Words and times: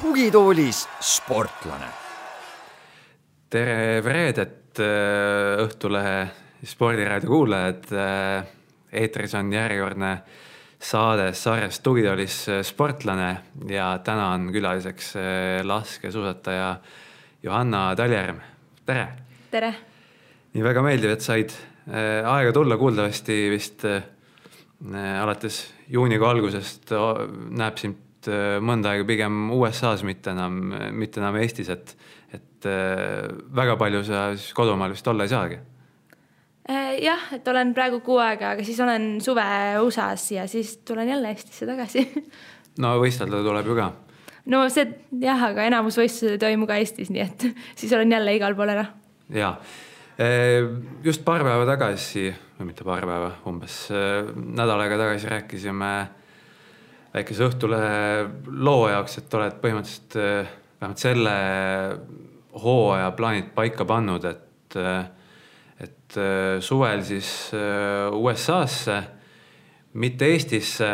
tugitoolis 0.00 0.88
sportlane. 1.00 1.88
tere 3.50 4.00
reedet, 4.04 4.78
äh, 4.78 5.64
Õhtulehe 5.64 6.28
spordiraadio 6.64 7.28
kuulajad. 7.28 7.88
Äh, 7.92 8.44
eetris 8.92 9.34
on 9.34 9.52
järjekordne 9.52 10.22
saade 10.80 11.30
sarjast 11.36 11.82
Tugitoolis 11.84 12.36
äh, 12.48 12.62
sportlane 12.66 13.30
ja 13.68 13.92
täna 14.04 14.30
on 14.34 14.48
külaliseks 14.52 15.12
laskesuusataja 15.62 16.74
Johanna 17.42 17.90
Taljärv. 17.96 18.40
tere. 18.86 19.08
tere. 19.50 19.74
nii 20.54 20.64
väga 20.64 20.82
meeldiv, 20.84 21.14
et 21.14 21.24
said 21.24 21.52
aega 21.90 22.52
tulla, 22.52 22.76
kuuldavasti 22.80 23.36
vist 23.50 23.84
alates 23.84 25.62
juunikuu 25.88 26.28
algusest 26.28 26.92
näeb 27.50 27.80
sind 27.80 28.28
mõnda 28.60 28.92
aega 28.92 29.06
pigem 29.08 29.48
USA-s, 29.56 30.04
mitte 30.04 30.34
enam, 30.34 30.58
mitte 30.92 31.22
enam 31.22 31.38
Eestis, 31.40 31.70
et, 31.72 31.94
et 32.36 32.68
väga 33.56 33.78
palju 33.80 34.04
sa 34.06 34.28
siis 34.36 34.52
kodumaal 34.56 34.92
vist 34.92 35.08
olla 35.08 35.24
ei 35.24 35.32
saagi. 35.32 35.60
Äh, 36.68 36.98
jah, 37.00 37.22
et 37.32 37.46
olen 37.48 37.72
praegu 37.76 38.02
kuu 38.04 38.18
aega, 38.20 38.52
aga 38.54 38.64
siis 38.66 38.78
olen 38.84 39.14
suve 39.24 39.44
USA-s 39.80 40.32
ja 40.34 40.46
siis 40.50 40.76
tulen 40.84 41.08
jälle 41.08 41.32
Eestisse 41.32 41.64
tagasi 41.68 42.04
no 42.82 42.94
võistelda 43.00 43.40
tuleb 43.44 43.70
ju 43.70 43.76
ka. 43.78 43.86
no 44.52 44.62
see 44.72 44.84
jah, 45.22 45.40
aga 45.50 45.64
enamus 45.70 45.96
võistlused 46.00 46.36
ei 46.36 46.42
toimu 46.42 46.68
ka 46.68 46.76
Eestis, 46.80 47.08
nii 47.12 47.24
et 47.24 47.46
siis 47.80 47.92
olen 47.96 48.12
jälle 48.12 48.36
igal 48.36 48.56
pool 48.58 48.74
ära. 48.74 48.84
ja, 49.34 49.54
just 51.04 51.24
paar 51.24 51.44
päeva 51.46 51.64
tagasi, 51.68 52.28
või 52.58 52.70
mitte 52.70 52.84
paar 52.84 53.08
päeva, 53.08 53.32
umbes 53.48 53.82
nädal 54.36 54.84
aega 54.84 55.00
tagasi 55.00 55.32
rääkisime 55.32 55.92
väikese 57.14 57.48
Õhtulehe 57.48 58.26
loo 58.60 58.84
jaoks, 58.92 59.16
et 59.18 59.38
oled 59.40 59.56
põhimõtteliselt 59.64 60.18
vähemalt 60.80 61.00
selle 61.00 61.32
hooaja 62.60 63.10
plaanid 63.16 63.50
paika 63.56 63.88
pannud, 63.88 64.28
et, 64.28 64.76
et 65.80 66.16
eh, 66.20 66.58
suvel 66.64 67.04
siis 67.06 67.30
USA-sse, 68.16 68.98
mitte 70.00 70.28
Eestisse. 70.30 70.90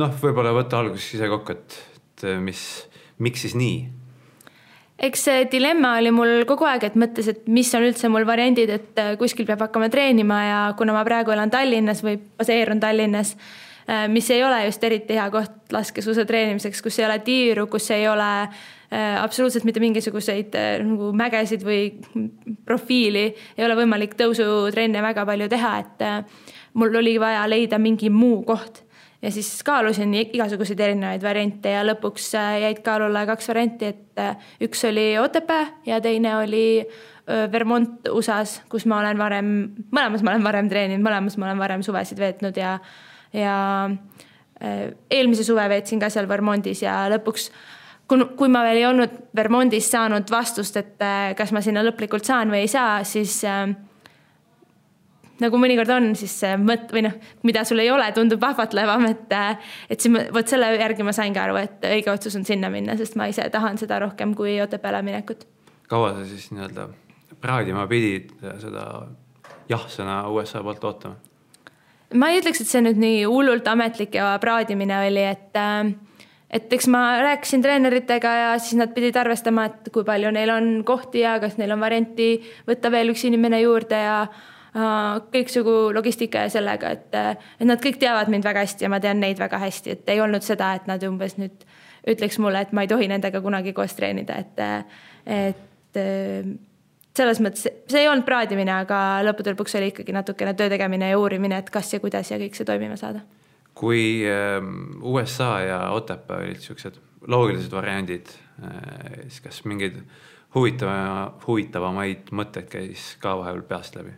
noh, 0.00 0.12
võib-olla 0.22 0.54
võta 0.56 0.78
alguses 0.80 1.14
ise 1.18 1.28
kokku, 1.28 1.52
et, 1.52 1.80
et 1.98 2.28
mis, 2.40 2.62
miks 3.20 3.44
siis 3.44 3.56
nii 3.58 3.80
eks 5.00 5.24
see 5.26 5.44
dilemma 5.52 5.94
oli 5.98 6.12
mul 6.12 6.44
kogu 6.48 6.66
aeg, 6.68 6.84
et 6.90 6.98
mõttes, 7.00 7.30
et 7.32 7.48
mis 7.48 7.68
on 7.76 7.86
üldse 7.88 8.10
mul 8.12 8.26
variandid, 8.28 8.72
et 8.74 9.00
äh, 9.00 9.14
kuskil 9.20 9.48
peab 9.48 9.64
hakkama 9.64 9.88
treenima 9.92 10.40
ja 10.44 10.60
kuna 10.78 10.94
ma 10.96 11.04
praegu 11.08 11.32
elan 11.34 11.52
Tallinnas 11.52 12.04
või 12.04 12.18
baseerun 12.20 12.82
Tallinnas, 12.82 13.32
äh, 13.88 14.04
mis 14.12 14.28
ei 14.34 14.44
ole 14.44 14.66
just 14.66 14.84
eriti 14.84 15.16
hea 15.16 15.28
koht 15.32 15.72
laskesuusa 15.72 16.26
treenimiseks, 16.28 16.82
kus 16.84 17.00
ei 17.00 17.08
ole 17.08 17.18
tiiru, 17.24 17.66
kus 17.72 17.88
ei 17.96 18.06
ole 18.10 18.30
äh, 18.42 18.60
absoluutselt 18.90 19.62
mitte 19.62 19.78
mingisuguseid 19.78 20.56
nagu 20.82 21.12
mägesid 21.14 21.62
või 21.62 21.92
profiili, 22.66 23.28
ei 23.54 23.64
ole 23.66 23.76
võimalik 23.78 24.16
tõusutrenne 24.18 25.02
väga 25.04 25.22
palju 25.28 25.46
teha, 25.52 25.74
et 25.78 26.02
mul 26.74 26.96
oli 26.98 27.14
vaja 27.20 27.44
leida 27.50 27.78
mingi 27.78 28.10
muu 28.10 28.42
koht. 28.46 28.82
Ja 29.22 29.28
siis 29.30 29.58
kaalusin 29.64 30.14
igasuguseid 30.16 30.80
erinevaid 30.80 31.22
variante 31.22 31.74
ja 31.74 31.82
lõpuks 31.84 32.30
äh, 32.40 32.54
jäid 32.62 32.78
kaalule 32.84 33.26
kaks 33.28 33.50
varianti, 33.50 33.90
et 33.92 34.20
äh, 34.22 34.52
üks 34.64 34.80
oli 34.88 35.12
Otepää 35.20 35.66
ja 35.86 36.00
teine 36.00 36.38
oli 36.38 36.64
Vermont 37.52 38.08
USA-s, 38.10 38.62
kus 38.72 38.86
ma 38.90 38.96
olen 38.98 39.18
varem, 39.20 39.50
mõlemas 39.92 40.24
ma 40.24 40.32
olen 40.32 40.42
varem 40.42 40.70
treeninud, 40.72 41.04
mõlemas 41.04 41.36
ma 41.38 41.46
olen 41.46 41.60
varem 41.60 41.84
suvesid 41.86 42.18
veetnud 42.18 42.56
ja, 42.58 42.72
ja 43.36 43.58
äh, 43.84 44.88
eelmise 45.12 45.44
suve 45.44 45.68
veetsin 45.68 46.00
ka 46.00 46.08
seal 46.10 46.28
Vermontis 46.30 46.80
ja 46.82 47.02
lõpuks 47.12 47.50
kui, 48.10 48.26
kui 48.38 48.50
ma 48.50 48.64
veel 48.66 48.80
ei 48.80 48.88
olnud 48.88 49.20
Vermontis 49.36 49.86
saanud 49.92 50.30
vastust, 50.32 50.76
et 50.80 51.06
kas 51.38 51.54
ma 51.54 51.62
sinna 51.62 51.84
lõplikult 51.86 52.26
saan 52.26 52.50
või 52.50 52.64
ei 52.64 52.72
saa, 52.72 52.98
siis 53.06 53.36
äh, 53.46 53.70
nagu 55.40 55.60
mõnikord 55.60 55.90
on, 55.94 56.10
siis 56.18 56.34
see 56.42 56.56
mõtt 56.60 56.92
või 56.94 57.04
noh, 57.06 57.16
mida 57.46 57.62
sul 57.68 57.82
ei 57.82 57.90
ole, 57.92 58.08
tundub 58.16 58.42
ahvatlevam, 58.46 59.06
et, 59.10 59.32
et 59.92 60.02
siis 60.02 60.32
vot 60.34 60.50
selle 60.50 60.72
järgi 60.76 61.06
ma 61.06 61.14
saingi 61.16 61.40
aru, 61.42 61.56
et 61.60 61.88
õige 61.90 62.12
otsus 62.12 62.36
on 62.38 62.44
sinna 62.48 62.70
minna, 62.72 62.96
sest 63.00 63.16
ma 63.20 63.30
ise 63.30 63.46
tahan 63.52 63.80
seda 63.80 64.00
rohkem 64.04 64.34
kui 64.38 64.58
Otepääle 64.62 65.02
minekut. 65.06 65.46
kaua 65.90 66.12
sa 66.18 66.26
siis 66.28 66.50
nii-öelda 66.54 66.90
praadima 67.40 67.86
pidid 67.90 68.34
seda 68.62 68.84
jah-sõna 69.70 70.22
USA 70.30 70.62
poolt 70.66 70.84
ootama? 70.84 71.16
ma 72.14 72.30
ei 72.30 72.42
ütleks, 72.42 72.60
et 72.60 72.70
see 72.70 72.84
nüüd 72.84 73.00
nii 73.00 73.24
hullult 73.24 73.68
ametlik 73.70 74.14
ja 74.18 74.34
praadimine 74.42 74.98
oli, 75.06 75.24
et 75.30 75.60
et 76.50 76.72
eks 76.72 76.86
ma 76.90 77.02
rääkisin 77.22 77.62
treeneritega 77.62 78.36
ja 78.36 78.54
siis 78.58 78.78
nad 78.80 78.94
pidid 78.94 79.16
arvestama, 79.16 79.68
et 79.70 79.92
kui 79.94 80.04
palju 80.04 80.32
neil 80.34 80.50
on 80.50 80.70
kohti 80.84 81.24
ja 81.24 81.38
kas 81.42 81.58
neil 81.58 81.76
on 81.76 81.82
varianti 81.82 82.32
võtta 82.68 82.90
veel 82.90 83.14
üks 83.14 83.26
inimene 83.28 83.62
juurde 83.62 84.00
ja 84.02 84.16
Äh, 84.70 85.16
kõiksugu 85.34 85.90
logistika 85.90 86.44
ja 86.44 86.50
sellega, 86.52 86.92
et, 86.94 87.16
et 87.58 87.66
nad 87.66 87.80
kõik 87.82 87.96
teavad 87.98 88.28
mind 88.30 88.44
väga 88.46 88.62
hästi 88.62 88.86
ja 88.86 88.90
ma 88.92 89.00
tean 89.02 89.18
neid 89.18 89.40
väga 89.42 89.58
hästi, 89.58 89.96
et 89.96 90.12
ei 90.12 90.20
olnud 90.22 90.46
seda, 90.46 90.68
et 90.78 90.86
nad 90.86 91.02
umbes 91.08 91.34
nüüd 91.40 91.64
ütleks 92.12 92.38
mulle, 92.38 92.62
et 92.62 92.70
ma 92.70 92.84
ei 92.86 92.90
tohi 92.92 93.08
nendega 93.10 93.42
kunagi 93.42 93.72
koos 93.74 93.96
treenida, 93.98 94.38
et, 94.38 94.62
et 95.26 95.98
selles 97.18 97.42
mõttes 97.42 97.66
see 97.66 98.04
ei 98.04 98.06
olnud 98.12 98.22
praadimine, 98.28 98.70
aga 98.86 99.00
lõppude 99.26 99.56
lõpuks 99.56 99.74
oli 99.80 99.90
ikkagi 99.90 100.14
natukene 100.14 100.54
töö 100.54 100.70
tegemine 100.70 101.10
ja 101.10 101.18
uurimine, 101.18 101.58
et 101.58 101.74
kas 101.74 101.90
ja 101.90 101.98
kuidas 101.98 102.30
ja 102.30 102.38
kõik 102.38 102.54
see 102.54 102.68
toimima 102.68 102.94
saada. 103.00 103.26
Kui 103.80 104.22
ähm, 104.28 105.00
USA 105.02 105.60
ja 105.64 105.78
Otepää 105.96 106.42
olid 106.44 106.60
siuksed 106.60 106.98
loogilised 107.26 107.72
variandid, 107.72 108.26
äh, 108.60 109.22
siis 109.28 109.40
kas 109.40 109.62
mingeid 109.64 110.02
huvitava, 110.54 111.32
huvitavamaid 111.46 112.32
mõtteid 112.36 112.68
käis 112.72 113.14
ka 113.22 113.38
vahepeal 113.40 113.64
peast 113.68 113.96
läbi? 113.96 114.12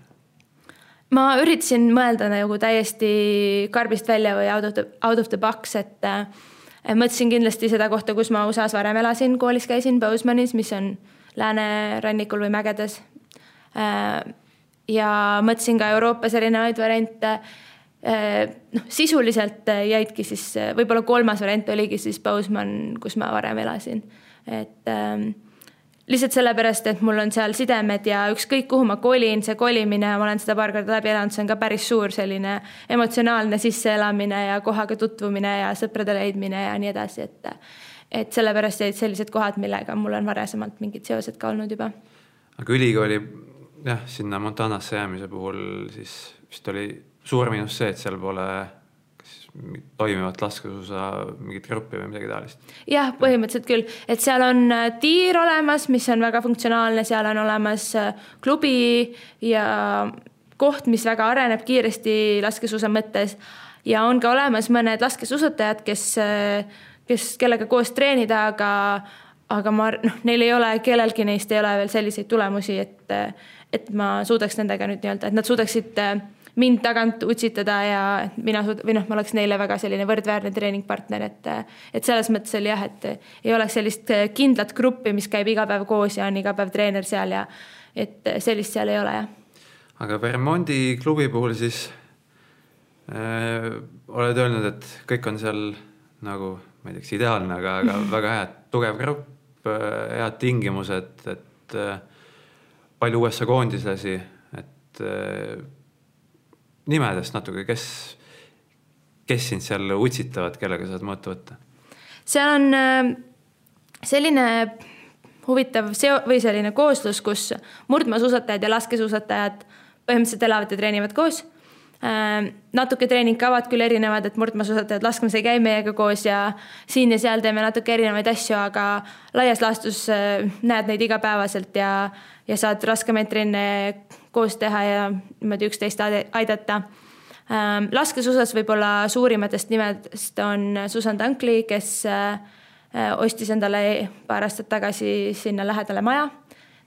ma 1.12 1.34
üritasin 1.43 1.91
mõelda 1.93 2.31
nagu 2.33 2.56
täiesti 2.61 3.12
karbist 3.73 4.09
välja 4.09 4.33
või 4.39 4.49
out 4.49 4.65
of 4.65 4.75
the, 4.78 4.87
out 5.05 5.21
of 5.21 5.28
the 5.28 5.39
box, 5.39 5.77
et 5.77 6.06
äh, 6.09 6.25
mõtlesin 6.89 7.31
kindlasti 7.33 7.69
seda 7.69 7.91
kohta, 7.93 8.17
kus 8.17 8.33
ma 8.33 8.47
USA-s 8.49 8.75
varem 8.77 8.97
elasin, 9.03 9.37
koolis 9.39 9.69
käisin 9.69 10.00
Bozemanis, 10.00 10.55
mis 10.56 10.73
on 10.73 10.94
läänerannikul 11.37 12.47
või 12.47 12.53
mägedes 12.55 13.00
äh,. 13.77 14.23
ja 14.89 15.11
mõtlesin 15.44 15.79
ka 15.81 15.93
Euroopas 15.94 16.34
erinevaid 16.34 16.81
variante. 16.81 17.39
Noh, 18.02 18.86
sisuliselt 18.90 19.68
jäidki 19.68 20.24
siis, 20.26 20.48
võib-olla 20.76 21.04
kolmas 21.06 21.40
variant 21.44 21.68
oligi 21.70 22.00
siis 22.02 22.18
Bozeman, 22.20 22.96
kus 23.02 23.14
ma 23.20 23.30
varem 23.34 23.60
elasin, 23.62 24.02
et 24.46 24.90
äh, 24.90 25.28
lihtsalt 26.12 26.34
sellepärast, 26.34 26.86
et 26.90 27.02
mul 27.04 27.20
on 27.22 27.30
seal 27.34 27.54
sidemed 27.56 28.06
ja 28.08 28.24
ükskõik 28.34 28.66
kuhu 28.70 28.86
ma 28.88 28.96
kolin, 29.02 29.42
see 29.46 29.54
kolimine, 29.58 30.10
ma 30.18 30.26
olen 30.26 30.42
seda 30.42 30.56
paar 30.58 30.74
korda 30.74 30.96
läbi 30.96 31.12
elanud, 31.12 31.34
see 31.34 31.44
on 31.44 31.52
ka 31.52 31.56
päris 31.60 31.86
suur 31.88 32.14
selline 32.14 32.58
emotsionaalne 32.92 33.58
sisseelamine 33.62 34.46
ja 34.48 34.58
kohaga 34.64 34.98
tutvumine 34.98 35.54
ja 35.62 35.70
sõprade 35.78 36.16
leidmine 36.19 36.66
ja 36.66 36.74
nii 36.78 36.92
edasi, 36.92 37.28
et 37.28 37.54
et 38.12 38.34
sellepärast 38.34 38.82
jäid 38.84 38.96
sellised 38.98 39.30
kohad, 39.32 39.56
millega 39.56 39.94
mul 39.96 40.12
on 40.19 40.26
varasemalt 40.28 40.82
mingid 40.84 41.06
seosed 41.08 41.38
ka 41.40 41.48
olnud 41.48 41.70
juba. 41.72 41.88
aga 42.60 42.74
ülikooli 42.76 43.16
jah, 43.86 44.02
sinna 44.06 44.38
Montanasse 44.38 44.96
jäämise 44.96 45.28
puhul 45.28 45.88
siis 45.94 46.34
vist 46.50 46.69
oli 46.69 46.90
suur 47.25 47.50
miinus 47.50 47.77
see, 47.78 47.93
et 47.93 48.00
seal 48.00 48.19
pole 48.21 48.47
toimivat 50.00 50.41
laskesuusa 50.41 51.09
mingit 51.38 51.66
gruppi 51.69 51.99
või 52.00 52.09
midagi 52.09 52.28
taolist? 52.31 52.71
jah, 52.88 53.12
põhimõtteliselt 53.21 53.69
küll, 53.69 53.84
et 54.09 54.22
seal 54.25 54.43
on 54.46 54.64
äh, 54.73 54.87
tiir 55.02 55.37
olemas, 55.38 55.88
mis 55.93 56.08
on 56.12 56.25
väga 56.25 56.41
funktsionaalne, 56.44 57.05
seal 57.05 57.29
on 57.29 57.43
olemas 57.44 57.91
äh, 58.00 58.14
klubi 58.44 59.12
ja 59.44 59.67
koht, 60.56 60.88
mis 60.88 61.05
väga 61.06 61.29
areneb 61.35 61.67
kiiresti 61.69 62.14
laskesuusa 62.44 62.88
mõttes 62.93 63.37
ja 63.88 64.06
on 64.08 64.23
ka 64.23 64.32
olemas 64.32 64.70
mõned 64.73 65.05
laskesuusatajad, 65.05 65.85
kes, 65.85 66.06
äh, 66.23 66.81
kes, 67.11 67.35
kellega 67.41 67.69
koos 67.69 67.93
treenida, 67.93 68.46
aga 68.55 68.73
aga 69.52 69.73
ma, 69.75 69.91
noh, 70.00 70.20
neil 70.25 70.46
ei 70.46 70.52
ole, 70.56 70.70
kellelgi 70.85 71.26
neist 71.29 71.50
ei 71.52 71.61
ole 71.61 71.75
veel 71.82 71.91
selliseid 71.93 72.29
tulemusi, 72.31 72.79
et, 72.81 73.12
et 73.69 73.91
ma 73.93 74.23
suudaks 74.25 74.56
nendega 74.56 74.88
nüüd 74.88 75.02
nii-öelda, 75.05 75.29
et 75.29 75.37
nad 75.37 75.49
suudaksid 75.49 76.00
äh, 76.00 76.23
mind 76.60 76.82
tagant 76.84 77.22
utsitada 77.25 77.76
ja 77.87 78.00
mina 78.37 78.62
suud- 78.66 78.82
või 78.84 78.96
noh, 78.99 79.06
ma 79.08 79.16
oleks 79.16 79.32
neile 79.37 79.56
väga 79.60 79.78
selline 79.81 80.06
võrdväärne 80.08 80.52
treeningpartner, 80.52 81.25
et, 81.28 81.49
et 81.94 82.04
selles 82.04 82.28
mõttes 82.34 82.52
oli 82.58 82.69
jah, 82.69 82.82
et 82.88 83.06
ei 83.44 83.54
oleks 83.56 83.78
sellist 83.78 84.12
kindlat 84.37 84.75
gruppi, 84.76 85.14
mis 85.16 85.31
käib 85.32 85.49
iga 85.49 85.66
päev 85.70 85.87
koos 85.88 86.19
ja 86.19 86.26
on 86.28 86.37
iga 86.40 86.52
päev 86.58 86.72
treener 86.75 87.08
seal 87.08 87.32
ja 87.32 87.46
et 87.96 88.34
sellist 88.44 88.76
seal 88.76 88.93
ei 88.93 89.00
ole 89.00 89.16
jah. 89.16 89.31
aga 90.04 90.20
Vermondi 90.20 90.99
klubi 91.00 91.28
puhul 91.32 91.56
siis 91.56 91.87
äh, 93.12 93.70
oled 94.08 94.44
öelnud, 94.44 94.69
et 94.75 94.93
kõik 95.08 95.32
on 95.32 95.40
seal 95.40 95.64
nagu 96.22 96.58
ma 96.82 96.90
ei 96.90 96.96
tea, 96.96 97.05
kas 97.05 97.12
ideaalne, 97.16 97.55
aga, 97.56 97.76
aga 97.81 97.98
väga 98.16 98.34
hea, 98.37 98.48
tugev 98.75 98.98
grupp, 99.00 99.28
head 99.64 100.38
tingimused, 100.43 101.28
et 101.31 101.76
palju 103.02 103.22
USA 103.22 103.46
koondislasi, 103.48 104.16
et 104.58 105.02
nimedest 106.90 107.34
natuke, 107.37 107.67
kes, 107.69 107.84
kes 109.29 109.50
sind 109.52 109.64
seal 109.64 109.94
utsitavad, 109.99 110.56
kellega 110.61 110.88
saad 110.90 111.05
mõõtu 111.06 111.34
võtta? 111.34 111.58
seal 112.25 112.55
on 112.56 113.17
selline 114.02 114.46
huvitav 115.46 115.93
seo- 115.99 116.23
või 116.26 116.40
selline 116.43 116.70
kooslus, 116.75 117.20
kus 117.23 117.50
murdmaasuusatajad 117.90 118.62
ja 118.62 118.70
laskesuusatajad 118.70 119.64
põhimõtteliselt 120.06 120.46
elavad 120.46 120.70
ja 120.70 120.79
treenivad 120.79 121.14
koos 121.14 121.43
Äh, 122.02 122.49
natuke 122.75 123.06
treeningkavad 123.06 123.69
küll 123.70 123.84
erinevad, 123.84 124.25
et 124.26 124.38
murdmaasuusatajad 124.40 125.05
laskmas 125.06 125.37
ei 125.38 125.44
käi 125.46 125.61
meiega 125.62 125.93
koos 125.94 126.25
ja 126.26 126.49
siin 126.90 127.14
ja 127.14 127.19
seal 127.23 127.44
teeme 127.44 127.62
natuke 127.62 127.94
erinevaid 127.94 128.26
asju, 128.26 128.56
aga 128.58 128.87
laias 129.38 129.62
laastus 129.62 130.00
äh, 130.11 130.49
näed 130.67 130.90
neid 130.90 131.05
igapäevaselt 131.06 131.79
ja, 131.79 132.11
ja 132.50 132.58
saad 132.58 132.82
raskemaid 132.90 133.31
trenne 133.31 133.62
koos 134.32 134.56
teha 134.56 134.82
ja 134.84 135.06
niimoodi 135.12 135.69
üksteist 135.70 136.00
aidata. 136.32 136.82
Äh, 137.52 137.88
laskesuusas 137.93 138.55
võib-olla 138.56 139.08
suurimatest 139.12 139.70
nimedest 139.70 140.38
on 140.44 140.84
Susan 140.88 141.19
Dunkley, 141.19 141.62
kes 141.69 142.02
ostis 142.93 143.49
endale 143.49 144.11
paar 144.29 144.44
aastat 144.44 144.67
tagasi 144.69 145.32
sinna 145.32 145.64
lähedale 145.64 146.02
maja. 146.05 146.26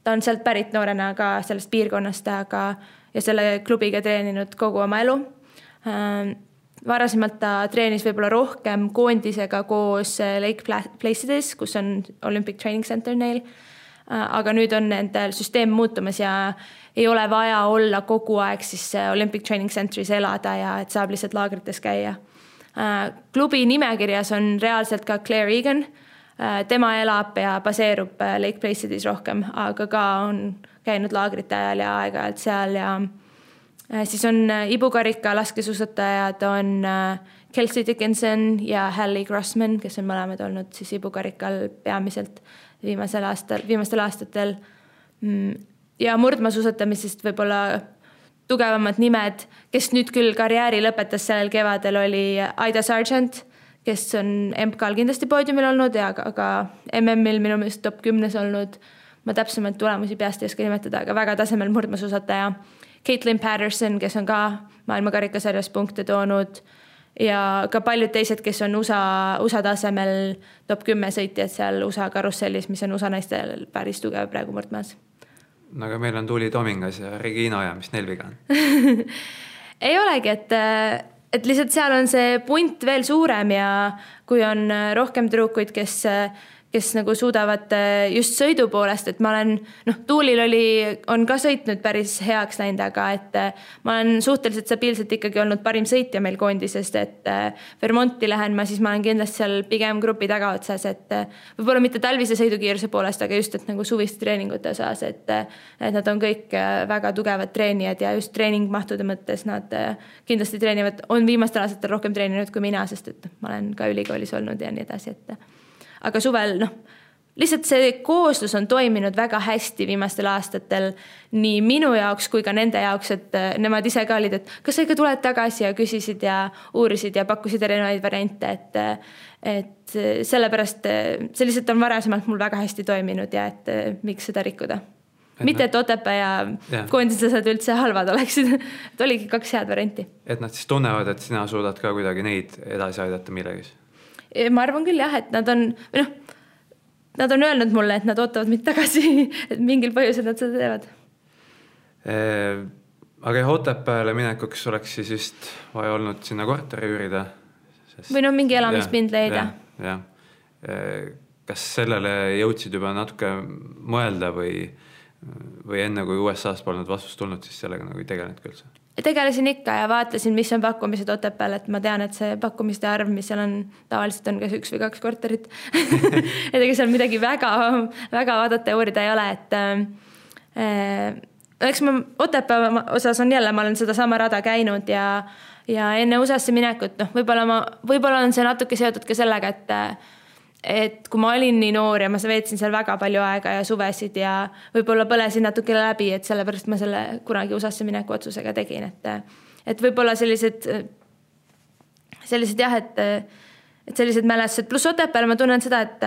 ta 0.03 0.11
on 0.11 0.21
sealt 0.21 0.43
pärit 0.43 0.73
noorena 0.73 1.15
ka 1.17 1.41
sellest 1.41 1.71
piirkonnast, 1.71 2.27
aga 2.27 2.75
ja 3.15 3.23
selle 3.23 3.61
klubiga 3.65 4.01
treeninud 4.03 4.55
kogu 4.59 4.83
oma 4.83 4.99
elu. 5.03 5.15
Ähm, 5.87 6.35
varasemalt 6.87 7.39
ta 7.41 7.53
treenis 7.71 8.05
võib-olla 8.05 8.29
rohkem 8.33 8.89
koondisega 8.95 9.63
koos 9.69 10.17
äh, 10.23 10.37
Lake 10.43 10.65
Placides, 11.01 11.53
kus 11.57 11.75
on 11.79 11.99
Olympic 12.27 12.59
Training 12.61 12.85
Center 12.85 13.15
neil. 13.17 13.41
Äh, 14.05 14.25
aga 14.39 14.53
nüüd 14.55 14.75
on 14.75 14.89
nendel 14.91 15.35
süsteem 15.37 15.71
muutumas 15.73 16.19
ja 16.19 16.35
ei 16.95 17.07
ole 17.07 17.29
vaja 17.29 17.65
olla 17.65 18.01
kogu 18.01 18.37
aeg 18.37 18.61
siis 18.63 18.95
äh, 18.95 19.11
Olympic 19.11 19.43
Training 19.43 19.69
Centeris 19.69 20.11
elada 20.11 20.55
ja 20.55 20.79
et 20.79 20.89
saab 20.89 21.11
lihtsalt 21.11 21.33
laagrites 21.33 21.81
käia. 21.81 22.15
klubi 23.33 23.65
nimekirjas 23.65 24.31
on 24.31 24.57
reaalselt 24.61 25.05
ka 25.05 25.19
Claire 25.19 25.53
Egan 25.57 25.85
tema 26.67 26.97
elab 26.99 27.37
ja 27.37 27.61
baseerub 27.63 28.19
Lake 28.37 28.59
Placides 28.59 29.05
rohkem, 29.05 29.45
aga 29.53 29.87
ka 29.87 30.01
on 30.27 30.57
käinud 30.85 31.13
laagrite 31.15 31.57
ajal 31.57 31.81
ja 31.83 31.93
aeg-ajalt 32.03 32.41
seal 32.41 32.77
ja 32.77 32.89
äh, 32.99 34.05
siis 34.05 34.25
on 34.25 34.45
äh, 34.51 34.69
ibukarika 34.71 35.35
laskesuusatajad 35.35 36.45
on 36.49 36.85
äh, 36.85 37.19
Kelsey 37.55 37.85
Dickinson 37.87 38.59
ja 38.61 38.89
Hallie 38.91 39.25
Grossman, 39.25 39.79
kes 39.79 39.99
on 40.01 40.09
mõlemad 40.09 40.41
olnud 40.45 40.73
siis 40.75 40.93
ibukarikal 40.97 41.69
peamiselt 41.83 42.41
viimasel 42.83 43.23
aastal, 43.23 43.63
viimastel 43.67 44.01
aastatel. 44.03 44.57
Ja 45.99 46.17
murdmaasuusatamisest 46.19 47.23
võib-olla 47.23 47.81
tugevamad 48.51 48.99
nimed, 49.01 49.45
kes 49.73 49.91
nüüd 49.95 50.11
küll 50.13 50.35
karjääri 50.37 50.81
lõpetas 50.83 51.23
sellel 51.29 51.49
kevadel, 51.53 51.97
oli 52.01 52.25
Aida 52.41 52.83
Sargent, 52.85 53.45
kes 53.85 54.09
on 54.19 54.51
MK-l 54.51 54.97
kindlasti 54.97 55.29
poodiumil 55.29 55.69
olnud 55.71 55.95
ja 55.95 56.11
ka, 56.17 56.27
ka 56.35 56.49
MM-il 56.99 57.39
minu 57.41 57.57
meelest 57.61 57.83
top 57.85 58.01
kümnes 58.05 58.35
olnud 58.37 58.77
ma 59.25 59.33
täpsemaid 59.33 59.77
tulemusi 59.77 60.15
peast 60.15 60.43
ei 60.43 60.49
oska 60.49 60.63
nimetada, 60.63 61.01
aga 61.01 61.15
väga 61.17 61.35
tasemel 61.35 61.71
murdmaasuusataja. 61.73 62.51
Caitlin 63.05 63.39
Patterson, 63.39 63.99
kes 64.01 64.15
on 64.17 64.25
ka 64.25 64.39
maailma 64.89 65.11
karikasarjas 65.13 65.69
punkte 65.69 66.03
toonud 66.03 66.61
ja 67.19 67.67
ka 67.71 67.81
paljud 67.81 68.13
teised, 68.13 68.41
kes 68.45 68.61
on 68.65 68.75
USA, 68.75 69.01
USA 69.41 69.61
tasemel 69.65 70.35
top 70.67 70.85
kümme 70.85 71.11
sõitjad 71.13 71.53
seal 71.53 71.81
USA 71.85 72.09
karussellis, 72.13 72.69
mis 72.69 72.83
on 72.85 72.97
USA 72.97 73.09
naistel 73.13 73.67
päris 73.73 74.01
tugev 74.01 74.29
praegu 74.33 74.53
murdmaas. 74.53 74.95
No 75.75 75.89
aga 75.89 75.99
meil 76.01 76.15
on 76.19 76.27
Tuuli 76.29 76.49
Tomingas 76.51 76.99
ja 77.03 77.17
Regina 77.21 77.59
Oja, 77.63 77.75
mis 77.77 77.91
neil 77.93 78.07
viga 78.07 78.29
on? 78.29 78.37
Ei 79.85 79.97
olegi, 79.99 80.31
et, 80.31 80.53
et 81.35 81.47
lihtsalt 81.47 81.73
seal 81.75 81.93
on 81.97 82.07
see 82.07 82.39
punt 82.47 82.85
veel 82.87 83.03
suurem 83.03 83.51
ja 83.51 83.69
kui 84.27 84.43
on 84.47 84.69
rohkem 84.95 85.27
tüdrukuid, 85.29 85.73
kes 85.75 85.97
kes 86.75 86.91
nagu 86.97 87.13
suudavad 87.15 87.71
äh, 87.75 88.09
just 88.11 88.35
sõidu 88.35 88.67
poolest, 88.71 89.07
et 89.11 89.21
ma 89.23 89.31
olen 89.31 89.55
noh, 89.87 89.99
Tuulil 90.07 90.41
oli, 90.43 90.65
on 91.11 91.23
ka 91.27 91.37
sõitnud 91.39 91.79
päris 91.83 92.17
heaks 92.25 92.59
läinud, 92.59 92.81
aga 92.83 93.05
et 93.15 93.37
äh, 93.39 93.65
ma 93.87 93.95
olen 94.01 94.19
suhteliselt 94.25 94.67
stabiilselt 94.67 95.13
ikkagi 95.15 95.39
olnud 95.43 95.63
parim 95.63 95.87
sõitja 95.87 96.19
meil 96.23 96.37
koondisest, 96.39 96.97
et 96.99 97.31
äh, 97.31 97.69
Vermonti 97.81 98.29
lähen 98.29 98.57
ma, 98.57 98.67
siis 98.67 98.83
ma 98.83 98.91
olen 98.91 99.05
kindlasti 99.07 99.43
seal 99.43 99.57
pigem 99.71 100.01
grupi 100.03 100.27
tagaotsas, 100.31 100.85
et 100.89 101.15
võib-olla 101.59 101.83
mitte 101.83 102.01
talvise 102.03 102.37
sõidukiiruse 102.39 102.91
poolest, 102.91 103.23
aga 103.23 103.39
just, 103.39 103.55
et 103.55 103.67
nagu 103.71 103.87
suviste 103.87 104.19
treeningute 104.23 104.75
osas, 104.75 105.03
et 105.07 105.23
et 105.25 105.93
nad 105.93 106.07
on 106.11 106.19
kõik 106.21 106.53
väga 106.89 107.11
tugevad 107.15 107.51
treenijad 107.55 108.01
ja 108.03 108.13
just 108.17 108.33
treeningmahtude 108.35 109.05
mõttes 109.07 109.45
nad 109.47 109.71
kindlasti 110.27 110.59
treenivad, 110.61 111.03
on 111.09 111.27
viimastel 111.27 111.63
aastatel 111.63 111.95
rohkem 111.95 112.15
treeninud 112.15 112.51
kui 112.53 112.63
mina, 112.63 112.85
sest 112.89 113.11
et 113.11 113.29
ma 113.41 113.53
olen 113.53 113.73
ka 113.77 113.89
ülikoolis 113.91 114.33
olnud 114.37 114.61
ja 114.61 114.71
nii 114.75 114.85
edasi, 114.85 115.15
et 115.15 115.64
aga 116.05 116.21
suvel 116.23 116.59
noh, 116.61 116.73
lihtsalt 117.39 117.67
see 117.67 117.91
kooslus 118.05 118.55
on 118.55 118.67
toiminud 118.67 119.15
väga 119.17 119.39
hästi 119.43 119.87
viimastel 119.87 120.29
aastatel 120.31 120.91
nii 121.35 121.59
minu 121.65 121.91
jaoks 121.95 122.29
kui 122.31 122.43
ka 122.45 122.53
nende 122.55 122.81
jaoks, 122.81 123.11
et 123.15 123.35
äh, 123.35 123.51
nemad 123.61 123.85
ise 123.87 124.05
ka 124.07 124.19
olid, 124.19 124.37
et 124.39 124.55
kas 124.63 124.77
sa 124.77 124.85
ikka 124.85 124.97
tuled 124.99 125.21
tagasi 125.23 125.65
ja 125.65 125.73
küsisid 125.75 126.23
ja 126.23 126.39
uurisid 126.73 127.15
ja 127.15 127.27
pakkusid 127.27 127.63
erinevaid 127.67 128.03
variante, 128.03 128.55
et 128.55 128.79
äh, 128.79 129.21
et 129.45 129.95
äh, 129.99 130.23
sellepärast 130.25 130.87
see 131.35 131.47
lihtsalt 131.47 131.69
on 131.75 131.83
varasemalt 131.83 132.27
mul 132.31 132.39
väga 132.41 132.59
hästi 132.63 132.87
toiminud 132.87 133.33
ja 133.35 133.49
et 133.51 134.03
miks 134.07 134.31
seda 134.31 134.43
rikkuda. 134.45 134.79
mitte, 135.43 135.65
et 135.67 135.75
Otepää 135.75 136.15
ja, 136.15 136.33
ja. 136.71 136.85
koondislased 136.89 137.47
üldse 137.51 137.75
halvad 137.75 138.09
oleksid 138.15 138.53
et 138.55 139.01
oligi 139.03 139.27
kaks 139.27 139.57
head 139.57 139.67
varianti. 139.67 140.07
et 140.25 140.39
nad 140.39 140.55
siis 140.55 140.71
tunnevad, 140.71 141.11
et 141.11 141.19
sina 141.19 141.47
suudad 141.47 141.79
ka 141.83 141.91
kuidagi 141.93 142.23
neid 142.23 142.61
edasi 142.65 143.03
aidata 143.03 143.35
millegiga 143.35 143.84
ma 144.51 144.65
arvan 144.67 144.87
küll 144.87 145.01
jah, 145.01 145.13
et 145.19 145.33
nad 145.35 145.49
on, 145.51 145.67
või 145.93 146.03
noh, 146.03 146.39
nad 147.21 147.31
on 147.31 147.45
öelnud 147.47 147.75
mulle, 147.75 147.99
et 148.01 148.07
nad 148.07 148.19
ootavad 148.19 148.51
mind 148.51 148.65
tagasi 148.67 149.05
et 149.51 149.61
mingil 149.61 149.93
põhjusel 149.95 150.27
nad 150.27 150.41
seda 150.41 150.59
teevad 150.59 150.89
eee 152.05 152.65
aga 153.25 153.41
jah, 153.41 153.51
Otepääle 153.51 154.13
minekuks 154.17 154.67
oleks 154.71 154.95
siis 154.99 155.11
vist 155.15 155.49
vaja 155.73 155.95
olnud 155.97 156.21
sinna 156.25 156.45
korteri 156.47 156.89
üürida 156.93 157.25
sest.... 157.93 158.11
või 158.13 158.25
no 158.25 158.31
mingi 158.35 158.57
elamispind 158.59 159.13
leida 159.15 159.47
ja,. 159.81 159.95
jah, 159.95 161.11
kas 161.49 161.67
sellele 161.79 162.13
jõudsid 162.39 162.73
juba 162.77 162.93
natuke 162.95 163.31
mõelda 163.95 164.31
või, 164.35 164.67
või 165.65 165.83
enne 165.85 166.05
kui 166.07 166.21
USA-st 166.21 166.65
polnud 166.65 166.89
vastust 166.89 167.19
tulnud, 167.21 167.43
siis 167.45 167.65
sellega 167.65 167.87
nagu 167.87 168.01
ei 168.01 168.09
tegelenud 168.09 168.41
ka 168.41 168.51
üldse? 168.51 168.69
Tegelesin 169.03 169.47
ikka 169.47 169.73
ja 169.81 169.89
vaatasin, 169.91 170.33
mis 170.33 170.53
on 170.55 170.61
pakkumised 170.63 171.09
Otepääl, 171.09 171.57
et 171.57 171.67
ma 171.67 171.81
tean, 171.83 172.01
et 172.05 172.15
see 172.15 172.37
pakkumiste 172.39 172.87
arv, 172.87 173.09
mis 173.11 173.27
seal 173.27 173.41
on, 173.43 173.55
tavaliselt 173.91 174.29
on 174.31 174.39
kas 174.39 174.55
üks 174.55 174.71
või 174.71 174.81
kaks 174.85 175.03
korterit. 175.03 175.49
Et 176.53 176.61
ega 176.61 176.75
seal 176.77 176.91
midagi 176.91 177.19
väga, 177.21 177.51
väga 178.13 178.37
vaadata 178.39 178.71
ja 178.71 178.79
uurida 178.79 179.03
ei 179.03 179.11
ole, 179.11 179.25
et 179.35 179.55
äh, 179.59 181.17
eks 181.69 181.83
ma 181.83 181.97
Otepää 182.23 182.71
osas 182.95 183.19
on 183.19 183.31
jälle, 183.31 183.51
ma 183.51 183.65
olen 183.65 183.75
sedasama 183.75 184.17
rada 184.17 184.41
käinud 184.41 184.87
ja, 184.89 185.23
ja 185.67 185.93
enne 185.99 186.19
USA-sse 186.23 186.55
minekut, 186.55 186.95
noh, 186.99 187.11
võib-olla 187.15 187.45
ma, 187.49 187.61
võib-olla 187.87 188.23
on 188.23 188.33
see 188.35 188.47
natuke 188.47 188.79
seotud 188.79 189.03
ka 189.07 189.17
sellega, 189.17 189.51
et 189.51 189.75
et 190.65 191.07
kui 191.11 191.21
ma 191.21 191.33
olin 191.35 191.59
nii 191.61 191.71
noor 191.75 192.01
ja 192.01 192.09
ma 192.09 192.17
veetsin 192.17 192.59
seal 192.59 192.73
väga 192.73 192.97
palju 193.01 193.21
aega 193.21 193.57
ja 193.59 193.63
suvesid 193.67 194.17
ja 194.17 194.35
võib-olla 194.73 195.05
põlesin 195.09 195.45
natuke 195.45 195.75
läbi, 195.77 196.11
et 196.15 196.27
sellepärast 196.27 196.69
ma 196.71 196.79
selle 196.81 197.03
kunagi 197.27 197.53
USA-sse 197.57 197.87
mineku 197.87 198.17
otsusega 198.17 198.53
tegin, 198.57 198.89
et, 198.89 199.31
et 199.65 199.85
võib-olla 199.85 200.15
sellised, 200.17 200.67
sellised 202.25 202.59
jah, 202.59 202.75
et, 202.81 202.99
et 203.85 203.95
sellised 203.95 204.25
mälestused, 204.25 204.69
pluss 204.71 204.89
Otepääl 204.89 205.29
ma 205.29 205.37
tunnen 205.39 205.61
seda, 205.61 205.85
et 205.85 206.05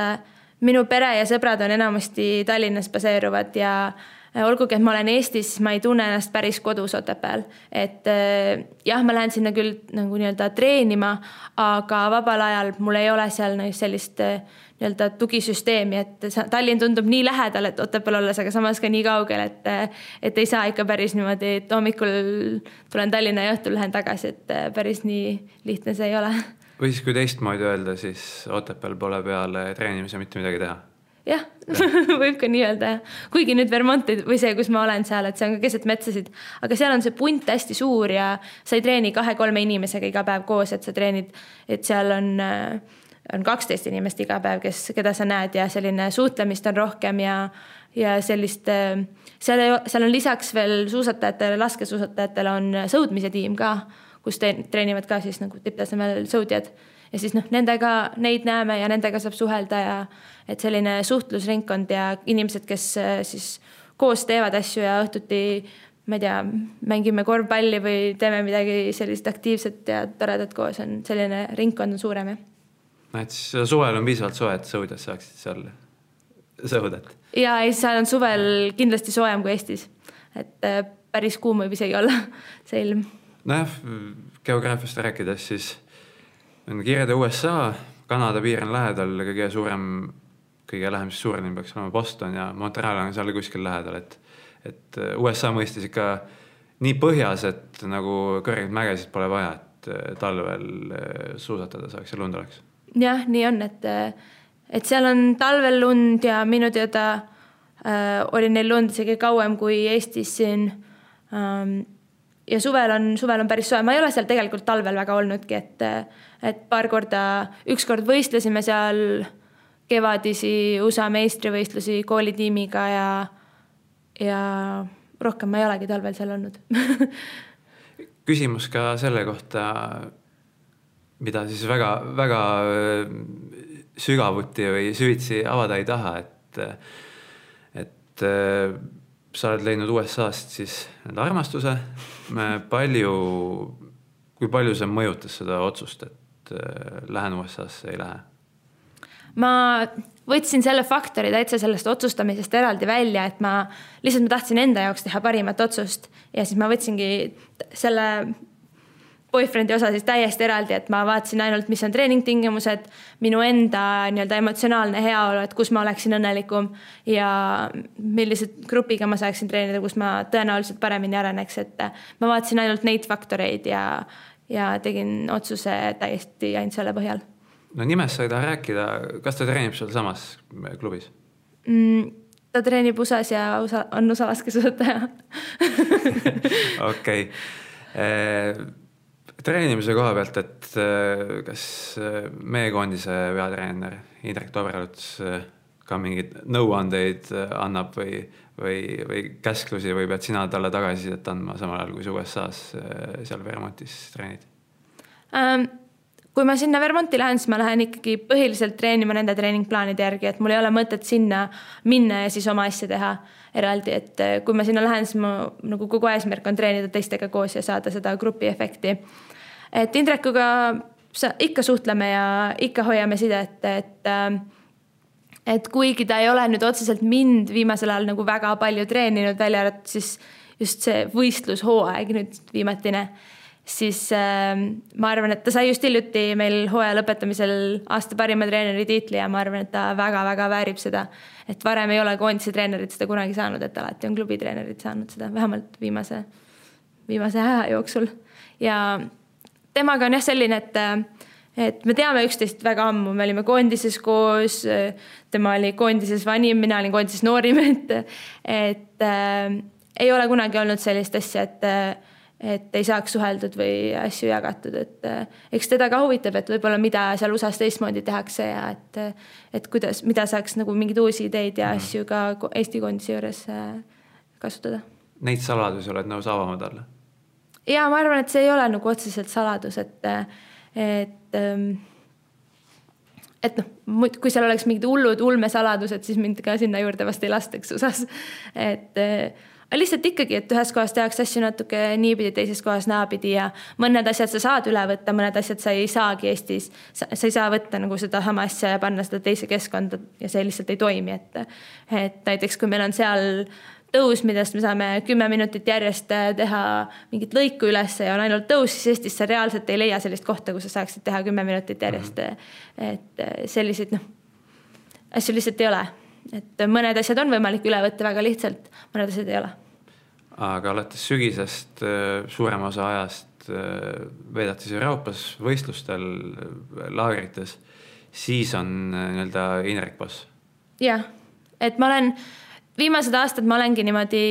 minu 0.66 0.84
pere 0.90 1.14
ja 1.20 1.26
sõbrad 1.30 1.62
on 1.62 1.76
enamasti 1.78 2.42
Tallinnas 2.46 2.90
baseeruvad 2.90 3.56
ja 3.56 3.74
Äh, 3.92 4.17
olgugi, 4.34 4.76
et 4.76 4.82
ma 4.84 4.92
olen 4.92 5.08
Eestis, 5.12 5.54
ma 5.64 5.72
ei 5.76 5.80
tunne 5.80 6.04
ennast 6.10 6.32
päris 6.32 6.60
kodus 6.60 6.94
Otepääl, 6.98 7.44
et 7.72 8.06
äh, 8.10 8.64
jah, 8.86 9.02
ma 9.04 9.14
lähen 9.16 9.32
sinna 9.34 9.52
küll 9.56 9.78
nagu 9.96 10.20
nii-öelda 10.20 10.50
treenima, 10.56 11.16
aga 11.56 12.02
vabal 12.18 12.44
ajal 12.48 12.72
mul 12.78 12.98
ei 13.00 13.10
ole 13.10 13.28
seal 13.34 13.58
sellist 13.76 14.20
äh, 14.24 14.42
nii-öelda 14.78 15.10
tugisüsteemi, 15.18 16.02
et 16.02 16.28
Tallinn 16.50 16.80
tundub 16.80 17.08
nii 17.08 17.24
lähedal, 17.26 17.70
et 17.70 17.80
Otepääl 17.80 18.20
olles, 18.20 18.38
aga 18.38 18.52
samas 18.54 18.82
ka 18.82 18.90
nii 18.92 19.04
kaugel, 19.06 19.46
et 19.48 19.72
et 20.22 20.38
ei 20.38 20.46
saa 20.46 20.66
ikka 20.70 20.86
päris 20.88 21.16
niimoodi, 21.18 21.54
et 21.62 21.72
hommikul 21.72 22.60
tulen 22.92 23.10
Tallinna 23.10 23.48
ja 23.48 23.56
õhtul 23.56 23.74
lähen 23.78 23.94
tagasi, 23.94 24.34
et 24.34 24.54
päris 24.74 25.04
nii 25.08 25.38
lihtne 25.68 25.96
see 25.98 26.12
ei 26.12 26.18
ole. 26.18 26.34
või 26.78 26.92
siis, 26.92 27.02
kui 27.02 27.16
teistmoodi 27.16 27.66
öelda, 27.66 27.96
siis 27.96 28.22
Otepääl 28.50 28.94
pole 28.96 29.22
peale 29.22 29.72
treenimise 29.74 30.20
mitte 30.20 30.38
midagi 30.38 30.62
teha 30.62 30.78
jah 31.28 31.44
võib 32.22 32.38
ka 32.40 32.48
nii 32.48 32.62
öelda 32.64 32.92
jah. 32.94 33.16
kuigi 33.32 33.56
nüüd 33.58 33.70
Vermont 33.72 34.08
või 34.26 34.38
see, 34.40 34.54
kus 34.58 34.70
ma 34.72 34.82
olen 34.86 35.04
seal, 35.08 35.28
et 35.28 35.40
see 35.40 35.48
on 35.48 35.58
ka 35.58 35.64
keset 35.66 35.88
metsasid, 35.88 36.30
aga 36.64 36.78
seal 36.78 36.94
on 36.94 37.04
see 37.04 37.16
punt 37.16 37.48
hästi 37.48 37.76
suur 37.76 38.12
ja 38.12 38.30
sa 38.64 38.78
ei 38.78 38.84
treeni 38.84 39.12
kahe-kolme 39.16 39.62
inimesega 39.66 40.08
iga 40.08 40.24
päev 40.26 40.48
koos, 40.48 40.72
et 40.72 40.86
sa 40.86 40.96
treenid, 40.96 41.34
et 41.68 41.84
seal 41.84 42.16
on 42.16 42.32
äh, 42.40 42.98
on 43.32 43.44
kaksteist 43.44 43.86
inimest 43.90 44.20
iga 44.24 44.38
päev, 44.44 44.62
kes, 44.62 44.88
keda 44.96 45.12
sa 45.16 45.26
näed 45.28 45.56
ja 45.58 45.68
selline 45.72 46.08
suhtlemist 46.14 46.66
on 46.70 46.76
rohkem 46.78 47.20
ja, 47.20 47.36
ja 47.96 48.16
sellist, 48.24 48.68
seal, 48.68 49.64
seal 49.86 50.06
on 50.06 50.12
lisaks 50.12 50.54
veel 50.56 50.86
suusatajatele, 50.90 51.58
laskesuusatajatele 51.60 52.54
on 52.60 52.70
sõudmise 52.90 53.32
tiim 53.34 53.56
ka, 53.58 53.74
kus 54.24 54.40
te, 54.40 54.54
treenivad 54.72 55.08
ka 55.08 55.20
siis 55.24 55.42
nagu 55.42 55.60
tipptasemel 55.64 56.24
sõudjad. 56.30 56.72
Ja 57.12 57.18
siis 57.18 57.34
noh, 57.34 57.44
nendega, 57.50 58.12
neid 58.16 58.46
näeme 58.48 58.78
ja 58.80 58.88
nendega 58.88 59.20
saab 59.22 59.36
suhelda 59.36 59.80
ja 59.80 59.98
et 60.48 60.60
selline 60.60 61.02
suhtlusringkond 61.04 61.90
ja 61.92 62.16
inimesed, 62.26 62.64
kes 62.68 62.86
siis 63.28 63.48
koos 63.98 64.24
teevad 64.28 64.54
asju 64.54 64.82
ja 64.84 65.00
õhtuti 65.02 65.42
ma 66.08 66.16
ei 66.16 66.22
tea, 66.22 66.36
mängime 66.88 67.24
korvpalli 67.24 67.80
või 67.84 67.98
teeme 68.18 68.40
midagi 68.46 68.94
sellist 68.96 69.26
aktiivset 69.28 69.90
ja 69.92 70.04
toredat 70.08 70.54
koos, 70.56 70.80
on 70.80 71.02
selline 71.06 71.44
ringkond 71.58 71.98
on 71.98 72.00
suurem 72.00 72.32
jah. 72.32 72.38
no 73.12 73.20
et 73.20 73.34
siis 73.34 73.68
suvel 73.68 74.00
on 74.00 74.08
piisavalt 74.08 74.38
soe, 74.38 74.54
et 74.56 74.68
sõudjad 74.68 75.02
saaksid 75.02 75.42
seal 75.42 75.66
sõudet. 76.64 77.12
ja 77.36 77.58
ei, 77.64 77.74
seal 77.76 78.00
on 78.00 78.08
suvel 78.08 78.72
kindlasti 78.78 79.12
soojem 79.12 79.44
kui 79.44 79.52
Eestis, 79.52 79.84
et 80.36 80.64
äh, 80.64 80.80
päris 81.12 81.36
kuum 81.42 81.60
võib 81.64 81.76
isegi 81.76 81.96
olla 81.98 82.14
see 82.68 82.80
ilm. 82.86 83.04
nojah, 83.44 83.76
geograafiast 84.48 85.04
rääkides, 85.04 85.50
siis 85.52 85.74
on 86.70 86.84
kirjade 86.84 87.14
USA, 87.14 87.72
Kanada 88.08 88.40
piir 88.44 88.62
on 88.64 88.72
lähedal, 88.72 89.12
kõige 89.28 89.50
suurem, 89.52 89.84
kõige 90.68 90.92
lähem 90.92 91.10
siis 91.12 91.22
suurem 91.26 91.54
peaks 91.56 91.74
olema 91.76 91.92
Boston 91.92 92.36
ja 92.36 92.48
Montreal 92.56 93.02
on 93.02 93.14
seal 93.16 93.32
kuskil 93.36 93.64
lähedal, 93.64 94.00
et 94.02 94.18
et 94.66 94.98
äh, 94.98 95.14
USA 95.16 95.52
mõistis 95.54 95.86
ikka 95.86 96.08
nii 96.84 96.96
põhjas, 97.00 97.44
et 97.48 97.82
nagu 97.88 98.40
kõrgeid 98.46 98.72
mägesid 98.74 99.12
pole 99.14 99.28
vaja, 99.30 99.52
et 99.54 99.90
äh, 99.92 100.14
talvel 100.20 100.66
äh, 100.92 101.36
suusatada 101.40 101.90
saaks 101.92 102.12
ja 102.12 102.18
lund 102.20 102.38
oleks. 102.38 102.62
jah, 102.98 103.24
nii 103.28 103.44
on, 103.48 103.62
et, 103.62 103.86
et 104.70 104.88
seal 104.88 105.06
on 105.08 105.22
talvel 105.40 105.80
lund 105.80 106.24
ja 106.26 106.42
minu 106.48 106.72
teada 106.74 107.06
äh, 107.84 108.24
oli 108.32 108.50
neil 108.52 108.68
lund 108.68 108.94
isegi 108.94 109.16
kauem 109.20 109.56
kui 109.60 109.86
Eestis 109.86 110.36
siin 110.40 110.70
ähm,. 111.32 111.80
Ja 112.50 112.60
suvel 112.60 112.92
on, 112.94 113.10
suvel 113.20 113.42
on 113.44 113.50
päris 113.50 113.70
soe, 113.70 113.82
ma 113.86 113.94
ei 113.94 114.02
ole 114.02 114.12
seal 114.14 114.28
tegelikult 114.28 114.66
talvel 114.68 114.96
väga 114.98 115.16
olnudki, 115.18 115.58
et, 115.58 115.84
et 116.42 116.62
paar 116.70 116.88
korda, 116.92 117.22
ükskord 117.74 118.06
võistlesime 118.08 118.62
seal 118.64 119.02
kevadisi 119.88 120.52
USA 120.84 121.08
meistrivõistlusi 121.12 122.02
koolitiimiga 122.08 122.86
ja 122.92 123.10
ja 124.18 124.40
rohkem 125.22 125.52
ma 125.52 125.60
ei 125.60 125.68
olegi 125.68 125.86
talvel 125.90 126.16
seal 126.16 126.32
olnud 126.34 126.56
küsimus 128.28 128.68
ka 128.72 128.92
selle 129.00 129.24
kohta, 129.28 129.62
mida 131.24 131.44
siis 131.48 131.64
väga-väga 131.68 132.42
äh, 132.68 133.14
sügavuti 133.98 134.68
või 134.74 134.92
süvitsi 134.96 135.40
avada 135.48 135.78
ei 135.80 135.86
taha, 135.88 136.12
et, 136.20 136.60
et 137.84 138.26
äh, 138.26 138.76
sa 139.34 139.54
oled 139.54 139.64
leidnud 139.66 139.92
USA-st 139.96 140.56
siis 140.60 140.78
nii-öelda 141.06 141.24
armastuse. 141.24 141.74
Palju, 142.70 143.12
kui 144.38 144.50
palju 144.52 144.74
see 144.78 144.88
mõjutas 144.90 145.38
seda 145.40 145.60
otsust, 145.64 146.04
et 146.08 146.52
äh, 146.54 147.00
lähen 147.08 147.38
USA-sse, 147.40 147.92
ei 147.92 148.00
lähe? 148.00 148.20
ma 149.38 149.50
võtsin 150.26 150.64
selle 150.64 150.82
faktori 150.82 151.30
täitsa 151.30 151.60
sellest 151.62 151.86
otsustamisest 151.86 152.54
eraldi 152.58 152.88
välja, 152.88 153.28
et 153.28 153.40
ma 153.44 153.68
lihtsalt 154.02 154.24
ma 154.24 154.32
tahtsin 154.34 154.58
enda 154.58 154.88
jaoks 154.88 155.06
teha 155.06 155.20
parimat 155.22 155.60
otsust 155.62 156.08
ja 156.34 156.44
siis 156.44 156.58
ma 156.58 156.66
võtsingi 156.70 157.10
selle 157.70 158.08
boyfriend'i 159.32 159.74
osa 159.74 159.90
siis 159.92 160.06
täiesti 160.08 160.44
eraldi, 160.46 160.74
et 160.78 160.88
ma 160.92 161.02
vaatasin 161.06 161.42
ainult, 161.44 161.68
mis 161.68 161.82
on 161.84 161.92
treeningtingimused, 161.92 162.86
minu 163.24 163.42
enda 163.44 163.82
nii-öelda 164.14 164.38
emotsionaalne 164.40 165.02
heaolu, 165.04 165.42
et 165.44 165.54
kus 165.56 165.70
ma 165.74 165.82
oleksin 165.84 166.16
õnnelikum 166.16 166.70
ja 167.12 167.30
millise 167.98 168.48
grupiga 168.68 169.08
ma 169.10 169.18
saaksin 169.20 169.50
treenida, 169.50 169.82
kus 169.84 169.98
ma 170.00 170.22
tõenäoliselt 170.32 170.80
paremini 170.80 171.18
areneks, 171.20 171.58
et 171.60 171.84
ma 172.20 172.32
vaatasin 172.32 172.62
ainult 172.64 172.86
neid 172.88 173.08
faktoreid 173.10 173.68
ja, 173.68 173.82
ja 174.48 174.70
tegin 174.84 175.28
otsuse 175.34 175.76
täiesti 176.00 176.54
ainult 176.56 176.78
selle 176.78 176.96
põhjal. 176.96 177.20
No 177.76 177.84
nimest 177.84 178.16
sa 178.16 178.24
ei 178.24 178.32
taha 178.32 178.54
rääkida, 178.54 178.88
kas 179.22 179.36
ta 179.36 179.44
treenib 179.48 179.76
sealsamas 179.76 180.30
klubis? 180.80 181.10
Mm,? 181.68 182.08
ta 182.52 182.62
treenib 182.64 182.98
USA-s 182.98 183.32
ja 183.32 183.60
USA, 183.60 183.84
on 183.92 184.10
USA 184.10 184.26
laskesuusataja 184.30 185.08
okei. 186.90 187.28
Eh, 187.94 188.56
treenimise 189.44 189.94
koha 189.96 190.12
pealt, 190.16 190.40
et 190.42 190.68
eh, 190.82 191.32
kas 191.46 191.62
eh, 192.02 192.26
meie 192.42 192.72
koondise 192.74 193.14
peatreener 193.36 193.98
Indrek 194.28 194.52
Tobreluts 194.54 195.08
ka 195.88 195.96
mingeid 195.96 196.34
nõuandeid 196.52 197.30
annab 197.56 197.94
või, 197.96 198.20
või, 198.60 198.80
või 199.08 199.22
käsklusi 199.40 199.94
või 199.96 200.08
pead 200.10 200.26
sina 200.26 200.42
talle 200.52 200.68
tagasisidet 200.74 201.30
andma 201.32 201.56
samal 201.56 201.80
ajal, 201.80 201.94
kui 201.96 202.04
sa 202.04 202.16
USA-s 202.16 202.64
seal 203.30 203.44
Vermontis 203.46 204.00
treenid 204.12 204.48
um,? 205.32 205.68
kui 206.38 206.46
ma 206.46 206.54
sinna 206.54 206.78
Vermonti 206.78 207.18
lähen, 207.18 207.40
siis 207.40 207.50
ma 207.50 207.56
lähen 207.58 207.80
ikkagi 207.82 208.12
põhiliselt 208.28 208.76
treenima 208.78 209.16
nende 209.16 209.34
treeningplaanide 209.34 210.04
järgi, 210.04 210.28
et 210.30 210.36
mul 210.38 210.52
ei 210.54 210.60
ole 210.60 210.70
mõtet 210.70 211.02
sinna 211.02 211.48
minna 211.90 212.20
ja 212.22 212.28
siis 212.30 212.46
oma 212.46 212.68
asja 212.70 212.86
teha 212.92 213.08
eraldi, 213.58 213.96
et 213.96 214.22
kui 214.46 214.54
ma 214.54 214.62
sinna 214.66 214.84
lähen, 214.84 215.08
siis 215.08 215.18
mu 215.18 215.32
nagu 215.66 215.88
kogu 215.90 216.06
eesmärk 216.12 216.46
on 216.46 216.58
treenida 216.60 216.92
teistega 216.94 217.26
koos 217.32 217.56
ja 217.58 217.64
saada 217.66 217.90
seda 217.90 218.14
grupi 218.20 218.46
efekti. 218.46 218.94
Et 219.72 219.96
Indrekuga 219.96 220.48
ikka 221.38 221.62
suhtleme 221.62 222.10
ja 222.10 222.26
ikka 222.62 222.84
hoiame 222.86 223.16
sidet, 223.16 223.58
et 223.64 224.06
eh, 224.06 224.38
et 225.48 225.68
kuigi 225.72 226.04
ta 226.04 226.18
ei 226.20 226.28
ole 226.28 226.44
nüüd 226.52 226.64
otseselt 226.66 227.00
mind 227.02 227.48
viimasel 227.54 227.90
ajal 227.90 228.10
nagu 228.10 228.26
väga 228.26 228.52
palju 228.60 228.84
treeninud, 228.86 229.38
välja 229.38 229.64
arvatud 229.64 229.88
siis 229.88 230.18
just 230.60 230.84
see 230.84 231.06
võistlushooaeg 231.14 232.12
nüüd 232.12 232.40
viimatine 232.52 233.08
siis 233.68 234.00
äh, 234.12 234.56
ma 234.96 235.10
arvan, 235.12 235.32
et 235.34 235.42
ta 235.44 235.52
sai 235.52 235.68
just 235.68 235.84
hiljuti 235.84 236.32
meil 236.38 236.66
hooaja 236.72 236.96
lõpetamisel 236.98 237.52
aasta 237.92 238.16
parima 238.18 238.48
treeneri 238.48 238.86
tiitli 238.88 239.20
ja 239.20 239.28
ma 239.30 239.42
arvan, 239.42 239.66
et 239.66 239.72
ta 239.74 239.90
väga-väga 239.98 240.48
väärib 240.52 240.80
seda. 240.80 241.06
et 241.48 241.64
varem 241.64 241.90
ei 241.90 242.00
ole 242.00 242.16
koondise 242.20 242.52
treenerid 242.52 242.92
seda 242.92 243.06
kunagi 243.08 243.36
saanud, 243.36 243.62
et 243.64 243.78
alati 243.80 244.08
on 244.08 244.16
klubi 244.16 244.38
treenerid 244.40 244.80
saanud 244.84 245.12
seda, 245.12 245.30
vähemalt 245.34 245.76
viimase, 245.80 246.22
viimase 247.08 247.40
aja 247.40 247.68
jooksul. 247.74 248.08
ja 248.60 248.78
temaga 249.78 250.10
on 250.10 250.18
jah 250.18 250.26
selline, 250.26 250.58
et, 250.58 250.82
et 251.68 251.88
me 251.88 251.96
teame 251.98 252.26
üksteist 252.26 252.62
väga 252.66 252.90
ammu, 252.92 253.14
me 253.16 253.26
olime 253.28 253.46
koondises 253.46 253.98
koos, 254.02 254.60
tema 255.32 255.56
oli 255.58 255.72
koondises 255.78 256.26
vanim, 256.28 256.60
mina 256.62 256.82
olin 256.82 256.94
koondises 256.94 257.24
noorim, 257.26 257.62
et, 257.70 257.96
et 258.44 259.08
äh, 259.08 259.58
ei 259.98 260.12
ole 260.12 260.28
kunagi 260.30 260.60
olnud 260.60 260.82
sellist 260.82 261.18
asja, 261.18 261.48
et 261.48 261.68
et 262.38 262.76
ei 262.78 262.84
saaks 262.86 263.16
suheldud 263.16 263.56
või 263.58 263.94
asju 263.98 264.28
jagatud, 264.30 264.74
et 264.78 265.06
eh, 265.08 265.40
eks 265.58 265.72
teda 265.72 265.88
ka 265.90 265.98
huvitab, 266.04 266.38
et 266.38 266.52
võib-olla 266.52 266.78
mida 266.78 267.08
seal 267.18 267.34
USA-s 267.34 267.58
teistmoodi 267.58 268.04
tehakse 268.06 268.46
ja 268.46 268.68
et, 268.76 269.00
et 269.58 269.66
kuidas, 269.66 270.04
mida 270.06 270.26
saaks 270.30 270.54
nagu 270.60 270.74
mingeid 270.78 271.00
uusi 271.02 271.26
ideid 271.26 271.58
ja 271.58 271.72
mm. 271.72 271.82
asju 271.82 272.06
ka 272.06 272.50
Eesti 272.52 272.82
koondise 272.84 273.16
juures 273.16 273.42
kasutada. 274.38 274.84
Neid 275.26 275.42
saladusi 275.42 275.90
oled 275.90 276.06
nõus 276.10 276.30
avama 276.30 276.54
talle? 276.60 276.86
Ja 277.68 277.88
ma 277.92 278.00
arvan, 278.00 278.24
et 278.24 278.32
see 278.32 278.46
ei 278.46 278.50
ole 278.52 278.64
nagu 278.72 278.90
otseselt 278.90 279.30
saladus, 279.32 279.78
et, 279.78 280.10
et 280.74 281.38
ehm, 281.38 281.70
et 283.44 283.60
noh, 283.60 284.08
kui 284.18 284.32
seal 284.34 284.46
oleks 284.48 284.66
mingid 284.66 284.86
hullud 284.88 285.20
ulmesaladused, 285.22 286.02
siis 286.06 286.18
mind 286.18 286.42
ka 286.44 286.56
sinna 286.58 286.80
juurde 286.82 287.06
vast 287.06 287.22
ei 287.22 287.30
lastaks 287.30 287.76
USA-s. 287.76 288.08
et 288.54 288.98
aga 289.68 289.78
lihtsalt 289.78 290.06
ikkagi, 290.08 290.38
et 290.40 290.52
ühes 290.52 290.70
kohas 290.72 290.94
tehakse 290.96 291.22
asju 291.22 291.42
natuke 291.44 291.80
niipidi, 292.00 292.32
teises 292.34 292.62
kohas 292.64 292.88
naapidi 292.88 293.34
ja 293.34 293.50
mõned 293.80 294.06
asjad 294.08 294.32
sa 294.32 294.40
saad 294.42 294.68
üle 294.70 294.84
võtta, 294.88 295.12
mõned 295.16 295.36
asjad 295.36 295.60
sa 295.60 295.74
ei 295.76 295.86
saagi 295.90 296.30
Eestis. 296.32 296.70
sa 296.96 297.08
ei 297.12 297.34
saa 297.34 297.50
võtta 297.52 297.80
nagu 297.82 297.98
sedasama 298.00 298.46
asja 298.48 298.74
ja 298.74 298.82
panna 298.82 299.04
seda 299.04 299.20
teise 299.24 299.46
keskkonda 299.50 300.00
ja 300.22 300.32
see 300.32 300.46
lihtsalt 300.48 300.72
ei 300.72 300.80
toimi, 300.80 301.18
et. 301.18 301.42
et 301.92 302.24
näiteks 302.24 302.56
kui 302.56 302.70
meil 302.70 302.86
on 302.88 302.96
seal 302.96 303.44
tõus, 303.92 304.24
millest 304.24 304.54
me 304.54 304.60
saame 304.60 304.88
kümme 305.06 305.28
minutit 305.32 305.68
järjest 305.68 306.10
teha 306.36 306.62
mingit 307.12 307.32
lõiku 307.34 307.70
üles 307.70 308.00
ja 308.04 308.14
on 308.14 308.24
ainult 308.26 308.48
tõus, 308.50 308.74
siis 308.74 308.94
Eestis 308.94 309.16
sa 309.16 309.26
reaalselt 309.26 309.70
ei 309.70 309.78
leia 309.80 310.00
sellist 310.00 310.26
kohta, 310.26 310.52
kus 310.52 310.68
sa 310.68 310.80
saaksid 310.80 311.06
teha 311.06 311.22
kümme 311.24 311.44
minutit 311.44 311.82
järjest 311.82 312.18
mm. 312.18 312.36
-hmm. 312.76 312.92
et 312.92 313.48
selliseid 313.50 313.96
noh, 313.96 314.04
asju 315.16 315.34
lihtsalt 315.34 315.60
ei 315.60 315.70
ole 315.70 315.86
et 316.34 316.64
mõned 316.68 316.98
asjad 317.00 317.20
on 317.22 317.32
võimalik 317.32 317.66
üle 317.68 317.80
võtta 317.84 318.06
väga 318.06 318.24
lihtsalt, 318.24 318.68
mõned 318.94 319.12
asjad 319.12 319.30
ei 319.30 319.38
ole. 319.40 319.50
aga 320.48 320.70
alates 320.70 321.06
sügisest 321.10 321.82
äh, 321.82 322.26
suurema 322.30 322.68
osa 322.68 322.88
ajast 322.92 323.48
äh, 323.50 324.04
veedad 324.34 324.60
siis 324.62 324.76
Euroopas 324.76 325.24
võistlustel, 325.42 326.04
äh, 326.04 326.90
laagrites, 326.94 327.56
siis 328.12 328.54
on 328.58 328.90
nii-öelda 328.92 329.48
Indrek 329.68 329.96
Boss? 329.98 330.26
jah, 330.82 331.06
et 331.60 331.78
ma 331.78 331.90
olen, 331.90 332.12
viimased 332.78 333.14
aastad 333.14 333.46
ma 333.46 333.58
olengi 333.58 333.84
niimoodi 333.86 334.24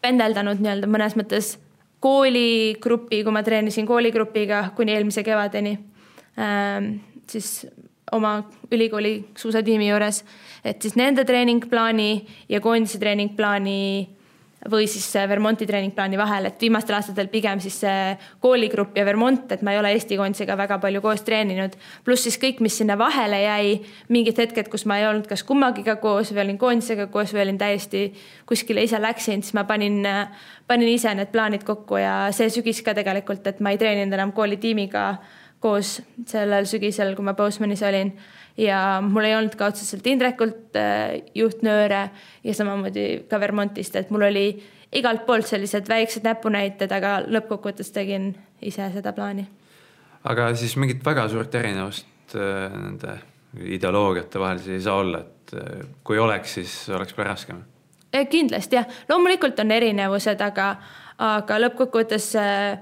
pendeldanud 0.00 0.62
nii-öelda 0.62 0.88
mõnes 0.90 1.16
mõttes 1.18 1.54
kooligrupi, 2.00 3.20
kui 3.24 3.34
ma 3.34 3.42
treenisin 3.44 3.88
kooligrupiga 3.88 4.70
kuni 4.76 4.94
eelmise 4.96 5.24
kevadeni 5.24 5.74
ähm, 6.40 6.94
siis 7.28 7.66
oma 8.12 8.40
ülikooli 8.72 9.12
suusatiimi 9.38 9.90
juures, 9.90 10.24
et 10.64 10.82
siis 10.82 10.96
nende 10.98 11.24
treeningplaani 11.24 12.26
ja 12.48 12.60
koondise 12.60 12.98
treeningplaani 12.98 14.08
või 14.68 14.84
siis 14.90 15.06
Vermonti 15.28 15.64
treeningplaani 15.66 16.18
vahel, 16.20 16.50
et 16.50 16.60
viimastel 16.60 16.98
aastatel 16.98 17.30
pigem 17.32 17.60
siis 17.64 17.78
see 17.80 18.16
kooligrupp 18.44 18.96
ja 18.98 19.06
Vermont, 19.08 19.52
et 19.52 19.62
ma 19.64 19.72
ei 19.72 19.80
ole 19.80 19.92
Eesti 19.94 20.18
koondisega 20.20 20.56
väga 20.58 20.78
palju 20.82 21.00
koos 21.00 21.22
treeninud. 21.24 21.76
pluss 22.04 22.26
siis 22.28 22.36
kõik, 22.38 22.60
mis 22.60 22.76
sinna 22.76 22.98
vahele 22.98 23.40
jäi, 23.40 23.80
mingid 24.08 24.38
hetked, 24.38 24.68
kus 24.68 24.84
ma 24.84 24.98
ei 25.00 25.06
olnud 25.08 25.26
kas 25.30 25.42
kummagiga 25.48 25.96
koos 25.96 26.34
või 26.34 26.44
olin 26.44 26.58
koondisega 26.58 27.06
koos 27.06 27.32
või 27.32 27.46
olin 27.46 27.58
täiesti 27.58 28.12
kuskile 28.46 28.82
ise 28.84 29.00
läksin, 29.00 29.42
siis 29.42 29.54
ma 29.56 29.64
panin, 29.64 30.04
panin 30.66 30.88
ise 30.88 31.14
need 31.14 31.32
plaanid 31.32 31.64
kokku 31.64 31.96
ja 31.96 32.28
see 32.36 32.50
sügis 32.52 32.82
ka 32.84 32.94
tegelikult, 32.94 33.46
et 33.46 33.60
ma 33.60 33.72
ei 33.72 33.80
treeninud 33.80 34.12
enam 34.12 34.32
koolitiimiga 34.32 35.14
koos 35.60 36.00
sellel 36.26 36.68
sügisel, 36.68 37.14
kui 37.16 37.24
ma 37.24 37.34
Postmanis 37.36 37.82
olin 37.84 38.12
ja 38.58 39.00
mul 39.04 39.28
ei 39.28 39.36
olnud 39.36 39.54
ka 39.58 39.70
otseselt 39.70 40.06
Indrekult 40.06 40.76
äh, 40.78 41.20
juhtnööre 41.34 42.02
ja 42.44 42.54
samamoodi 42.54 43.24
ka 43.30 43.40
Vermontist, 43.40 43.96
et 43.96 44.10
mul 44.10 44.26
oli 44.30 44.46
igalt 44.96 45.26
poolt 45.26 45.46
sellised 45.46 45.88
väiksed 45.88 46.26
näpunäited, 46.26 46.92
aga 46.92 47.20
lõppkokkuvõttes 47.26 47.92
tegin 47.94 48.32
ise 48.62 48.90
seda 48.94 49.12
plaani. 49.16 49.46
aga 50.24 50.54
siis 50.54 50.76
mingit 50.76 51.04
väga 51.04 51.28
suurt 51.28 51.54
erinevust 51.54 52.34
äh, 52.36 52.70
nende 52.74 53.18
ideoloogiate 53.58 54.40
vahel 54.40 54.58
siis 54.58 54.78
ei 54.78 54.86
saa 54.86 55.00
olla, 55.02 55.20
et 55.20 55.54
äh, 55.54 55.84
kui 56.04 56.18
oleks, 56.18 56.54
siis 56.54 56.88
oleks 56.88 57.14
palju 57.14 57.28
raskem? 57.28 57.62
kindlasti 58.30 58.76
jah, 58.76 58.88
loomulikult 59.08 59.58
on 59.62 59.70
erinevused, 59.70 60.40
aga, 60.42 60.72
aga 61.22 61.58
lõppkokkuvõttes 61.60 62.32
äh, 62.38 62.80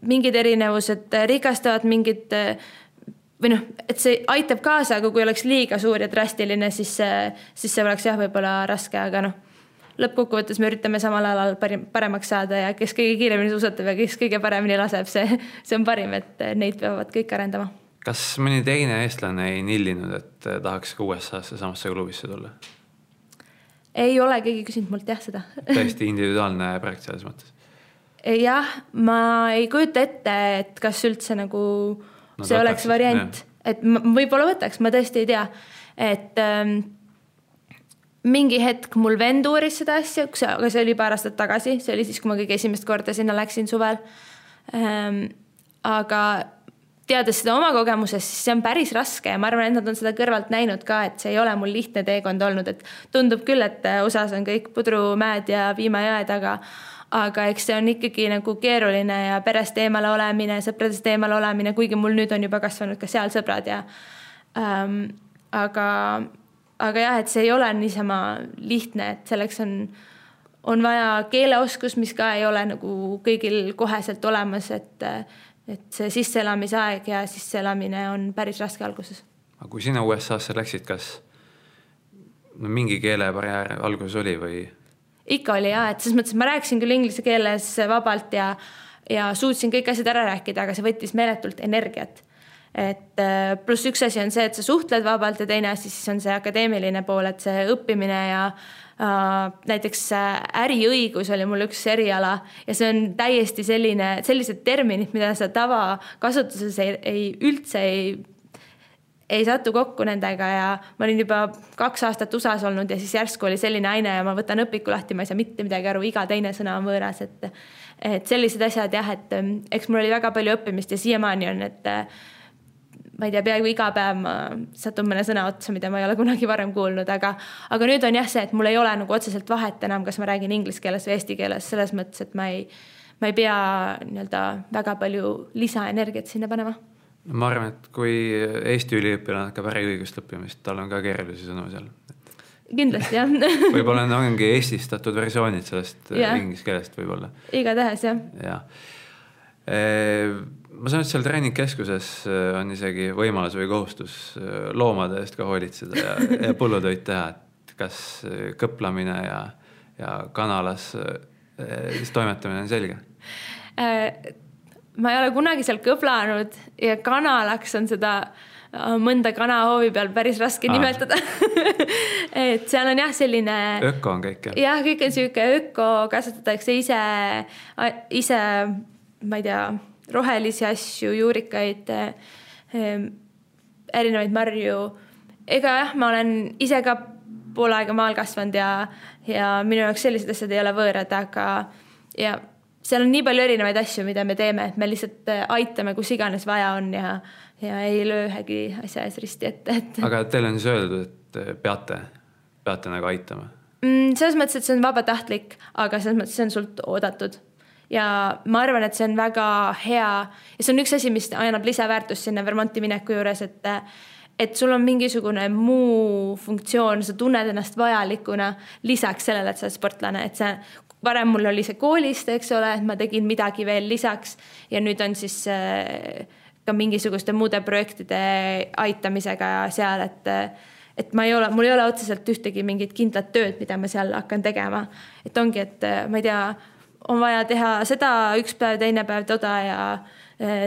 mingid 0.00 0.34
erinevused 0.34 1.14
rikastavad, 1.30 1.86
mingid 1.86 2.34
äh, 2.34 2.56
või 3.42 3.52
noh, 3.52 3.64
et 3.88 3.98
see 4.00 4.20
aitab 4.32 4.62
kaasa, 4.64 5.00
aga 5.00 5.10
kui 5.12 5.24
oleks 5.24 5.44
liiga 5.44 5.78
suur 5.80 6.00
ja 6.00 6.08
drastiline, 6.12 6.70
siis 6.74 6.94
see, 7.00 7.16
siis 7.54 7.74
see 7.74 7.84
oleks 7.84 8.06
jah, 8.08 8.18
võib-olla 8.20 8.58
raske, 8.68 8.98
aga 9.00 9.26
noh, 9.26 9.34
lõppkokkuvõttes 10.00 10.60
me 10.60 10.70
üritame 10.70 11.00
samal 11.02 11.24
alal 11.24 11.56
parim, 11.60 11.86
paremaks 11.92 12.30
saada 12.32 12.60
ja 12.66 12.70
kes 12.76 12.94
kõige 12.96 13.16
kiiremini 13.20 13.52
suusatab 13.52 13.90
ja 13.92 13.96
kes 13.98 14.16
kõige 14.20 14.40
paremini 14.44 14.78
laseb, 14.80 15.08
see, 15.10 15.40
see 15.64 15.78
on 15.78 15.84
parim, 15.88 16.14
et 16.16 16.40
neid 16.58 16.78
peavad 16.80 17.12
kõik 17.12 17.36
arendama. 17.36 17.68
kas 18.06 18.22
mõni 18.42 18.62
teine 18.64 19.02
eestlane 19.04 19.50
ei 19.54 19.62
nillinud, 19.66 20.16
et 20.16 20.48
tahaks 20.62 20.94
ka 20.96 21.04
USA-sse 21.04 21.60
samasse 21.60 21.92
klubisse 21.92 22.28
tulla? 22.30 22.54
ei 23.96 24.18
ole 24.20 24.40
keegi 24.44 24.64
küsinud 24.68 24.92
mult 24.92 25.08
jah 25.08 25.20
seda 25.20 25.44
täiesti 25.68 26.08
individuaalne 26.12 26.74
projekt 26.84 27.08
selles 27.08 27.24
mõttes? 27.28 27.52
jah, 28.26 28.76
ma 28.92 29.20
ei 29.54 29.68
kujuta 29.72 30.04
ette, 30.04 30.36
et 30.60 30.80
kas 30.82 31.04
üldse 31.08 31.36
nagu 31.38 31.62
no, 32.38 32.46
see 32.48 32.58
oleks 32.58 32.86
variant, 32.88 33.40
et 33.66 33.82
võib-olla 33.84 34.50
võtaks, 34.52 34.80
ma 34.84 34.92
tõesti 34.94 35.24
ei 35.24 35.30
tea, 35.32 35.46
et 35.96 36.42
ähm, 36.42 36.78
mingi 38.26 38.58
hetk 38.62 38.96
mul 38.98 39.18
vend 39.20 39.46
uuris 39.46 39.80
seda 39.82 40.00
asja, 40.02 40.26
aga 40.56 40.70
see 40.72 40.82
oli 40.82 40.96
paar 40.98 41.14
aastat 41.16 41.38
tagasi, 41.38 41.78
see 41.82 41.94
oli 41.94 42.06
siis, 42.08 42.20
kui 42.22 42.32
ma 42.32 42.38
kõige 42.38 42.58
esimest 42.58 42.86
korda 42.88 43.14
sinna 43.16 43.36
läksin 43.36 43.70
suvel. 43.70 44.00
Ähm,. 44.74 45.26
aga 45.86 46.20
teades 47.06 47.38
seda 47.38 47.54
oma 47.54 47.68
kogemusest, 47.74 48.26
siis 48.26 48.42
see 48.48 48.54
on 48.56 48.62
päris 48.64 48.90
raske 48.96 49.30
ja 49.30 49.38
ma 49.38 49.46
arvan, 49.50 49.70
et 49.70 49.78
nad 49.78 49.90
on 49.90 49.98
seda 49.98 50.10
kõrvalt 50.18 50.50
näinud 50.50 50.82
ka, 50.86 51.04
et 51.06 51.22
see 51.22 51.30
ei 51.34 51.38
ole 51.38 51.52
mul 51.58 51.70
lihtne 51.70 52.02
teekond 52.06 52.42
olnud, 52.42 52.66
et 52.72 52.82
tundub 53.14 53.44
küll, 53.46 53.62
et 53.62 53.86
USA-s 54.02 54.34
on 54.34 54.46
kõik 54.46 54.72
pudrumäed 54.74 55.52
ja 55.52 55.68
piimajõed, 55.78 56.32
aga 56.34 56.56
aga 57.10 57.46
eks 57.52 57.68
see 57.68 57.76
on 57.76 57.88
ikkagi 57.88 58.26
nagu 58.30 58.56
keeruline 58.62 59.18
ja 59.28 59.38
perest 59.44 59.78
eemale 59.78 60.10
olemine, 60.10 60.58
sõpradest 60.64 61.06
eemale 61.06 61.36
olemine, 61.38 61.72
kuigi 61.76 61.98
mul 61.98 62.16
nüüd 62.18 62.32
on 62.34 62.46
juba 62.48 62.60
kasvanud 62.64 62.98
ka 62.98 63.08
seal 63.10 63.30
sõbrad 63.34 63.68
ja 63.70 63.82
ähm, 64.58 64.98
aga, 65.54 65.86
aga 66.82 67.04
jah, 67.04 67.20
et 67.22 67.30
see 67.30 67.46
ei 67.46 67.52
ole 67.54 67.68
niisama 67.78 68.20
lihtne, 68.58 69.10
et 69.16 69.30
selleks 69.30 69.60
on, 69.62 69.76
on 70.66 70.82
vaja 70.82 71.10
keeleoskus, 71.30 71.96
mis 72.00 72.14
ka 72.16 72.32
ei 72.38 72.46
ole 72.46 72.64
nagu 72.72 73.20
kõigil 73.26 73.72
koheselt 73.78 74.24
olemas, 74.26 74.72
et, 74.74 75.06
et 75.70 75.86
see 75.94 76.10
sisseelamisaeg 76.18 77.06
ja 77.12 77.22
sisseelamine 77.30 78.08
on 78.10 78.32
päris 78.34 78.60
raske 78.62 78.84
alguses. 78.84 79.22
aga 79.60 79.70
kui 79.70 79.84
sina 79.84 80.02
USA-sse 80.02 80.56
läksid, 80.58 80.84
kas 80.88 81.20
no 82.58 82.68
mingi 82.68 82.98
keelebarjäär 83.00 83.78
alguses 83.86 84.18
oli 84.18 84.36
või? 84.40 84.66
Ikka 85.26 85.56
oli 85.58 85.72
ja, 85.72 85.88
et 85.90 86.02
selles 86.02 86.16
mõttes, 86.18 86.34
et 86.34 86.40
ma 86.40 86.50
rääkisin 86.52 86.82
küll 86.82 86.96
inglise 86.96 87.24
keeles 87.26 87.66
vabalt 87.90 88.34
ja, 88.36 88.52
ja 89.10 89.32
suutsin 89.38 89.72
kõik 89.74 89.90
asjad 89.92 90.12
ära 90.12 90.24
rääkida, 90.30 90.64
aga 90.64 90.76
see 90.76 90.86
võttis 90.86 91.16
meeletult 91.18 91.60
energiat. 91.64 92.22
et 92.76 93.20
äh, 93.22 93.56
pluss 93.64 93.86
üks 93.88 94.02
asi 94.04 94.20
on 94.20 94.30
see, 94.30 94.44
et 94.44 94.54
sa 94.54 94.62
suhtled 94.62 95.04
vabalt 95.04 95.40
ja 95.40 95.46
teine 95.48 95.70
asi 95.70 95.88
siis 95.88 96.08
on 96.12 96.20
see 96.20 96.34
akadeemiline 96.34 97.02
pool, 97.08 97.24
et 97.26 97.40
see 97.40 97.64
õppimine 97.72 98.20
ja 98.28 98.42
äh, 98.52 99.52
näiteks 99.66 100.06
äriõigus 100.66 101.32
oli 101.32 101.48
mul 101.48 101.66
üks 101.66 101.82
eriala 101.88 102.38
ja 102.66 102.76
see 102.76 102.92
on 102.92 103.02
täiesti 103.16 103.64
selline, 103.64 104.18
sellised 104.28 104.62
terminid, 104.64 105.14
mida 105.16 105.34
sa 105.34 105.48
tavakasutuses 105.48 106.78
ei, 106.84 106.96
ei 107.02 107.28
üldse 107.40 107.82
ei 107.82 108.16
ei 109.30 109.44
satu 109.44 109.72
kokku 109.74 110.04
nendega 110.06 110.48
ja 110.50 110.66
ma 110.98 111.06
olin 111.06 111.18
juba 111.24 111.40
kaks 111.78 112.04
aastat 112.06 112.34
USA-s 112.34 112.64
olnud 112.68 112.90
ja 112.90 112.98
siis 113.00 113.14
järsku 113.16 113.48
oli 113.48 113.58
selline 113.58 113.88
aine 113.90 114.14
ja 114.18 114.22
ma 114.26 114.36
võtan 114.38 114.62
õpiku 114.62 114.94
lahti, 114.94 115.16
ma 115.18 115.24
ei 115.24 115.30
saa 115.30 115.38
mitte 115.38 115.66
midagi 115.66 115.90
aru, 115.90 116.04
iga 116.06 116.26
teine 116.30 116.52
sõna 116.56 116.76
on 116.78 116.86
võõras, 116.86 117.24
et 117.26 117.50
et 117.96 118.28
sellised 118.28 118.62
asjad 118.62 118.92
jah, 118.92 119.10
et 119.16 119.34
eks 119.72 119.88
mul 119.88 120.02
oli 120.02 120.12
väga 120.12 120.30
palju 120.30 120.54
õppimist 120.58 120.94
ja 120.94 121.00
siiamaani 121.00 121.50
on, 121.50 121.62
et 121.66 121.90
ma 123.18 123.26
ei 123.26 123.32
tea, 123.34 123.42
peaaegu 123.42 123.70
iga 123.70 123.90
päev 123.96 124.18
ma 124.20 124.34
satun 124.76 125.08
mõne 125.10 125.24
sõna 125.26 125.46
otsa, 125.50 125.74
mida 125.74 125.90
ma 125.90 126.02
ei 126.02 126.06
ole 126.06 126.18
kunagi 126.18 126.46
varem 126.46 126.74
kuulnud, 126.76 127.08
aga 127.10 127.34
aga 127.74 127.88
nüüd 127.90 128.04
on 128.06 128.20
jah 128.20 128.28
see, 128.30 128.46
et 128.46 128.52
mul 128.54 128.70
ei 128.70 128.78
ole 128.78 128.92
nagu 129.02 129.16
otseselt 129.18 129.48
vahet 129.50 129.82
enam, 129.88 130.04
kas 130.06 130.20
ma 130.22 130.28
räägin 130.30 130.54
inglise 130.54 130.84
keeles 130.84 131.08
või 131.08 131.16
eesti 131.16 131.38
keeles, 131.40 131.70
selles 131.72 131.96
mõttes, 131.96 132.22
et 132.22 132.36
ma 132.38 132.50
ei, 132.52 132.66
ma 133.18 133.32
ei 133.32 133.38
pea 133.40 133.56
nii-öelda 134.04 134.42
väga 134.76 135.00
palju 135.00 135.32
lisaenergiat 135.58 136.30
sinna 136.30 136.52
panema 136.52 136.76
ma 137.32 137.48
arvan, 137.50 137.72
et 137.74 137.88
kui 137.94 138.12
Eesti 138.72 138.98
üliõpilane 139.00 139.50
hakkab 139.50 139.70
äriõigust 139.72 140.20
õppima, 140.22 140.46
siis 140.46 140.60
tal 140.64 140.82
on 140.82 140.90
ka 140.90 141.00
keerulisi 141.04 141.48
sõnu 141.48 141.66
seal. 141.72 141.88
kindlasti 142.66 143.18
jah 143.18 143.32
võib-olla 143.76 144.06
ongi 144.18 144.50
eestistatud 144.56 145.16
versioonid 145.16 145.66
sellest 145.66 146.12
yeah. 146.14 146.36
inglise 146.38 146.66
keelest 146.66 146.98
võib-olla. 146.98 147.30
igatahes 147.56 148.06
jah. 148.06 148.22
jah. 148.42 148.62
ma 149.66 150.90
saan 150.90 151.00
aru, 151.00 151.06
et 151.06 151.10
seal 151.10 151.26
treeningkeskuses 151.26 152.12
äh, 152.30 152.48
on 152.60 152.70
isegi 152.74 153.10
võimalus 153.16 153.58
või 153.58 153.68
kohustus 153.70 154.16
äh, 154.38 154.70
loomade 154.74 155.22
eest 155.22 155.38
ka 155.38 155.48
hoolitseda 155.48 156.00
ja, 156.00 156.16
ja 156.48 156.56
põllutöid 156.58 157.04
teha, 157.06 157.28
et 157.34 157.76
kas 157.78 158.00
äh, 158.28 158.48
kõplamine 158.60 159.18
ja, 159.26 159.40
ja 159.98 160.16
kanalas 160.36 160.92
siis 161.56 162.10
toimetamine 162.12 162.66
on 162.66 162.68
selge 162.68 162.98
ma 164.96 165.12
ei 165.12 165.18
ole 165.20 165.32
kunagi 165.34 165.64
seal 165.66 165.80
kõblanud 165.84 166.54
ja 166.80 166.96
kanalaks 167.04 167.74
on 167.78 167.88
seda 167.90 168.12
äh, 168.22 168.96
mõnda 169.02 169.32
kanahoovi 169.36 169.92
peal 169.94 170.10
päris 170.16 170.40
raske 170.42 170.70
Aa. 170.70 170.76
nimetada 170.76 171.18
et 172.46 172.68
seal 172.70 172.88
on 172.92 173.02
jah, 173.02 173.12
selline. 173.16 173.56
öko 173.92 174.16
on 174.16 174.24
kõik 174.24 174.50
jah? 174.50 174.58
jah, 174.62 174.84
kõik 174.86 175.04
on 175.06 175.16
sihuke 175.16 175.48
öko, 175.58 175.90
kasvatatakse 176.12 176.78
ise, 176.80 177.00
ise, 178.10 178.40
ma 179.24 179.40
ei 179.40 179.46
tea, 179.46 179.60
rohelisi 180.14 180.66
asju, 180.68 181.12
juurikaid 181.18 181.92
ähm,, 181.92 183.10
erinevaid 183.94 184.32
marju. 184.34 184.80
ega 185.46 185.78
jah, 185.82 185.94
ma 185.98 186.10
olen 186.14 186.32
ise 186.62 186.80
ka 186.86 186.98
pool 187.56 187.72
aega 187.72 187.94
maal 187.96 188.16
kasvanud 188.16 188.56
ja, 188.56 188.70
ja 189.28 189.56
minu 189.64 189.86
jaoks 189.86 190.04
sellised 190.04 190.30
asjad 190.32 190.52
ei 190.52 190.60
ole 190.60 190.72
võõrad, 190.76 191.12
aga 191.16 191.46
ja 192.18 192.36
seal 192.86 193.02
on 193.04 193.10
nii 193.12 193.24
palju 193.26 193.44
erinevaid 193.46 193.80
asju, 193.80 194.04
mida 194.06 194.24
me 194.26 194.36
teeme, 194.38 194.70
et 194.70 194.78
me 194.80 194.88
lihtsalt 194.90 195.32
äh, 195.32 195.42
aitame, 195.56 195.94
kus 195.96 196.12
iganes 196.14 196.46
vaja 196.48 196.72
on 196.78 196.92
ja, 196.94 197.16
ja 197.62 197.80
ei 197.86 198.04
löö 198.06 198.28
ühegi 198.28 198.60
asja 198.82 199.06
ees 199.06 199.18
risti 199.22 199.50
ette, 199.50 199.80
et. 199.80 200.00
aga 200.08 200.24
teile 200.30 200.52
on 200.52 200.60
siis 200.60 200.72
öeldud, 200.74 201.04
et 201.06 201.40
äh, 201.42 201.52
peate, 201.62 202.00
peate 202.66 202.92
nagu 202.92 203.10
aitama 203.10 203.48
mm,? 203.82 204.14
selles 204.18 204.38
mõttes, 204.38 204.60
et 204.60 204.68
see 204.68 204.76
on 204.78 204.86
vabatahtlik, 204.86 205.58
aga 205.82 206.00
selles 206.02 206.20
mõttes 206.20 206.38
see 206.38 206.48
on 206.48 206.54
sult 206.54 206.82
oodatud 206.86 207.38
ja 207.92 208.06
ma 208.46 208.64
arvan, 208.64 208.86
et 208.86 208.98
see 208.98 209.06
on 209.08 209.16
väga 209.18 209.46
hea 209.84 210.10
ja 210.26 210.60
see 210.60 210.74
on 210.74 210.82
üks 210.82 210.94
asi, 210.96 211.12
mis 211.14 211.30
annab 211.34 211.66
lisaväärtust 211.66 212.28
sinna 212.28 212.44
Vermonti 212.46 212.84
mineku 212.84 213.18
juures, 213.18 213.42
et 213.46 213.74
et 214.36 214.56
sul 214.56 214.68
on 214.74 214.82
mingisugune 214.84 215.46
muu 215.48 216.34
funktsioon, 216.36 217.00
sa 217.02 217.14
tunned 217.16 217.48
ennast 217.48 217.78
vajalikuna 217.80 218.50
lisaks 218.84 219.30
sellele, 219.30 219.54
et 219.54 219.60
sa 219.60 219.64
oled 219.64 219.76
sportlane, 219.78 220.26
et 220.28 220.36
see 220.36 220.50
varem 221.04 221.28
mul 221.28 221.50
oli 221.52 221.64
see 221.66 221.78
koolist, 221.80 222.28
eks 222.32 222.52
ole, 222.56 222.72
et 222.78 222.86
ma 222.86 222.96
tegin 222.98 223.26
midagi 223.28 223.66
veel 223.68 223.88
lisaks 223.88 224.36
ja 224.70 224.80
nüüd 224.82 225.00
on 225.04 225.14
siis 225.18 225.42
äh, 225.50 226.24
ka 226.66 226.74
mingisuguste 226.74 227.34
muude 227.36 227.60
projektide 227.66 228.18
aitamisega 228.76 229.68
seal, 229.74 230.06
et 230.08 230.32
et 230.96 231.10
ma 231.12 231.26
ei 231.28 231.34
ole, 231.36 231.50
mul 231.52 231.66
ei 231.68 231.74
ole 231.74 231.84
otseselt 231.90 232.28
ühtegi 232.32 232.62
mingit 232.64 232.94
kindlat 232.96 233.28
tööd, 233.28 233.58
mida 233.60 233.76
ma 233.76 233.88
seal 233.88 234.14
hakkan 234.16 234.42
tegema. 234.42 234.86
et 235.26 235.36
ongi, 235.38 235.60
et 235.60 235.84
äh, 235.84 236.06
ma 236.08 236.22
ei 236.22 236.24
tea, 236.24 236.40
on 237.08 237.20
vaja 237.20 237.44
teha 237.46 237.72
seda 237.84 238.10
üks 238.40 238.56
päev, 238.58 238.80
teine 238.80 239.04
päev 239.06 239.28
toda 239.28 239.52
ja 239.62 239.80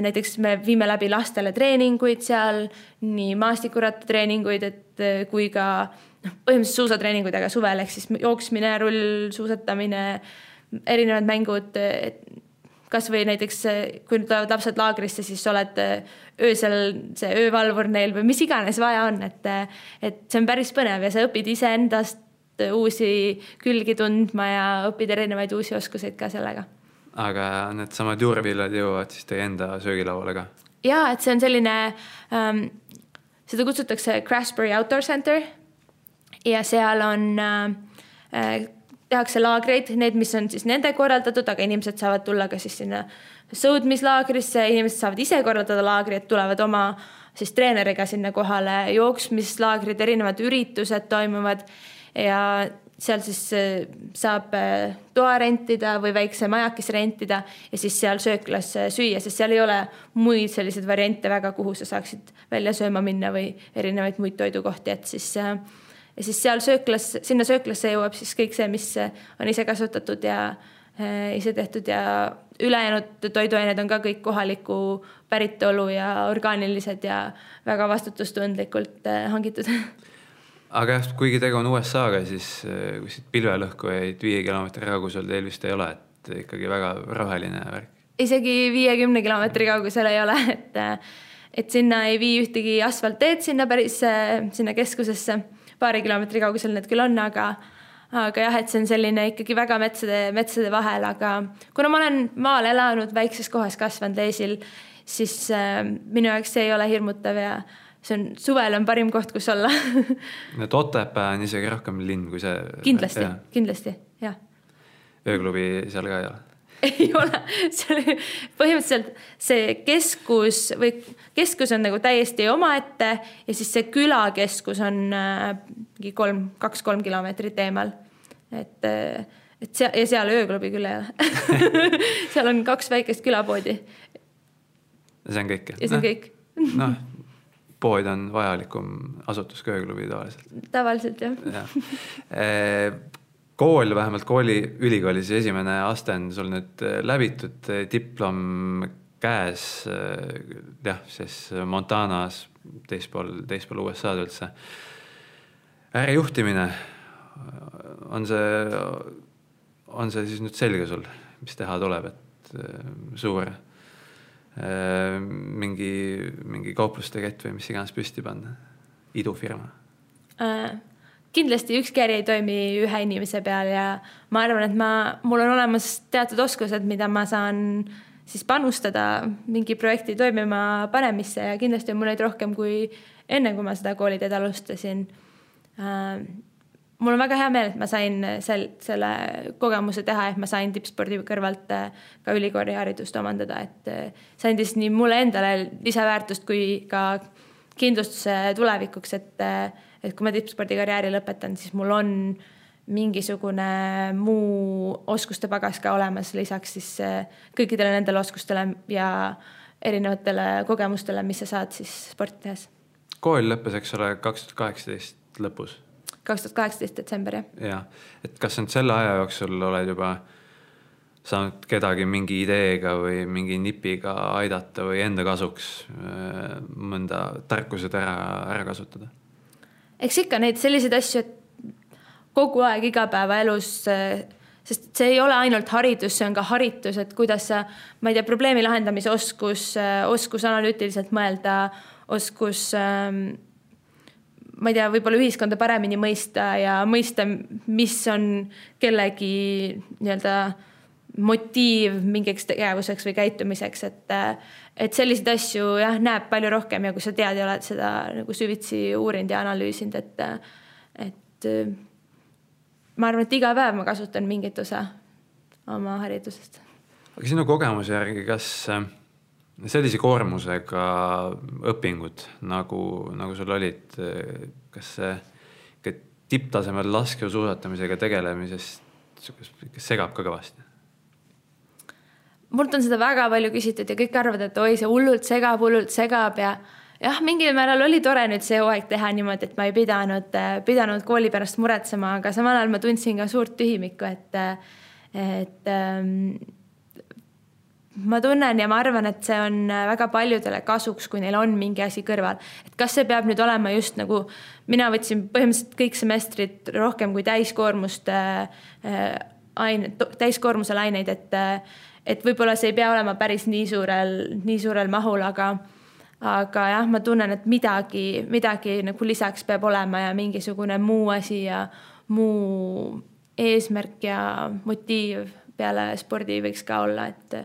näiteks 0.01 0.37
me 0.41 0.55
viime 0.65 0.87
läbi 0.87 1.09
lastele 1.09 1.51
treeninguid 1.53 2.23
seal, 2.25 2.63
nii 3.05 3.35
maastikurattatreeninguid, 3.37 4.63
et 4.63 5.03
kui 5.29 5.49
ka 5.53 5.65
noh, 6.25 6.35
põhimõtteliselt 6.47 6.81
suusatreeninguid, 6.81 7.39
aga 7.39 7.49
suvel 7.51 7.83
ehk 7.83 7.93
siis 7.93 8.09
jooksmine, 8.19 8.75
rullsuusatamine, 8.83 10.03
erinevad 10.85 11.27
mängud, 11.27 11.79
kasvõi 12.89 13.25
näiteks 13.29 13.59
kui 14.09 14.23
tulevad 14.23 14.49
lapsed 14.49 14.79
laagrisse, 14.79 15.23
siis 15.25 15.43
oled 15.49 15.77
öösel 16.41 16.79
see 17.19 17.29
öövalvur 17.43 17.89
neil 17.91 18.15
või 18.15 18.25
mis 18.31 18.41
iganes 18.45 18.79
vaja 18.81 19.05
on, 19.09 19.21
et, 19.27 19.45
et 20.01 20.25
see 20.27 20.41
on 20.41 20.49
päris 20.49 20.73
põnev 20.75 21.05
ja 21.05 21.13
sa 21.13 21.25
õpid 21.27 21.51
iseendast 21.53 22.25
uusi 22.73 23.39
külgi 23.61 23.95
tundma 23.95 24.47
ja 24.49 24.65
õpid 24.89 25.13
erinevaid 25.15 25.53
uusi 25.55 25.75
oskuseid 25.77 26.17
ka 26.19 26.31
sellega. 26.31 26.65
aga 27.19 27.45
needsamad 27.75 28.21
juurviljad 28.21 28.73
jõuavad 28.73 29.11
siis 29.11 29.25
teie 29.29 29.45
enda 29.45 29.77
söögilauale 29.83 30.33
ka? 30.35 30.45
ja 30.83 31.05
et 31.13 31.21
see 31.23 31.33
on 31.35 31.43
selline 31.43 31.75
ähm,, 32.33 32.65
seda 33.49 33.65
kutsutakse 33.67 34.21
Crashbury 34.27 34.73
Outdoor 34.75 35.05
Center 35.05 35.41
ja 36.45 36.63
seal 36.63 37.01
on 37.01 37.25
äh, 37.39 38.67
tehakse 39.09 39.41
laagreid, 39.41 39.89
need, 39.97 40.17
mis 40.19 40.33
on 40.37 40.49
siis 40.51 40.65
nende 40.69 40.91
korraldatud, 40.97 41.47
aga 41.49 41.65
inimesed 41.65 41.97
saavad 41.99 42.25
tulla 42.27 42.47
ka 42.51 42.59
siis 42.61 42.77
sinna 42.81 43.03
sõudmislaagrisse, 43.55 44.67
inimesed 44.69 45.01
saavad 45.01 45.23
ise 45.23 45.39
korraldada 45.45 45.85
laagri, 45.85 46.19
et 46.19 46.27
tulevad 46.29 46.59
oma 46.61 46.83
siis 47.37 47.53
treeneriga 47.57 48.05
sinna 48.09 48.31
kohale, 48.35 48.91
jooksmislaagrid, 48.93 50.01
erinevad 50.01 50.41
üritused 50.43 51.09
toimuvad. 51.09 51.63
Ja 52.17 52.41
seal 52.99 53.21
siis 53.23 53.41
äh, 53.55 53.87
saab 54.17 54.53
äh, 54.57 54.95
toa 55.15 55.37
rentida 55.39 55.95
või 56.03 56.11
väikse 56.15 56.49
majakese 56.51 56.93
rentida 56.93 57.41
ja 57.71 57.79
siis 57.79 57.95
seal 58.01 58.19
sööklas 58.19 58.73
äh, 58.75 58.89
süüa, 58.91 59.21
sest 59.23 59.39
seal 59.39 59.55
ei 59.55 59.61
ole 59.63 59.77
muid 60.19 60.51
selliseid 60.51 60.87
variante 60.89 61.31
väga, 61.31 61.53
kuhu 61.55 61.77
sa 61.79 61.87
saaksid 61.87 62.33
välja 62.51 62.73
sööma 62.75 63.01
minna 63.05 63.31
või 63.31 63.53
erinevaid 63.75 64.19
muid 64.19 64.35
toidukohti, 64.41 64.97
et 64.97 65.07
siis 65.07 65.29
äh, 65.39 65.55
ja 66.19 66.25
siis 66.27 66.41
seal 66.43 66.59
sööklas, 66.63 67.13
sinna 67.23 67.45
sööklasse 67.47 67.93
jõuab 67.93 68.17
siis 68.17 68.35
kõik 68.37 68.55
see, 68.55 68.67
mis 68.71 68.91
on 68.99 69.49
ise 69.49 69.63
kasvatatud 69.67 70.23
ja 70.27 70.39
äh, 70.99 71.37
ise 71.37 71.53
tehtud 71.55 71.87
ja 71.87 72.01
ülejäänud 72.59 73.29
toiduained 73.31 73.79
on 73.79 73.87
ka 73.87 74.01
kõik 74.03 74.19
kohalikku 74.25 74.79
päritolu 75.31 75.87
ja 75.93 76.09
orgaanilised 76.27 77.05
ja 77.07 77.21
väga 77.67 77.87
vastutustundlikult 77.91 79.07
äh, 79.07 79.29
hangitud. 79.31 79.69
aga 80.81 80.99
jah, 80.99 81.07
kuigi 81.19 81.39
tegu 81.39 81.61
on 81.61 81.71
USA-ga, 81.71 82.25
siis 82.27 82.49
äh, 82.67 82.99
kuskilt 82.99 83.31
pilvelõhkujaid 83.37 84.27
viie 84.27 84.43
kilomeetri 84.43 84.91
kaugusel 84.91 85.29
teil 85.29 85.47
vist 85.47 85.63
ei 85.65 85.77
ole, 85.77 85.93
et 85.95 86.33
ikkagi 86.43 86.67
väga 86.69 86.91
roheline 87.15 87.63
värk. 87.63 87.95
isegi 88.19 88.57
viiekümne 88.75 89.23
kilomeetri 89.23 89.69
kaugusel 89.71 90.11
ei 90.11 90.19
ole, 90.25 90.35
et, 90.57 90.83
et 91.63 91.71
sinna 91.71 92.03
ei 92.11 92.19
vii 92.19 92.43
ühtegi 92.43 92.75
asfaltteed 92.83 93.47
sinna 93.47 93.69
päris 93.71 94.01
sinna 94.51 94.75
keskusesse 94.75 95.39
paari 95.79 96.03
kilomeetri 96.05 96.41
kaugusel 96.43 96.73
need 96.75 96.87
küll 96.89 97.03
on, 97.03 97.17
aga 97.21 97.53
aga 98.09 98.45
jah, 98.47 98.55
et 98.57 98.71
see 98.71 98.81
on 98.81 98.87
selline 98.89 99.27
ikkagi 99.31 99.55
väga 99.57 99.77
metsade, 99.81 100.21
metsade 100.33 100.71
vahel, 100.73 101.05
aga 101.05 101.33
kuna 101.77 101.91
ma 101.91 101.99
olen 102.01 102.23
maal 102.41 102.65
elanud, 102.65 103.13
väikses 103.13 103.51
kohas 103.53 103.77
kasvanud 103.77 104.17
Eesil, 104.23 104.57
siis 105.05 105.35
äh, 105.53 105.83
minu 105.85 106.31
jaoks 106.31 106.55
see 106.55 106.65
ei 106.65 106.73
ole 106.73 106.89
hirmutav 106.89 107.37
ja 107.37 107.53
see 108.01 108.17
on, 108.17 108.27
suvel 108.41 108.77
on 108.79 108.87
parim 108.87 109.11
koht, 109.13 109.33
kus 109.35 109.49
olla 109.53 109.69
et 110.63 110.73
Otepää 110.73 111.35
on 111.35 111.45
isegi 111.45 111.69
rohkem 111.69 112.01
linn 112.07 112.29
kui 112.31 112.41
see. 112.41 112.55
kindlasti, 112.85 113.27
kindlasti, 113.53 113.95
jah. 114.25 114.37
ööklubi 115.27 115.65
seal 115.91 116.09
ka 116.09 116.21
ei 116.21 116.29
ole? 116.31 116.48
ei 116.87 117.09
ole, 117.17 117.41
see 117.75 117.95
oli 117.95 118.15
põhimõtteliselt 118.59 119.11
see 119.41 119.73
keskus 119.87 120.69
või 120.79 120.93
keskus 121.37 121.73
on 121.75 121.83
nagu 121.85 121.99
täiesti 122.03 122.47
omaette 122.51 123.09
ja 123.19 123.55
siis 123.55 123.71
see 123.73 123.89
külakeskus 123.91 124.81
on 124.85 125.01
äh, 125.15 125.51
mingi 125.97 126.13
kolm, 126.17 126.45
kaks-kolm 126.61 127.03
kilomeetrit 127.05 127.59
eemal. 127.65 127.91
et, 128.51 128.79
äh, 128.87 129.25
et 129.61 129.75
seal 129.75 129.95
ja 129.95 130.07
seal 130.07 130.33
ööklubi 130.33 130.71
küll 130.73 130.87
ei 130.87 131.01
ole 131.01 131.29
seal 132.33 132.51
on 132.51 132.63
kaks 132.67 132.91
väikest 132.93 133.23
külapoodi. 133.25 133.79
ja 135.25 135.35
see 135.35 135.43
on 135.43 135.53
kõik? 135.53 135.75
ja 135.75 135.85
see 135.85 135.99
on 135.99 136.05
kõik. 136.07 136.29
noh, 136.81 136.97
pood 137.79 138.07
on 138.11 138.29
vajalikum 138.35 138.91
asutus 139.27 139.63
kui 139.63 139.75
ööklubi 139.75 140.07
tavaliselt. 140.11 140.67
tavaliselt 140.71 141.27
jah 141.27 141.35
ja. 141.59 141.65
Kool, 143.59 143.91
vähemalt 143.95 144.23
kooli, 144.23 144.61
ülikoolis 144.79 145.33
esimene 145.35 145.81
aste 145.83 146.13
on 146.15 146.29
sul 146.31 146.47
nüüd 146.47 146.79
äh, 146.85 147.01
läbitud, 147.03 147.57
äh, 147.67 147.81
diplom 147.91 148.85
käes, 149.19 149.63
äh, 149.91 150.37
jah, 150.85 151.01
siis 151.11 151.49
Montanas, 151.67 152.45
teispool, 152.87 153.41
teispool 153.49 153.81
USA-d 153.83 154.23
üldse. 154.23 154.51
ärijuhtimine, 155.99 156.67
on 158.07 158.27
see, 158.29 158.81
on 159.87 160.11
see 160.13 160.27
siis 160.29 160.43
nüüd 160.45 160.55
selge 160.55 160.85
sul, 160.87 161.03
mis 161.41 161.59
teha 161.59 161.79
tuleb, 161.81 162.11
et 162.13 162.53
suur 163.19 163.49
mingi, 165.19 165.95
mingi 166.45 166.75
kaupluste 166.77 167.23
kett 167.23 167.43
või 167.43 167.57
mis 167.57 167.67
iganes 167.73 167.91
püsti 167.95 168.23
panna, 168.23 168.53
idufirma 169.19 169.67
äh.? 170.39 170.79
Kindlasti 171.35 171.77
ükski 171.79 172.01
äri 172.03 172.19
ei 172.19 172.25
toimi 172.27 172.57
ühe 172.83 173.01
inimese 173.05 173.41
peal 173.45 173.69
ja 173.69 173.85
ma 174.33 174.43
arvan, 174.45 174.65
et 174.65 174.75
ma, 174.77 174.91
mul 175.23 175.43
on 175.45 175.53
olemas 175.55 175.99
teatud 176.11 176.39
oskused, 176.45 176.85
mida 176.89 177.07
ma 177.11 177.25
saan 177.29 177.85
siis 178.29 178.43
panustada 178.45 179.29
mingi 179.47 179.75
projekti 179.75 180.15
toimima 180.17 180.89
panemisse 180.91 181.51
ja 181.51 181.57
kindlasti 181.61 181.93
on 181.93 182.01
mul 182.01 182.11
neid 182.11 182.21
rohkem 182.21 182.53
kui 182.57 182.83
enne, 183.29 183.53
kui 183.55 183.65
ma 183.65 183.75
seda 183.77 183.95
kooliteed 183.97 184.33
alustasin. 184.33 185.05
Äh, 185.79 186.21
mul 186.99 187.15
on 187.15 187.21
väga 187.21 187.37
hea 187.39 187.49
meel, 187.53 187.71
et 187.71 187.77
ma 187.79 187.87
sain 187.89 188.19
sel, 188.45 188.67
selle 188.83 189.11
kogemuse 189.61 190.03
teha, 190.07 190.29
et 190.31 190.39
ma 190.41 190.49
sain 190.49 190.73
tippspordi 190.75 191.21
kõrvalt 191.27 191.73
äh, 191.73 192.07
ka 192.25 192.35
ülikooliharidust 192.37 193.17
omandada, 193.21 193.61
et 193.65 193.91
äh, 193.91 194.25
see 194.37 194.53
andis 194.53 194.75
nii 194.77 194.91
mulle 194.93 195.21
endale 195.25 195.53
lisaväärtust 195.85 196.45
kui 196.49 196.83
ka 196.89 197.21
kindlustuse 197.79 198.35
tulevikuks, 198.57 199.15
et 199.17 199.45
et 199.99 200.15
kui 200.15 200.23
ma 200.23 200.31
tippspordikarjääri 200.31 201.11
lõpetan, 201.11 201.57
siis 201.59 201.73
mul 201.75 201.91
on 201.91 202.11
mingisugune 202.89 204.13
muu 204.17 204.93
oskuste 205.07 205.47
pagas 205.51 205.79
ka 205.83 205.93
olemas, 205.93 206.33
lisaks 206.33 206.73
siis 206.77 206.89
eh, 207.05 207.41
kõikidele 207.57 207.91
nendele 207.99 208.21
oskustele 208.21 208.65
ja 208.89 209.09
erinevatele 209.85 210.65
kogemustele, 210.67 211.23
mis 211.23 211.43
sa 211.43 211.49
saad 211.53 211.75
siis 211.75 211.91
sporti 212.13 212.47
tehes. 212.47 212.65
kool 213.19 213.45
lõppes, 213.51 213.77
eks 213.77 213.93
ole, 213.99 214.09
kaks 214.23 214.47
tuhat 214.47 214.57
kaheksateist 214.63 215.39
lõpus. 215.43 215.77
kaks 216.23 216.47
tuhat 216.47 216.57
kaheksateist 216.63 216.97
detsember, 216.97 217.39
jah. 217.41 217.45
jah, 217.61 217.85
et 218.25 218.41
kas 218.41 218.57
sa 218.57 218.65
nüüd 218.65 218.73
selle 218.73 218.95
aja 218.95 219.19
jooksul 219.21 219.69
oled 219.69 219.93
juba 219.93 220.15
saanud 221.27 221.65
kedagi 221.69 222.05
mingi 222.09 222.41
ideega 222.45 222.95
või 222.99 223.25
mingi 223.29 223.59
nipiga 223.61 224.15
aidata 224.39 224.87
või 224.87 225.03
enda 225.03 225.25
kasuks 225.27 225.69
eh, 225.91 226.57
mõnda 226.75 227.23
tarkused 227.47 227.93
ära, 227.95 228.15
ära 228.55 228.67
kasutada? 228.67 229.11
eks 229.99 230.23
ikka 230.23 230.39
neid 230.39 230.59
selliseid 230.59 230.95
asju, 230.95 231.23
et 231.23 231.35
kogu 232.37 232.63
aeg 232.63 232.85
igapäevaelus, 232.87 233.69
sest 234.69 234.89
see 234.95 235.15
ei 235.15 235.19
ole 235.19 235.35
ainult 235.35 235.69
haridus, 235.73 236.15
see 236.15 236.27
on 236.27 236.37
ka 236.37 236.45
haritus, 236.53 236.99
et 237.01 237.11
kuidas 237.17 237.49
sa, 237.51 237.65
ma 237.99 238.11
ei 238.11 238.17
tea, 238.17 238.23
probleemi 238.27 238.63
lahendamise 238.63 239.11
oskus, 239.11 239.73
oskus 240.07 240.45
analüütiliselt 240.47 241.11
mõelda, 241.15 241.57
oskus 242.15 242.69
ähm, 242.77 243.33
ma 244.59 244.71
ei 244.71 244.77
tea, 244.77 244.87
võib-olla 244.93 245.19
ühiskonda 245.19 245.59
paremini 245.59 245.99
mõista 245.99 246.53
ja 246.59 246.79
mõista, 246.89 247.25
mis 247.67 247.99
on 248.11 248.25
kellegi 248.81 249.33
nii-öelda 249.99 250.35
motiiv 251.19 251.99
mingiks 252.03 252.47
tegevuseks 252.49 253.07
või 253.07 253.15
käitumiseks, 253.17 253.83
et 253.87 254.13
et 254.79 254.95
selliseid 254.95 255.27
asju 255.33 255.73
jah, 255.81 255.97
näeb 255.99 256.29
palju 256.31 256.51
rohkem 256.53 256.87
ja 256.87 256.93
kui 256.95 257.03
sa 257.03 257.11
tead 257.15 257.37
ja 257.37 257.45
oled 257.47 257.65
seda 257.65 257.89
nagu 258.21 258.35
süvitsi 258.35 258.93
uurinud 258.95 259.33
ja 259.33 259.41
analüüsinud, 259.43 259.97
et, 259.99 260.21
et 261.07 261.49
ma 262.95 263.09
arvan, 263.11 263.27
et 263.27 263.35
iga 263.35 263.51
päev 263.57 263.75
ma 263.75 263.85
kasutan 263.87 264.27
mingit 264.29 264.59
osa 264.63 264.85
oma 265.67 265.97
haridusest. 266.03 266.61
aga 267.17 267.27
sinu 267.27 267.45
kogemuse 267.49 267.93
järgi, 267.93 268.23
kas 268.27 268.47
sellise 269.67 269.99
koormusega 269.99 270.85
õpingud 271.73 272.23
nagu, 272.47 272.83
nagu 273.19 273.35
sul 273.35 273.51
olid, 273.57 273.99
kas 274.71 274.95
see 274.99 275.17
tipptasemel 276.29 276.91
laskesuusatamisega 276.93 277.97
tegelemisest 277.97 278.85
segab 279.81 280.13
ka 280.13 280.25
kõvasti? 280.25 280.68
Mult 282.55 282.73
on 282.73 282.83
seda 282.83 282.99
väga 283.01 283.29
palju 283.31 283.53
küsitud 283.53 283.89
ja 283.89 283.97
kõik 283.99 284.19
arvavad, 284.19 284.47
et 284.49 284.57
oi, 284.57 284.75
see 284.79 284.89
hullult 284.89 285.27
segab, 285.27 285.61
hullult 285.61 285.93
segab 285.93 286.39
ja 286.41 286.55
jah, 286.99 287.21
mingil 287.25 287.55
määral 287.57 287.85
oli 287.85 288.01
tore 288.03 288.25
nüüd 288.31 288.45
see 288.45 288.59
hooaeg 288.61 288.89
teha 288.91 289.11
niimoodi, 289.15 289.49
et 289.49 289.57
ma 289.57 289.69
ei 289.69 289.75
pidanud, 289.75 290.37
pidanud 290.67 291.05
kooli 291.07 291.31
pärast 291.33 291.59
muretsema, 291.61 292.17
aga 292.19 292.33
samal 292.35 292.59
ajal 292.59 292.73
ma 292.73 292.81
tundsin 292.83 293.19
ka 293.21 293.27
suurt 293.31 293.55
tühimikku, 293.59 294.07
et, 294.09 294.39
et 295.13 295.69
ähm, 295.71 296.39
ma 298.09 298.19
tunnen 298.23 298.59
ja 298.59 298.67
ma 298.71 298.79
arvan, 298.83 299.07
et 299.09 299.23
see 299.25 299.37
on 299.39 299.61
väga 299.69 300.09
paljudele 300.13 300.61
kasuks, 300.67 301.09
kui 301.11 301.23
neil 301.23 301.37
on 301.39 301.55
mingi 301.59 301.83
asi 301.85 302.03
kõrval. 302.07 302.39
et 302.65 302.77
kas 302.79 302.97
see 302.97 303.07
peab 303.09 303.27
nüüd 303.29 303.39
olema 303.43 303.73
just 303.75 303.99
nagu, 303.99 304.25
mina 304.71 304.89
võtsin 304.93 305.27
põhimõtteliselt 305.33 305.75
kõik 305.79 305.99
semestrid 305.99 306.73
rohkem 306.75 307.13
kui 307.15 307.25
täiskoormust 307.27 308.09
äh, 308.11 308.49
aine, 309.59 309.93
täiskoormusel 310.19 310.79
aineid, 310.79 311.09
et 311.11 311.39
et 312.09 312.23
võib-olla 312.25 312.55
see 312.57 312.71
ei 312.71 312.77
pea 312.77 312.89
olema 312.91 313.13
päris 313.19 313.45
nii 313.49 313.67
suurel, 313.69 314.15
nii 314.43 314.57
suurel 314.61 314.89
mahul, 314.91 315.21
aga 315.25 315.53
aga 316.19 316.65
jah, 316.73 316.87
ma 316.91 316.99
tunnen, 316.99 317.31
et 317.31 317.45
midagi, 317.47 318.25
midagi 318.27 318.81
nagu 318.83 319.07
lisaks 319.07 319.45
peab 319.47 319.63
olema 319.69 320.01
ja 320.03 320.13
mingisugune 320.17 320.75
muu 320.83 321.07
asi 321.13 321.45
ja 321.45 321.67
muu 322.11 322.99
eesmärk 323.39 324.03
ja 324.03 324.19
motiiv 324.65 325.29
peale 325.59 325.93
spordi 325.99 326.41
võiks 326.43 326.65
ka 326.67 326.83
olla, 326.87 327.07
et 327.07 327.39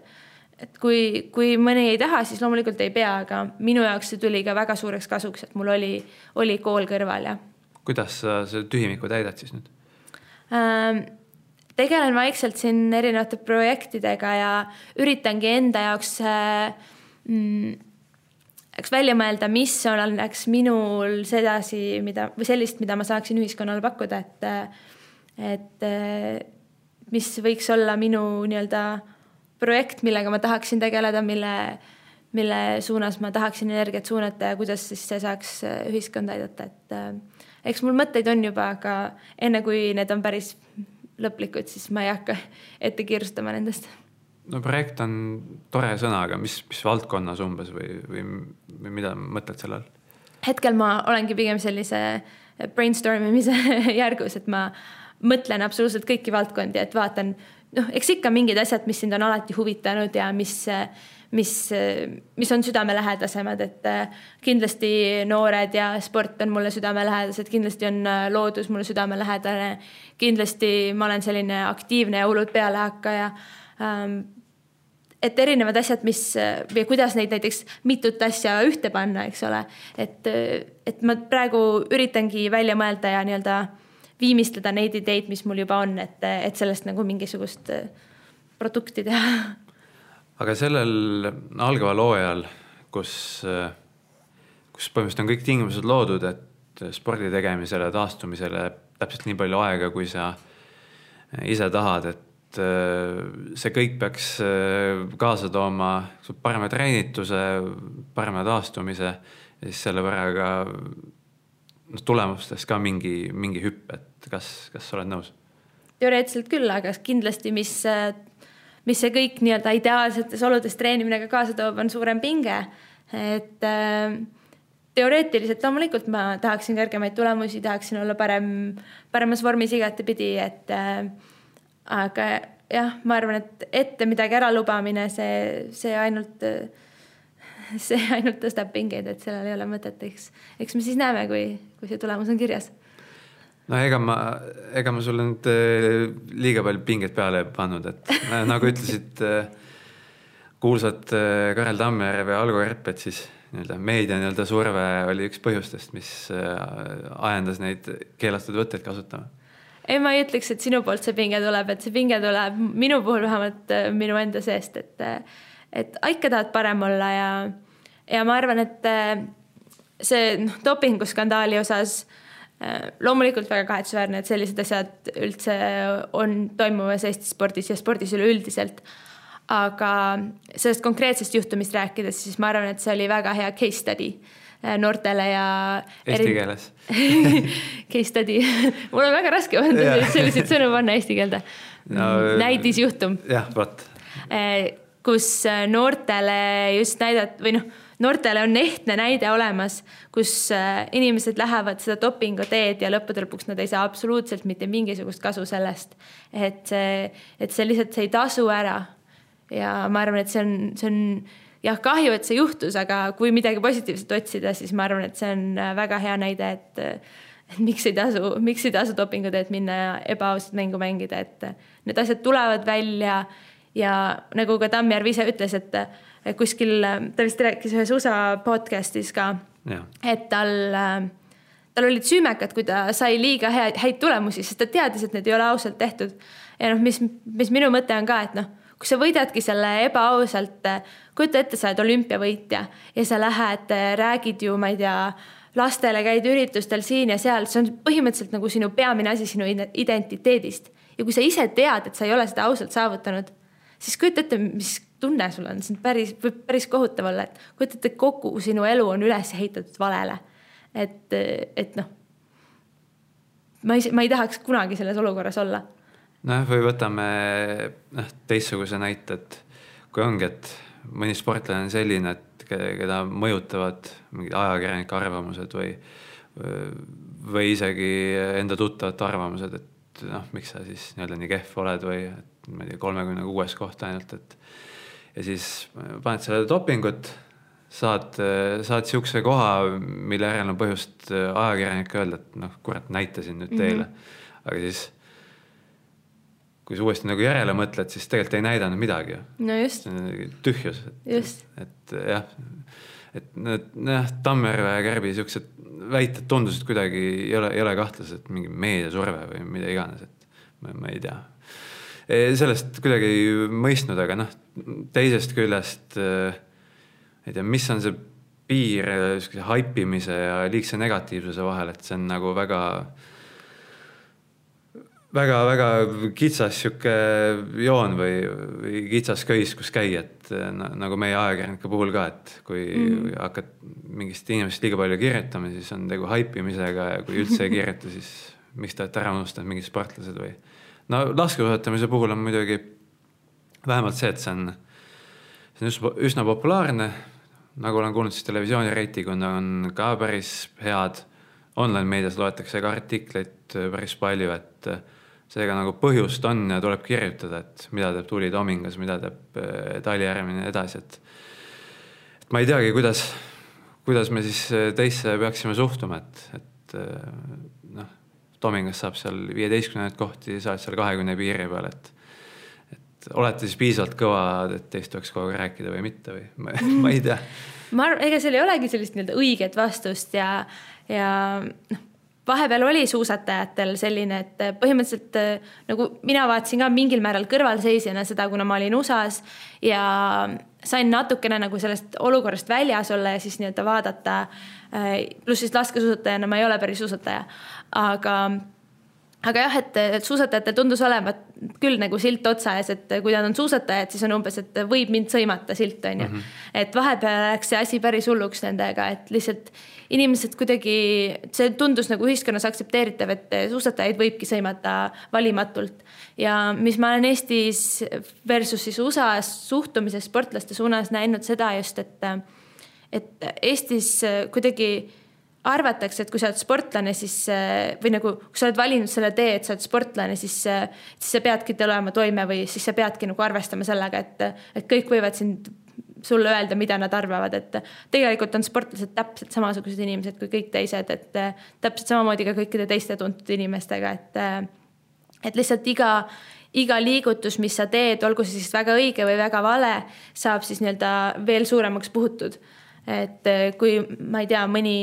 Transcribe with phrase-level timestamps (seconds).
[0.64, 4.44] et kui, kui mõni ei taha, siis loomulikult ei pea, aga minu jaoks see tuli
[4.46, 5.96] ka väga suureks kasuks, et mul oli,
[6.40, 7.36] oli kool kõrval ja.
[7.84, 9.70] kuidas sa selle tühimiku täidad siis nüüd
[10.54, 11.04] ähm,?
[11.78, 14.52] Tegelen vaikselt siin erinevate projektidega ja
[15.00, 16.74] üritangi enda jaoks äh,
[17.28, 17.74] mm,
[18.78, 24.22] eks välja mõelda, mis oleks minul sedasi, mida või sellist, mida ma saaksin ühiskonnale pakkuda,
[24.24, 24.48] et
[25.34, 25.84] et
[27.10, 28.82] mis võiks olla minu nii-öelda
[29.62, 31.54] projekt, millega ma tahaksin tegeleda, mille,
[32.36, 35.56] mille suunas ma tahaksin energiat suunata ja kuidas siis see saaks
[35.90, 38.96] ühiskonda aidata, et eks mul mõtteid on juba, aga
[39.42, 40.54] enne kui need on päris
[41.22, 42.36] lõplikud, siis ma ei hakka
[42.80, 43.88] ette kiirustama nendest
[44.50, 45.14] no projekt on
[45.72, 48.24] tore sõna, aga mis, mis valdkonnas umbes või, või,
[48.80, 49.90] või mida mõtled selle all?
[50.44, 51.98] hetkel ma olengi pigem sellise
[52.76, 53.54] brainstorm imise
[54.02, 54.68] järgus, et ma
[55.24, 57.32] mõtlen absoluutselt kõiki valdkondi, et vaatan,
[57.78, 60.66] noh, eks ikka mingid asjad, mis sind on alati huvitanud ja mis,
[61.34, 61.52] mis,
[62.36, 63.88] mis on südamelähedasemad, et
[64.44, 64.90] kindlasti
[65.26, 69.78] noored ja sport on mulle südamelähedased, kindlasti on loodus mulle südamelähedane.
[70.18, 73.30] kindlasti ma olen selline aktiivne ja hullult pealehakkaja
[73.82, 74.20] ähm,
[75.24, 76.20] et erinevad asjad, mis
[76.74, 79.64] või kuidas neid näiteks mitut asja ühte panna, eks ole.
[79.98, 80.28] et,
[80.86, 83.58] et ma praegu üritangi välja mõelda ja nii-öelda
[84.20, 87.72] viimistleda neid ideid, mis mul juba on, et, et sellest nagu mingisugust
[88.60, 89.36] produkti teha.
[90.42, 91.28] aga sellel
[91.62, 92.44] algaval hooajal,
[92.94, 93.12] kus,
[94.74, 98.66] kus põhimõtteliselt on kõik tingimused loodud, et spordi tegemisele, taastumisele
[98.98, 100.32] täpselt nii palju aega, kui sa
[101.46, 103.20] ise tahad, et äh,
[103.58, 105.96] see kõik peaks äh, kaasa tooma
[106.42, 107.40] parema treenituse,
[108.14, 114.70] parema taastumise ja siis selle võrra ka noh, tulemustes ka mingi, mingi hüpp, et kas,
[114.74, 115.32] kas sa oled nõus?
[116.02, 117.72] teoreetiliselt küll, aga kindlasti, mis,
[118.84, 122.64] mis see kõik nii-öelda ideaalsetes oludes treenimine ka kaasa toob, on suurem pinge.
[123.14, 124.16] et äh,
[124.94, 128.74] teoreetiliselt loomulikult ma tahaksin kõrgemaid tulemusi, tahaksin olla parem,
[129.12, 131.06] paremas vormis igatepidi, et äh,
[131.84, 132.28] aga
[132.72, 136.44] jah, ma arvan, et ette midagi ära lubamine, see, see ainult,
[137.86, 140.30] see ainult tõstab pingeid, et sellel ei ole mõtet, eks,
[140.62, 141.44] eks me siis näeme, kui,
[141.80, 142.70] kui see tulemus on kirjas.
[143.70, 144.16] No ega ma,
[144.76, 146.00] ega ma sulle nüüd eh,
[146.36, 148.12] liiga palju pinget peale ei pannud, et
[148.48, 149.46] nagu ütlesid eh,
[150.62, 153.24] kuulsad eh, Karel Tammjärv ja Algo Erpet, siis
[153.54, 157.86] nii-öelda meedia nii-öelda surve oli üks põhjustest, mis ajendas neid
[158.18, 159.30] keelatud võtteid kasutama.
[159.84, 163.02] Ei, ma ei ütleks, et sinu poolt see pinge tuleb, et see pinge tuleb minu
[163.04, 165.42] puhul vähemalt äh, minu enda seest, et, äh,
[165.76, 167.26] et ikka tahad parem olla ja,
[168.08, 169.26] ja ma arvan, et äh,
[170.00, 172.04] see noh, dopinguskandaali osas
[173.04, 175.56] loomulikult väga kahetsusväärne, et sellised asjad üldse
[176.16, 178.84] on toimumas Eesti spordis ja spordis üleüldiselt.
[179.48, 179.90] aga
[180.56, 184.14] sellest konkreetsest juhtumist rääkides, siis ma arvan, et see oli väga hea case study
[184.64, 185.46] Äh, noortele ja.
[186.06, 186.34] Eesti eri...
[186.38, 186.62] keeles
[187.92, 188.38] Case study
[188.94, 189.60] mul on väga raske
[190.14, 191.42] selliseid sõnu panna eesti keelde
[191.92, 192.06] no,.
[192.40, 193.18] näidisjuhtum.
[193.28, 193.84] jah, vot.
[194.32, 196.38] Äh, kus äh, noortele
[196.78, 197.66] just näidata või noh,
[198.02, 199.82] noortele on ehtne näide olemas,
[200.14, 200.48] kus
[200.92, 205.46] inimesed lähevad seda dopingu teed ja lõppude lõpuks nad ei saa absoluutselt mitte mingisugust kasu
[205.48, 205.94] sellest.
[206.32, 208.82] et see, et see lihtsalt, see ei tasu ära.
[209.50, 211.00] ja ma arvan, et see on, see on
[211.64, 215.30] jah, kahju, et see juhtus, aga kui midagi positiivset otsida, siis ma arvan, et see
[215.32, 216.84] on äh, väga hea näide, et
[217.44, 221.44] et miks ei tasu, miks ei tasu dopingu teed minna ja ebaausat mängu mängida, et
[221.84, 223.24] need asjad tulevad välja
[223.76, 223.94] ja
[224.34, 225.76] nagu ka Tammjärv ise ütles, et
[226.32, 226.78] kuskil,
[227.16, 229.34] ta vist rääkis ühes USA podcast'is ka,
[230.02, 231.10] et tal
[231.74, 235.26] tal olid süümekad, kui ta sai liiga häid, häid tulemusi, sest ta teadis, et need
[235.26, 236.14] ei ole ausalt tehtud.
[236.60, 238.46] ja noh, mis, mis minu mõte on ka, et noh,
[238.78, 240.68] kui sa võidadki selle ebaausalt,
[241.18, 242.60] kujuta ette, sa oled olümpiavõitja
[242.94, 244.94] ja sa lähed, räägid ju, ma ei tea,
[245.58, 250.70] lastele käid üritustel siin ja seal, see on põhimõtteliselt nagu sinu peamine asi sinu identiteedist.
[250.98, 253.30] ja kui sa ise tead, et sa ei ole seda ausalt saavutanud,
[253.78, 257.38] siis kujuta ette, mis tunne sul on, see on päris, võib päris kohutav olla, et
[257.58, 260.18] kujuta ette, kogu sinu elu on üles ehitatud valele.
[260.74, 261.86] et, et noh,
[263.62, 265.62] ma ei, ma ei tahaks kunagi selles olukorras olla
[266.28, 267.08] noh, või võtame
[267.96, 269.40] noh, teistsuguse näite, et
[269.94, 270.50] kui ongi, et
[270.92, 275.70] mõni sportlane on selline, et keda mõjutavad mingid ajakirjanike arvamused või,
[277.34, 277.90] või isegi
[278.40, 282.64] enda tuttavate arvamused, et noh, miks sa siis nii-öelda nii kehv oled või et ma
[282.64, 284.38] ei tea, kolmekümne kuues koht ainult, et
[285.14, 285.68] ja siis
[286.02, 287.10] paned sellele dopingut,
[287.74, 288.18] saad,
[288.66, 293.86] saad niisuguse koha, mille järel on põhjust ajakirjanik öelda, et noh, kurat, näitasin nüüd teile
[293.86, 293.90] mm.
[293.90, 294.44] -hmm.
[294.44, 294.84] aga siis
[296.64, 299.18] kui sa uuesti nagu järele mõtled, siis tegelikult ei näidanud midagi.
[299.38, 299.88] no just.
[300.46, 300.80] tühjus.
[301.06, 301.44] just.
[301.60, 302.24] et jah,
[303.14, 305.50] et need jah, Tammjärve ja Kärbi siuksed
[305.92, 310.28] väited tundusid kuidagi ei ole, ei ole kahtlased, mingi meediasurve või mida iganes, et
[310.64, 311.18] ma, ma ei tea.
[312.08, 314.34] Sellest kuidagi ei mõistnud, aga noh,
[314.92, 317.94] teisest küljest ei tea, mis on see
[318.44, 318.90] piir
[319.24, 322.60] sihukese haipimise ja liigse negatiivsuse vahel, et see on nagu väga
[325.14, 325.68] väga-väga
[326.18, 326.92] kitsas sihuke
[327.62, 328.14] joon või,
[328.64, 330.32] või kitsas köis, kus käia, et
[330.74, 333.12] nagu meie ajakirjanike puhul ka, et kui mm.
[333.20, 333.52] hakkad
[333.94, 338.10] mingist inimesest liiga palju kirjutama, siis on tegu haipimisega ja kui üldse ei kirjuta, siis
[338.58, 340.32] miks te olete ära unustanud mingid sportlased või.
[340.88, 342.58] No laskesuusatamise puhul on muidugi
[343.66, 344.52] vähemalt see, et see on,
[345.56, 346.90] see on üsna, üsna populaarne.
[347.64, 351.04] nagu olen kuulnud, siis televisiooni reitingud on ka päris head.
[351.56, 354.68] Online meedias loetakse ka artikleid päris palju, et
[355.30, 359.76] seega nagu põhjust on ja tuleb kirjutada, et mida teeb Tuuli Tomingas, mida teeb äh,
[359.84, 360.98] Tali Järvine ja edasi, et.
[362.24, 363.04] et ma ei teagi, kuidas,
[363.86, 366.76] kuidas me siis äh, teisse peaksime suhtuma, et, et
[368.44, 371.90] Tomingas saab seal viieteistkümnendaid kohti, sa oled seal kahekümne piiri peal, et.
[372.74, 376.54] et olete siis piisavalt kõvad, et teist tuleks kogu aeg rääkida või mitte või ma,
[376.84, 377.16] ma ei tea.
[377.72, 380.30] ma arvan, ega seal ei olegi sellist nii-öelda õiget vastust ja,
[380.92, 381.08] ja
[381.42, 381.90] noh
[382.26, 388.28] vahepeal oli suusatajatel selline, et põhimõtteliselt äh, nagu mina vaatasin ka mingil määral kõrvalseisjana seda,
[388.32, 389.20] kuna ma olin USA-s
[389.62, 389.84] ja
[390.64, 394.20] sain natukene nagu sellest olukorrast väljas olla ja siis nii-öelda vaadata.
[394.74, 397.26] Äh, pluss siis laskesuusatajana ma ei ole päris suusataja,
[397.74, 398.18] aga
[399.24, 401.22] aga jah, et, suusatajatel tundus olevat
[401.60, 404.92] küll nagu silt otsa ees, et kui nad on suusatajad, siis on umbes, et võib
[404.92, 406.16] mind sõimata silt on ju mm.
[406.16, 406.42] -hmm.
[406.60, 409.50] et vahepeal läks see asi päris hulluks nendega, et lihtsalt
[409.94, 410.76] inimesed kuidagi,
[411.32, 415.84] see tundus nagu ühiskonnas aktsepteeritav, et suusatajaid võibki sõimata valimatult.
[416.16, 417.84] ja mis ma olen Eestis
[418.28, 422.04] versus siis USA-s suhtumises sportlaste suunas näinud seda just, et,
[422.92, 424.00] et Eestis
[424.32, 424.88] kuidagi
[425.44, 427.16] arvatakse, et kui sa oled sportlane, siis
[427.82, 431.20] või nagu, kui sa oled valinud selle tee, et sa oled sportlane, siis, siis sa
[431.24, 434.24] peadki tulema toime või siis sa peadki nagu arvestama sellega, et,
[434.56, 435.52] et kõik võivad sind
[436.04, 437.56] sulle öelda, mida nad arvavad, et
[437.92, 441.08] tegelikult on sportlased täpselt samasugused inimesed kui kõik teised, et
[441.64, 444.20] täpselt samamoodi ka kõikide teiste tuntud inimestega, et,
[445.24, 445.90] et lihtsalt iga,
[446.60, 449.74] iga liigutus, mis sa teed, olgu see siis väga õige või väga vale,
[450.12, 450.92] saab siis nii-öelda
[451.26, 452.38] veel suuremaks puhutud.
[452.84, 453.28] et
[453.58, 454.76] kui ma ei tea, mõni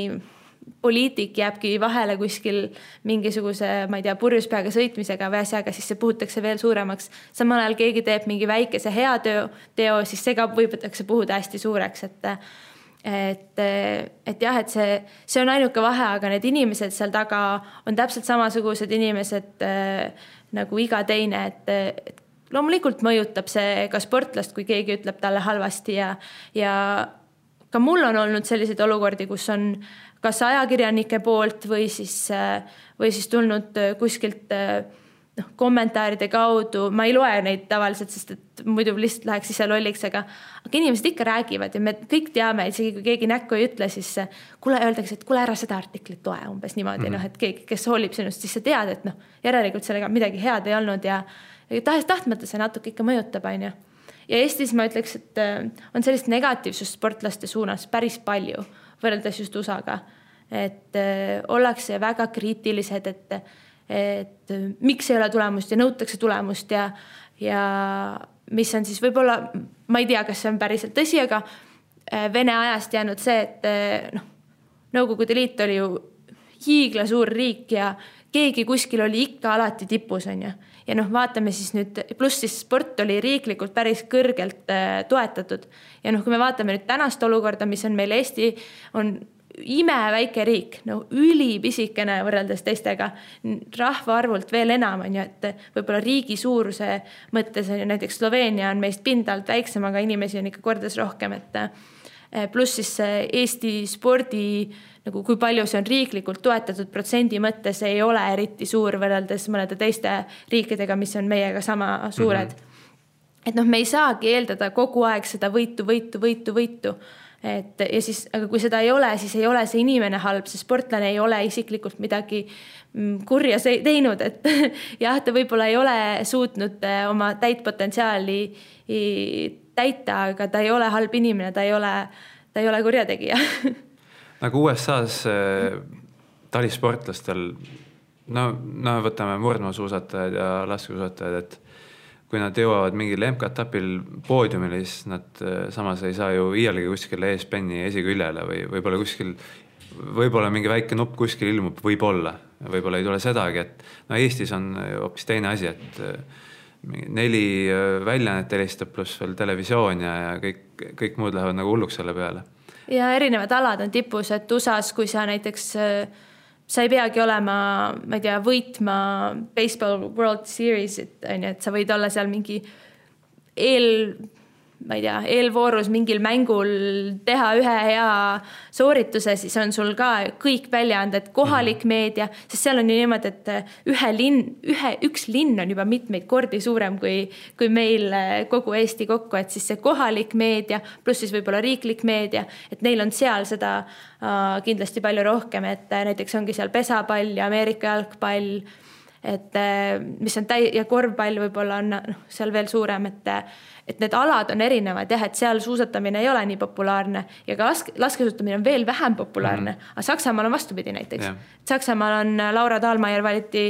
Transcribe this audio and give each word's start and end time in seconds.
poliitik 0.82 1.38
jääbki 1.38 1.76
vahele 1.80 2.17
kuskil 2.17 2.63
mingisuguse, 3.04 3.69
ma 3.89 4.00
ei 4.00 4.06
tea, 4.06 4.15
purjus 4.19 4.47
peaga 4.50 4.71
sõitmisega 4.74 5.30
või 5.34 5.41
asjaga, 5.43 5.74
siis 5.76 5.88
see 5.91 6.00
puhutakse 6.02 6.41
veel 6.41 6.58
suuremaks. 6.62 7.10
samal 7.34 7.62
ajal 7.62 7.78
keegi 7.80 8.02
teeb 8.06 8.26
mingi 8.30 8.50
väikese 8.50 8.93
hea 8.93 9.13
teo, 9.26 9.47
teo, 9.76 10.02
siis 10.06 10.24
see 10.26 10.36
ka 10.38 10.47
võidakse 10.56 11.06
puhuda 11.08 11.38
hästi 11.39 11.62
suureks, 11.62 12.04
et 12.10 12.30
et, 13.02 13.58
et 14.30 14.41
jah, 14.41 14.58
et 14.62 14.69
see, 14.69 14.97
see 15.26 15.41
on 15.41 15.50
ainuke 15.50 15.82
vahe, 15.82 16.04
aga 16.17 16.30
need 16.36 16.43
inimesed 16.45 16.93
seal 16.93 17.13
taga 17.13 17.39
on 17.89 17.97
täpselt 17.97 18.28
samasugused 18.30 18.91
inimesed 18.93 19.63
äh, 19.65 20.12
nagu 20.54 20.82
iga 20.82 21.02
teine, 21.10 21.47
et, 21.50 21.71
et 21.71 22.21
loomulikult 22.54 23.02
mõjutab 23.06 23.50
see 23.50 23.88
ka 23.91 24.02
sportlast, 24.04 24.54
kui 24.54 24.67
keegi 24.67 25.00
ütleb 25.00 25.17
talle 25.24 25.41
halvasti 25.41 25.97
ja, 25.97 26.13
ja 26.54 26.76
ka 27.71 27.80
mul 27.80 28.04
on 28.04 28.19
olnud 28.26 28.47
selliseid 28.47 28.80
olukordi, 28.84 29.28
kus 29.30 29.47
on 29.54 29.71
kas 30.22 30.42
ajakirjanike 30.46 31.20
poolt 31.26 31.66
või 31.70 31.88
siis, 31.90 32.30
või 33.00 33.12
siis 33.12 33.28
tulnud 33.28 33.78
kuskilt 34.00 34.52
noh, 35.38 35.48
kommentaaride 35.56 36.28
kaudu, 36.32 36.88
ma 36.94 37.06
ei 37.08 37.14
loe 37.16 37.42
neid 37.46 37.66
tavaliselt, 37.70 38.12
sest 38.14 38.34
et 38.36 38.64
muidu 38.68 38.94
lihtsalt 38.98 39.28
läheks 39.30 39.54
ise 39.54 39.68
lolliks, 39.70 40.04
aga, 40.08 40.24
aga 40.62 40.80
inimesed 40.80 41.08
ikka 41.12 41.28
räägivad 41.28 41.76
ja 41.76 41.84
me 41.84 41.94
kõik 42.02 42.32
teame, 42.36 42.68
isegi 42.72 42.92
kui 42.98 43.06
keegi 43.06 43.30
näkku 43.32 43.58
ei 43.58 43.70
ütle, 43.70 43.88
siis 43.92 44.12
kuule, 44.64 44.82
öeldakse, 44.84 45.18
et 45.18 45.24
kuule, 45.28 45.44
ära 45.46 45.56
seda 45.60 45.78
artiklit 45.80 46.28
loe 46.28 46.42
umbes 46.50 46.76
niimoodi 46.78 47.06
mm 47.06 47.08
-hmm. 47.08 47.18
noh, 47.18 47.26
et 47.26 47.38
keegi, 47.38 47.66
kes 47.70 47.88
hoolib 47.88 48.18
sinust, 48.18 48.44
siis 48.44 48.58
sa 48.60 48.64
tead, 48.66 48.92
et 48.98 49.08
noh, 49.08 49.16
järelikult 49.44 49.88
sellega 49.88 50.10
midagi 50.10 50.44
head 50.44 50.68
ei 50.68 50.76
olnud 50.76 51.08
ja, 51.08 51.24
ja 51.70 51.82
tahes-tahtmata 51.82 52.46
see 52.46 52.60
natuke 52.60 52.92
ikka 52.92 53.04
mõjutab, 53.04 53.48
on 53.54 53.68
ju. 53.70 53.72
ja 54.28 54.38
Eestis 54.38 54.74
ma 54.74 54.86
ütleks, 54.86 55.16
et 55.16 55.44
on 55.96 56.04
sellist 56.04 56.28
negatiivsust 56.28 57.00
sportlaste 57.00 57.48
suunas 57.48 57.88
päris 57.88 58.20
palju 58.20 58.66
võrreldes 59.02 59.40
just 59.40 59.56
USA-ga. 59.56 60.00
et 60.52 60.96
äh, 61.00 61.42
ollakse 61.48 62.00
väga 62.00 62.28
kriitilised, 62.28 63.08
et, 63.08 63.34
et 63.90 64.54
miks 64.80 65.10
ei 65.10 65.18
ole 65.18 65.30
tulemust 65.32 65.72
ja 65.72 65.78
nõutakse 65.80 66.18
tulemust 66.20 66.72
ja, 66.72 66.90
ja 67.40 67.62
mis 68.52 68.74
on 68.76 68.86
siis 68.86 69.00
võib-olla, 69.02 69.38
ma 69.88 70.02
ei 70.02 70.10
tea, 70.10 70.24
kas 70.28 70.42
see 70.44 70.52
on 70.52 70.60
päriselt 70.60 70.96
tõsi, 70.98 71.22
aga 71.24 71.41
äh, 72.12 72.28
Vene 72.34 72.56
ajast 72.58 72.93
jäänud 72.93 73.24
see, 73.24 73.39
et 73.47 73.68
äh, 73.68 74.12
noh, 74.16 74.28
Nõukogude 74.91 75.32
Liit 75.38 75.62
oli 75.64 75.78
ju 75.78 75.88
hiiglasuur 76.66 77.30
riik 77.32 77.72
ja 77.72 77.93
keegi 78.32 78.66
kuskil 78.68 79.06
oli 79.06 79.22
ikka 79.24 79.54
alati 79.54 79.88
tipus, 79.88 80.28
on 80.28 80.41
ju 80.43 80.52
ja 80.92 80.98
noh, 81.00 81.08
vaatame 81.12 81.54
siis 81.56 81.72
nüüd, 81.76 82.02
pluss 82.20 82.42
siis 82.44 82.58
sport 82.66 83.00
oli 83.04 83.20
riiklikult 83.24 83.74
päris 83.76 84.04
kõrgelt 84.12 84.72
äh, 84.72 85.02
toetatud. 85.10 85.68
ja 86.04 86.12
noh, 86.12 86.24
kui 86.24 86.34
me 86.34 86.39
vaatame 86.42 86.76
nüüd 86.76 86.88
tänast 86.89 87.24
olukorda, 87.24 87.66
mis 87.70 87.86
on 87.88 87.96
meil 87.96 88.12
Eesti, 88.12 88.52
on 89.00 89.16
imeväike 89.52 90.44
riik, 90.48 90.78
no 90.88 91.02
ülipisikene 91.12 92.22
võrreldes 92.24 92.64
teistega, 92.64 93.10
rahvaarvult 93.78 94.52
veel 94.52 94.76
enam 94.78 95.04
on 95.08 95.18
ju, 95.18 95.26
et 95.26 95.66
võib-olla 95.76 96.00
riigi 96.04 96.38
suuruse 96.39 97.02
mõttes 97.36 97.72
on 97.72 97.82
ju 97.82 97.88
näiteks 97.88 98.20
Sloveenia 98.20 98.70
on 98.72 98.84
meist 98.84 99.04
pindalt 99.04 99.52
väiksem, 99.52 99.88
aga 99.88 100.04
inimesi 100.04 100.39
on 100.39 100.48
ikka 100.52 100.64
kordades 100.64 101.00
rohkem, 101.00 101.36
et 101.39 101.60
äh, 101.60 102.48
pluss 102.52 102.80
siis 102.80 102.96
Eesti 103.02 103.76
spordi 103.92 104.48
äh, 104.68 104.91
nagu 105.06 105.24
kui 105.26 105.38
palju 105.41 105.66
see 105.66 105.80
on 105.82 105.88
riiklikult 105.88 106.41
toetatud 106.45 106.89
protsendi 106.93 107.39
mõttes 107.41 107.82
ei 107.88 108.02
ole 108.06 108.22
eriti 108.34 108.68
suur 108.70 108.99
võrreldes 109.02 109.47
mõnede 109.49 109.78
teiste 109.80 110.22
riikidega, 110.52 110.95
mis 110.95 111.16
on 111.18 111.30
meiega 111.32 111.62
sama 111.66 112.12
suured. 112.12 112.52
Mm. 112.52 112.60
-hmm 112.60 112.70
et 113.45 113.58
noh, 113.58 113.66
me 113.66 113.82
ei 113.82 113.88
saagi 113.89 114.30
eeldada 114.36 114.70
kogu 114.76 115.06
aeg 115.08 115.26
seda 115.26 115.49
võitu, 115.54 115.86
võitu, 115.88 116.22
võitu, 116.22 116.54
võitu. 116.54 116.95
Et 117.41 117.82
ja 117.82 118.02
siis, 118.06 118.28
aga 118.30 118.45
kui 118.52 118.62
seda 118.62 118.84
ei 118.86 118.91
ole, 118.93 119.10
siis 119.18 119.34
ei 119.39 119.47
ole 119.49 119.64
see 119.66 119.82
inimene 119.82 120.20
halb, 120.22 120.45
see 120.45 120.62
sportlane 120.62 121.10
ei 121.10 121.18
ole 121.20 121.39
isiklikult 121.47 121.97
midagi 121.97 122.43
mm, 122.45 123.24
kurja 123.26 123.58
teinud, 123.58 124.22
et 124.22 124.45
jah, 125.04 125.18
ta 125.26 125.34
võib-olla 125.34 125.66
ei 125.72 125.78
ole 125.80 125.95
suutnud 126.30 126.86
äh, 126.86 127.08
oma 127.10 127.34
täit 127.41 127.64
potentsiaali 127.66 128.41
täita, 129.76 130.20
aga 130.28 130.47
ta 130.52 130.62
ei 130.62 130.70
ole 130.70 130.89
halb 130.93 131.14
inimene, 131.18 131.49
ta 131.56 131.66
ei 131.66 131.74
ole, 131.74 131.95
ta 132.54 132.62
ei 132.62 132.70
ole 132.70 132.84
kurjategija 132.86 133.39
nagu 134.42 134.64
USA-s 134.66 135.26
äh, 135.30 135.80
talisportlastel, 136.52 137.52
no, 138.36 138.46
no 138.58 138.96
võtame 139.06 139.38
murdmaasuusatajad 139.42 140.38
ja 140.38 140.50
laskesuusatajad, 140.70 141.38
et 141.44 141.60
kui 142.32 142.39
nad 142.39 142.56
jõuavad 142.56 142.96
mingil 142.96 143.26
MK-etapil 143.28 143.89
poodiumile, 144.28 144.82
siis 144.84 145.08
nad 145.12 145.42
äh, 145.44 145.66
samas 145.74 146.04
ei 146.08 146.16
saa 146.18 146.32
ju 146.36 146.52
iialgi 146.58 146.88
kuskile 146.92 147.34
eespenni 147.36 147.84
esiküljele 147.89 148.46
või 148.48 148.62
võib-olla 148.78 149.02
kuskil, 149.02 149.36
võib-olla 150.20 150.52
mingi 150.54 150.72
väike 150.72 150.98
nupp 150.98 151.18
kuskil 151.20 151.52
ilmub, 151.52 151.82
võib-olla, 151.84 152.34
võib-olla 152.72 153.02
ei 153.02 153.08
tule 153.08 153.20
sedagi, 153.24 153.66
et 153.66 153.84
no 154.10 154.20
Eestis 154.20 154.54
on 154.56 154.74
hoopis 154.78 155.28
teine 155.28 155.52
asi, 155.52 155.70
et 155.72 156.02
äh, 156.08 156.48
neli 156.88 157.70
äh, 157.70 158.00
väljaannet 158.06 158.52
helistab, 158.58 158.94
pluss 158.96 159.20
veel 159.22 159.36
televisioon 159.38 160.02
ja, 160.02 160.16
ja 160.26 160.34
kõik, 160.42 160.64
kõik 160.98 161.20
muud 161.22 161.38
lähevad 161.38 161.60
nagu 161.60 161.74
hulluks 161.76 162.00
selle 162.00 162.16
peale. 162.18 162.44
Ja 162.92 163.14
erinevad 163.16 163.52
alad 163.56 163.86
on 163.86 163.94
tipus, 163.94 164.32
et 164.36 164.52
USA-s, 164.52 164.94
kui 164.96 165.08
sa 165.08 165.26
näiteks 165.30 165.70
äh, 165.80 166.28
sa 166.72 166.86
ei 166.86 166.92
peagi 166.92 167.22
olema, 167.22 167.56
ma 167.96 168.18
ei 168.18 168.24
tea, 168.24 168.38
võitma 168.44 168.98
baseball 169.56 170.08
World 170.16 170.48
Series'it 170.50 171.26
on 171.28 171.48
ju, 171.48 171.56
et 171.56 171.64
sa 171.64 171.74
võid 171.76 171.92
olla 171.92 172.10
seal 172.12 172.32
mingi 172.32 172.62
eel 173.60 173.89
ma 174.88 174.98
ei 174.98 175.04
tea, 175.04 175.18
eelvoorus 175.30 175.90
mingil 175.94 176.22
mängul 176.24 176.72
teha 177.26 177.52
ühe 177.60 177.76
hea 177.86 178.08
soorituse, 178.74 179.36
siis 179.38 179.56
on 179.62 179.74
sul 179.76 179.94
ka 179.98 180.10
kõik 180.42 180.70
väljaanded, 180.74 181.30
kohalik 181.36 181.84
mhm. 181.84 181.92
meedia, 181.92 182.28
sest 182.48 182.66
seal 182.66 182.82
on 182.82 182.90
ju 182.90 182.98
niimoodi, 182.98 183.32
et 183.32 183.52
äh, 183.52 183.76
ühe 183.92 184.12
linn, 184.16 184.42
ühe, 184.74 184.94
üks 185.08 185.28
linn 185.32 185.60
on 185.62 185.74
juba 185.74 185.86
mitmeid 185.88 186.26
kordi 186.30 186.62
suurem 186.64 186.98
kui, 187.02 187.28
kui 187.60 187.70
meil 187.74 188.08
äh, 188.16 188.36
kogu 188.52 188.76
Eesti 188.78 189.08
kokku, 189.10 189.38
et 189.38 189.54
siis 189.54 189.70
see 189.72 189.82
kohalik 189.82 190.34
meedia 190.38 190.82
pluss 191.06 191.22
siis 191.22 191.34
võib-olla 191.36 191.62
riiklik 191.64 192.06
meedia, 192.08 192.48
et 192.74 192.82
neil 192.86 193.04
on 193.06 193.14
seal 193.16 193.46
seda 193.50 193.82
äh, 193.84 194.62
kindlasti 194.66 195.04
palju 195.04 195.26
rohkem, 195.28 195.68
et 195.70 195.92
näiteks 195.92 196.40
ongi 196.40 196.58
seal 196.58 196.74
pesapall 196.74 197.36
ja 197.38 197.50
Ameerika 197.52 197.94
jalgpall 197.96 198.56
et 199.22 199.54
mis 200.18 200.34
on 200.40 200.48
täi- 200.50 200.72
ja 200.74 200.82
korvpall 200.90 201.38
võib-olla 201.44 201.76
on 201.78 201.92
noh, 201.94 202.22
seal 202.26 202.50
veel 202.56 202.66
suurem, 202.72 203.06
et 203.06 203.30
et 203.88 204.02
need 204.02 204.14
alad 204.14 204.52
on 204.54 204.62
erinevad 204.62 205.12
jah, 205.12 205.24
et 205.26 205.38
seal 205.38 205.62
suusatamine 205.64 206.22
ei 206.22 206.30
ole 206.30 206.44
nii 206.52 206.60
populaarne 206.62 207.24
ja 207.48 207.56
ka 207.58 207.70
laske, 207.72 207.96
laskesuusatamine 208.00 208.60
on 208.60 208.66
veel 208.66 208.86
vähem 208.86 209.16
populaarne. 209.16 209.72
Mm., 209.72 209.96
aga 209.96 210.06
Saksamaal 210.06 210.50
on 210.50 210.56
vastupidi 210.56 210.94
näiteks. 210.96 211.26
Yeah.. 211.26 211.58
Saksamaal 211.68 212.20
on 212.22 212.40
äh, 212.40 212.54
Laura 212.54 212.82
Dahlmeier 212.82 213.24
valiti 213.24 213.66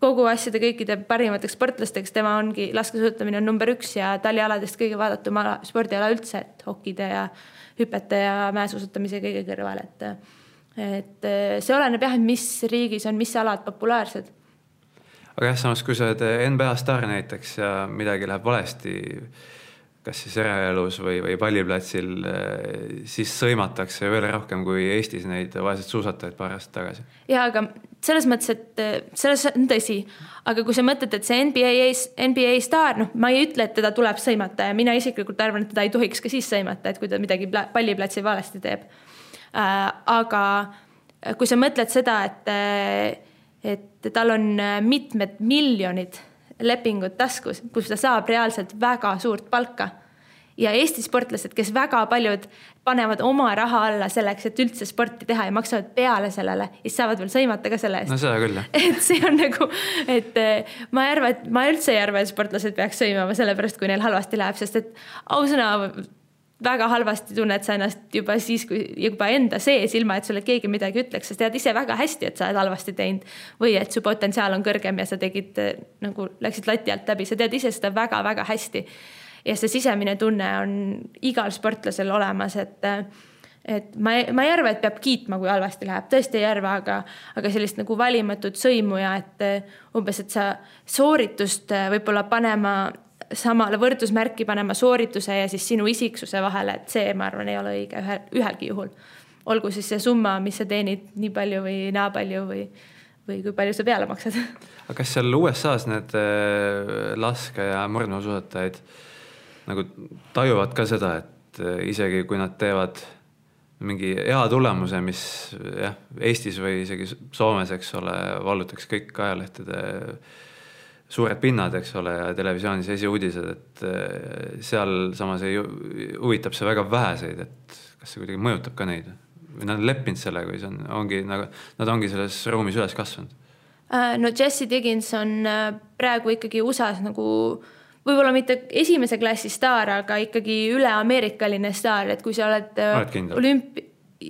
kogu 0.00 0.24
asjade 0.30 0.60
kõikide 0.62 0.96
parimateks 1.08 1.54
sportlasteks, 1.58 2.12
tema 2.16 2.38
ongi, 2.40 2.70
laskesuusatamine 2.76 3.40
on 3.40 3.48
number 3.50 3.74
üks 3.74 3.94
ja 3.98 4.14
talialadest 4.22 4.80
kõige 4.80 4.98
vaadatum 5.00 5.40
ala, 5.42 5.58
spordiala 5.66 6.08
üldse, 6.14 6.40
et 6.40 6.64
hokide 6.66 7.08
ja 7.10 7.26
hüpete 7.80 8.24
ja 8.24 8.36
mäesuusatamise 8.56 9.20
kõige 9.24 9.44
kõrval, 9.48 9.84
et 9.84 10.06
et 10.80 11.26
äh, 11.26 11.58
see 11.60 11.74
oleneb 11.76 12.02
jah, 12.02 12.14
et 12.16 12.24
mis 12.24 12.44
riigis 12.70 13.04
on, 13.10 13.18
mis 13.18 13.32
alad 13.36 13.64
populaarsed 13.66 14.30
aga 15.40 15.54
jah, 15.54 15.56
samas 15.56 15.80
kui 15.80 15.96
sa 15.96 16.10
oled 16.10 16.20
NBA 16.52 16.74
staar 16.76 17.06
näiteks 17.08 17.54
ja 17.56 17.70
midagi 17.88 18.26
läheb 18.28 18.44
valesti, 18.44 18.92
kas 20.04 20.18
siis 20.20 20.34
eraelus 20.40 20.98
või, 21.00 21.22
või 21.24 21.36
palliplatsil, 21.40 22.10
siis 23.08 23.32
sõimatakse 23.40 24.10
veel 24.12 24.26
rohkem 24.34 24.66
kui 24.68 24.84
Eestis 24.98 25.24
neid 25.28 25.56
vaeseid 25.56 25.88
suusatajaid 25.88 26.36
paar 26.36 26.52
aastat 26.58 26.74
tagasi. 26.76 27.04
ja 27.32 27.46
aga 27.48 27.62
selles 28.04 28.28
mõttes, 28.28 28.52
et 28.52 28.84
selles 29.16 29.46
on 29.54 29.64
tõsi, 29.70 29.96
aga 30.52 30.66
kui 30.68 30.76
sa 30.76 30.84
mõtled, 30.84 31.16
et 31.16 31.24
see 31.24 31.40
NBA, 31.48 31.72
NBA 32.28 32.52
staar, 32.64 33.00
noh, 33.00 33.08
ma 33.16 33.32
ei 33.32 33.46
ütle, 33.46 33.64
et 33.64 33.74
teda 33.80 33.94
tuleb 33.96 34.20
sõimata 34.20 34.68
ja 34.68 34.76
mina 34.76 34.92
isiklikult 35.00 35.40
arvan, 35.40 35.64
et 35.64 35.72
teda 35.72 35.88
ei 35.88 35.94
tohiks 35.96 36.20
ka 36.20 36.32
siis 36.32 36.52
sõimata, 36.52 36.92
et 36.92 37.00
kui 37.00 37.08
ta 37.08 37.20
midagi 37.20 37.48
palliplatsil 37.48 38.28
valesti 38.28 38.60
teeb 38.60 38.84
äh,. 39.56 39.88
aga 40.20 40.44
kui 41.40 41.48
sa 41.48 41.56
mõtled 41.60 41.88
seda, 41.96 42.20
et 42.28 43.28
et 43.64 44.12
tal 44.12 44.34
on 44.36 44.52
äh, 44.60 44.80
mitmed 44.84 45.40
miljonid 45.40 46.20
lepingud 46.60 47.16
taskus, 47.16 47.62
kus 47.72 47.88
ta 47.88 47.96
saab 47.96 48.28
reaalselt 48.28 48.76
väga 48.80 49.16
suurt 49.20 49.50
palka. 49.50 49.88
ja 50.60 50.74
Eesti 50.76 51.00
sportlased, 51.00 51.54
kes 51.56 51.70
väga 51.72 52.02
paljud 52.06 52.42
panevad 52.84 53.22
oma 53.24 53.54
raha 53.56 53.84
alla 53.86 54.08
selleks, 54.12 54.44
et 54.50 54.58
üldse 54.60 54.84
sporti 54.84 55.24
teha 55.24 55.46
ja 55.48 55.54
maksavad 55.56 55.88
peale 55.96 56.28
sellele 56.30 56.66
siis 56.82 56.98
saavad 56.98 57.22
veel 57.22 57.30
sõimata 57.32 57.72
ka 57.72 57.78
selle 57.80 58.02
eest. 58.02 58.12
no 58.12 58.18
seda 58.20 58.36
küll 58.42 58.60
jah. 58.60 58.68
et 58.90 59.00
see 59.04 59.20
on 59.24 59.40
nagu, 59.40 59.70
et 60.06 60.40
äh, 60.40 60.78
ma 60.90 61.06
ei 61.06 61.16
arva, 61.16 61.32
et 61.32 61.48
ma 61.48 61.64
üldse 61.70 61.94
ei 61.94 62.00
arva, 62.02 62.20
et 62.20 62.32
sportlased 62.32 62.76
peaks 62.76 63.00
sõimama 63.00 63.36
selle 63.38 63.56
pärast, 63.56 63.80
kui 63.80 63.88
neil 63.88 64.04
halvasti 64.04 64.40
läheb, 64.40 64.60
sest 64.60 64.80
et 64.82 65.04
ausõna 65.32 65.72
väga 66.64 66.88
halvasti 66.92 67.34
tunned 67.34 67.64
sa 67.64 67.76
ennast 67.76 68.14
juba 68.14 68.36
siis, 68.42 68.66
kui 68.68 68.82
juba 69.00 69.30
enda 69.32 69.60
sees, 69.62 69.94
ilma 69.98 70.18
et 70.20 70.28
sulle 70.28 70.42
keegi 70.44 70.68
midagi 70.68 71.04
ütleks, 71.04 71.32
sa 71.32 71.38
tead 71.38 71.56
ise 71.56 71.72
väga 71.76 71.96
hästi, 72.00 72.28
et 72.28 72.40
sa 72.40 72.50
oled 72.50 72.60
halvasti 72.60 72.94
teinud. 72.96 73.24
või 73.60 73.76
et 73.80 73.92
su 73.92 74.02
potentsiaal 74.04 74.54
on 74.56 74.64
kõrgem 74.66 75.00
ja 75.00 75.06
sa 75.08 75.16
tegid 75.20 75.58
nagu 76.04 76.28
läksid 76.40 76.68
lati 76.68 76.92
alt 76.92 77.08
läbi, 77.08 77.24
sa 77.24 77.36
tead 77.40 77.54
ise 77.56 77.72
seda 77.72 77.94
väga-väga 77.94 78.44
hästi. 78.44 78.86
ja 79.44 79.56
see 79.56 79.68
sisemine 79.68 80.16
tunne 80.16 80.52
on 80.60 80.72
igal 81.22 81.50
sportlasel 81.50 82.10
olemas, 82.10 82.56
et 82.56 82.84
et 83.64 83.96
ma, 83.96 84.14
ma 84.32 84.44
ei 84.44 84.50
arva, 84.50 84.70
et 84.72 84.80
peab 84.80 84.96
kiitma, 85.00 85.38
kui 85.38 85.48
halvasti 85.48 85.86
läheb, 85.86 86.08
tõesti 86.10 86.40
ei 86.40 86.46
arva, 86.48 86.78
aga, 86.80 87.02
aga 87.36 87.50
sellist 87.52 87.76
nagu 87.76 87.96
valimatut 87.96 88.56
sõimu 88.56 88.96
ja 88.98 89.14
et 89.20 89.44
umbes, 89.96 90.20
et 90.20 90.32
sa 90.32 90.54
sooritust 90.88 91.72
võib-olla 91.92 92.24
panema 92.24 92.90
samale 93.36 93.78
võrdusmärki 93.80 94.44
panema 94.48 94.74
soorituse 94.74 95.36
ja 95.38 95.48
siis 95.50 95.66
sinu 95.72 95.86
isiksuse 95.90 96.42
vahele, 96.42 96.80
et 96.80 96.92
see, 96.92 97.12
ma 97.14 97.28
arvan, 97.30 97.50
ei 97.50 97.58
ole 97.58 97.74
õige 97.78 98.00
ühel, 98.02 98.22
ühelgi 98.40 98.70
juhul. 98.70 98.88
olgu 99.50 99.70
siis 99.72 99.88
see 99.88 99.98
summa, 100.02 100.38
mis 100.40 100.58
sa 100.60 100.66
teenid 100.68 101.12
nii 101.18 101.30
palju 101.34 101.62
või 101.64 101.76
naa 101.94 102.10
palju 102.14 102.42
või, 102.48 102.64
või 103.28 103.38
kui 103.44 103.54
palju 103.56 103.76
sa 103.76 103.86
peale 103.86 104.08
maksad. 104.10 104.36
aga 104.88 104.96
kas 104.98 105.14
seal 105.16 105.34
USA-s 105.34 105.86
need 105.90 106.16
äh, 106.18 107.14
laske- 107.16 107.70
ja 107.70 107.86
murdmaasuusatajad 107.88 108.82
nagu 109.70 109.86
tajuvad 110.34 110.74
ka 110.74 110.86
seda, 110.90 111.14
et 111.22 111.62
äh, 111.62 111.80
isegi 111.90 112.24
kui 112.28 112.38
nad 112.40 112.58
teevad 112.58 113.00
mingi 113.80 114.12
hea 114.18 114.40
tulemuse, 114.52 115.00
mis 115.00 115.22
jah, 115.56 115.96
Eestis 116.20 116.58
või 116.60 116.82
isegi 116.82 117.06
Soomes, 117.32 117.70
eks 117.72 117.94
ole, 117.96 118.16
vallutakse 118.44 118.90
kõik 118.90 119.16
ajalehtede 119.16 119.78
suured 121.10 121.40
pinnad, 121.42 121.74
eks 121.74 121.94
ole, 121.98 122.12
ja 122.14 122.28
televisioonis 122.38 122.88
esiuudised, 122.94 123.48
et 123.50 123.82
eh, 123.88 124.60
sealsamas 124.62 125.42
ei, 125.46 125.58
huvitab 126.20 126.54
see 126.54 126.68
väga 126.68 126.86
väheseid, 126.90 127.42
et 127.46 127.80
kas 128.00 128.14
see 128.14 128.22
kuidagi 128.22 128.40
mõjutab 128.40 128.78
ka 128.78 128.86
neid 128.88 129.10
või 129.50 129.66
nad 129.66 129.80
on 129.80 129.86
leppinud 129.88 130.20
sellega 130.20 130.50
või 130.50 130.60
see 130.60 130.70
on, 130.70 130.80
ongi 131.00 131.20
nagu, 131.26 131.46
nad 131.80 131.92
ongi 131.92 132.10
selles 132.12 132.38
ruumis 132.52 132.78
üles 132.78 132.94
kasvanud? 132.96 133.34
Äh, 133.90 134.16
no 134.22 134.30
Jesse 134.30 134.68
Diggins 134.70 135.10
on 135.18 135.40
äh, 135.48 135.74
praegu 135.98 136.34
ikkagi 136.36 136.62
USA-s 136.62 137.02
nagu 137.04 137.24
võib-olla 138.06 138.32
mitte 138.34 138.62
esimese 138.70 139.18
klassi 139.20 139.50
staar, 139.52 139.90
aga 140.00 140.20
ikkagi 140.22 140.62
üleameerikaline 140.76 141.72
staar, 141.76 142.12
et 142.14 142.22
kui 142.24 142.36
sa 142.36 142.46
oled, 142.48 142.78
äh, 142.78 143.00
oled 143.00 143.34
olümpi-, 143.40 143.88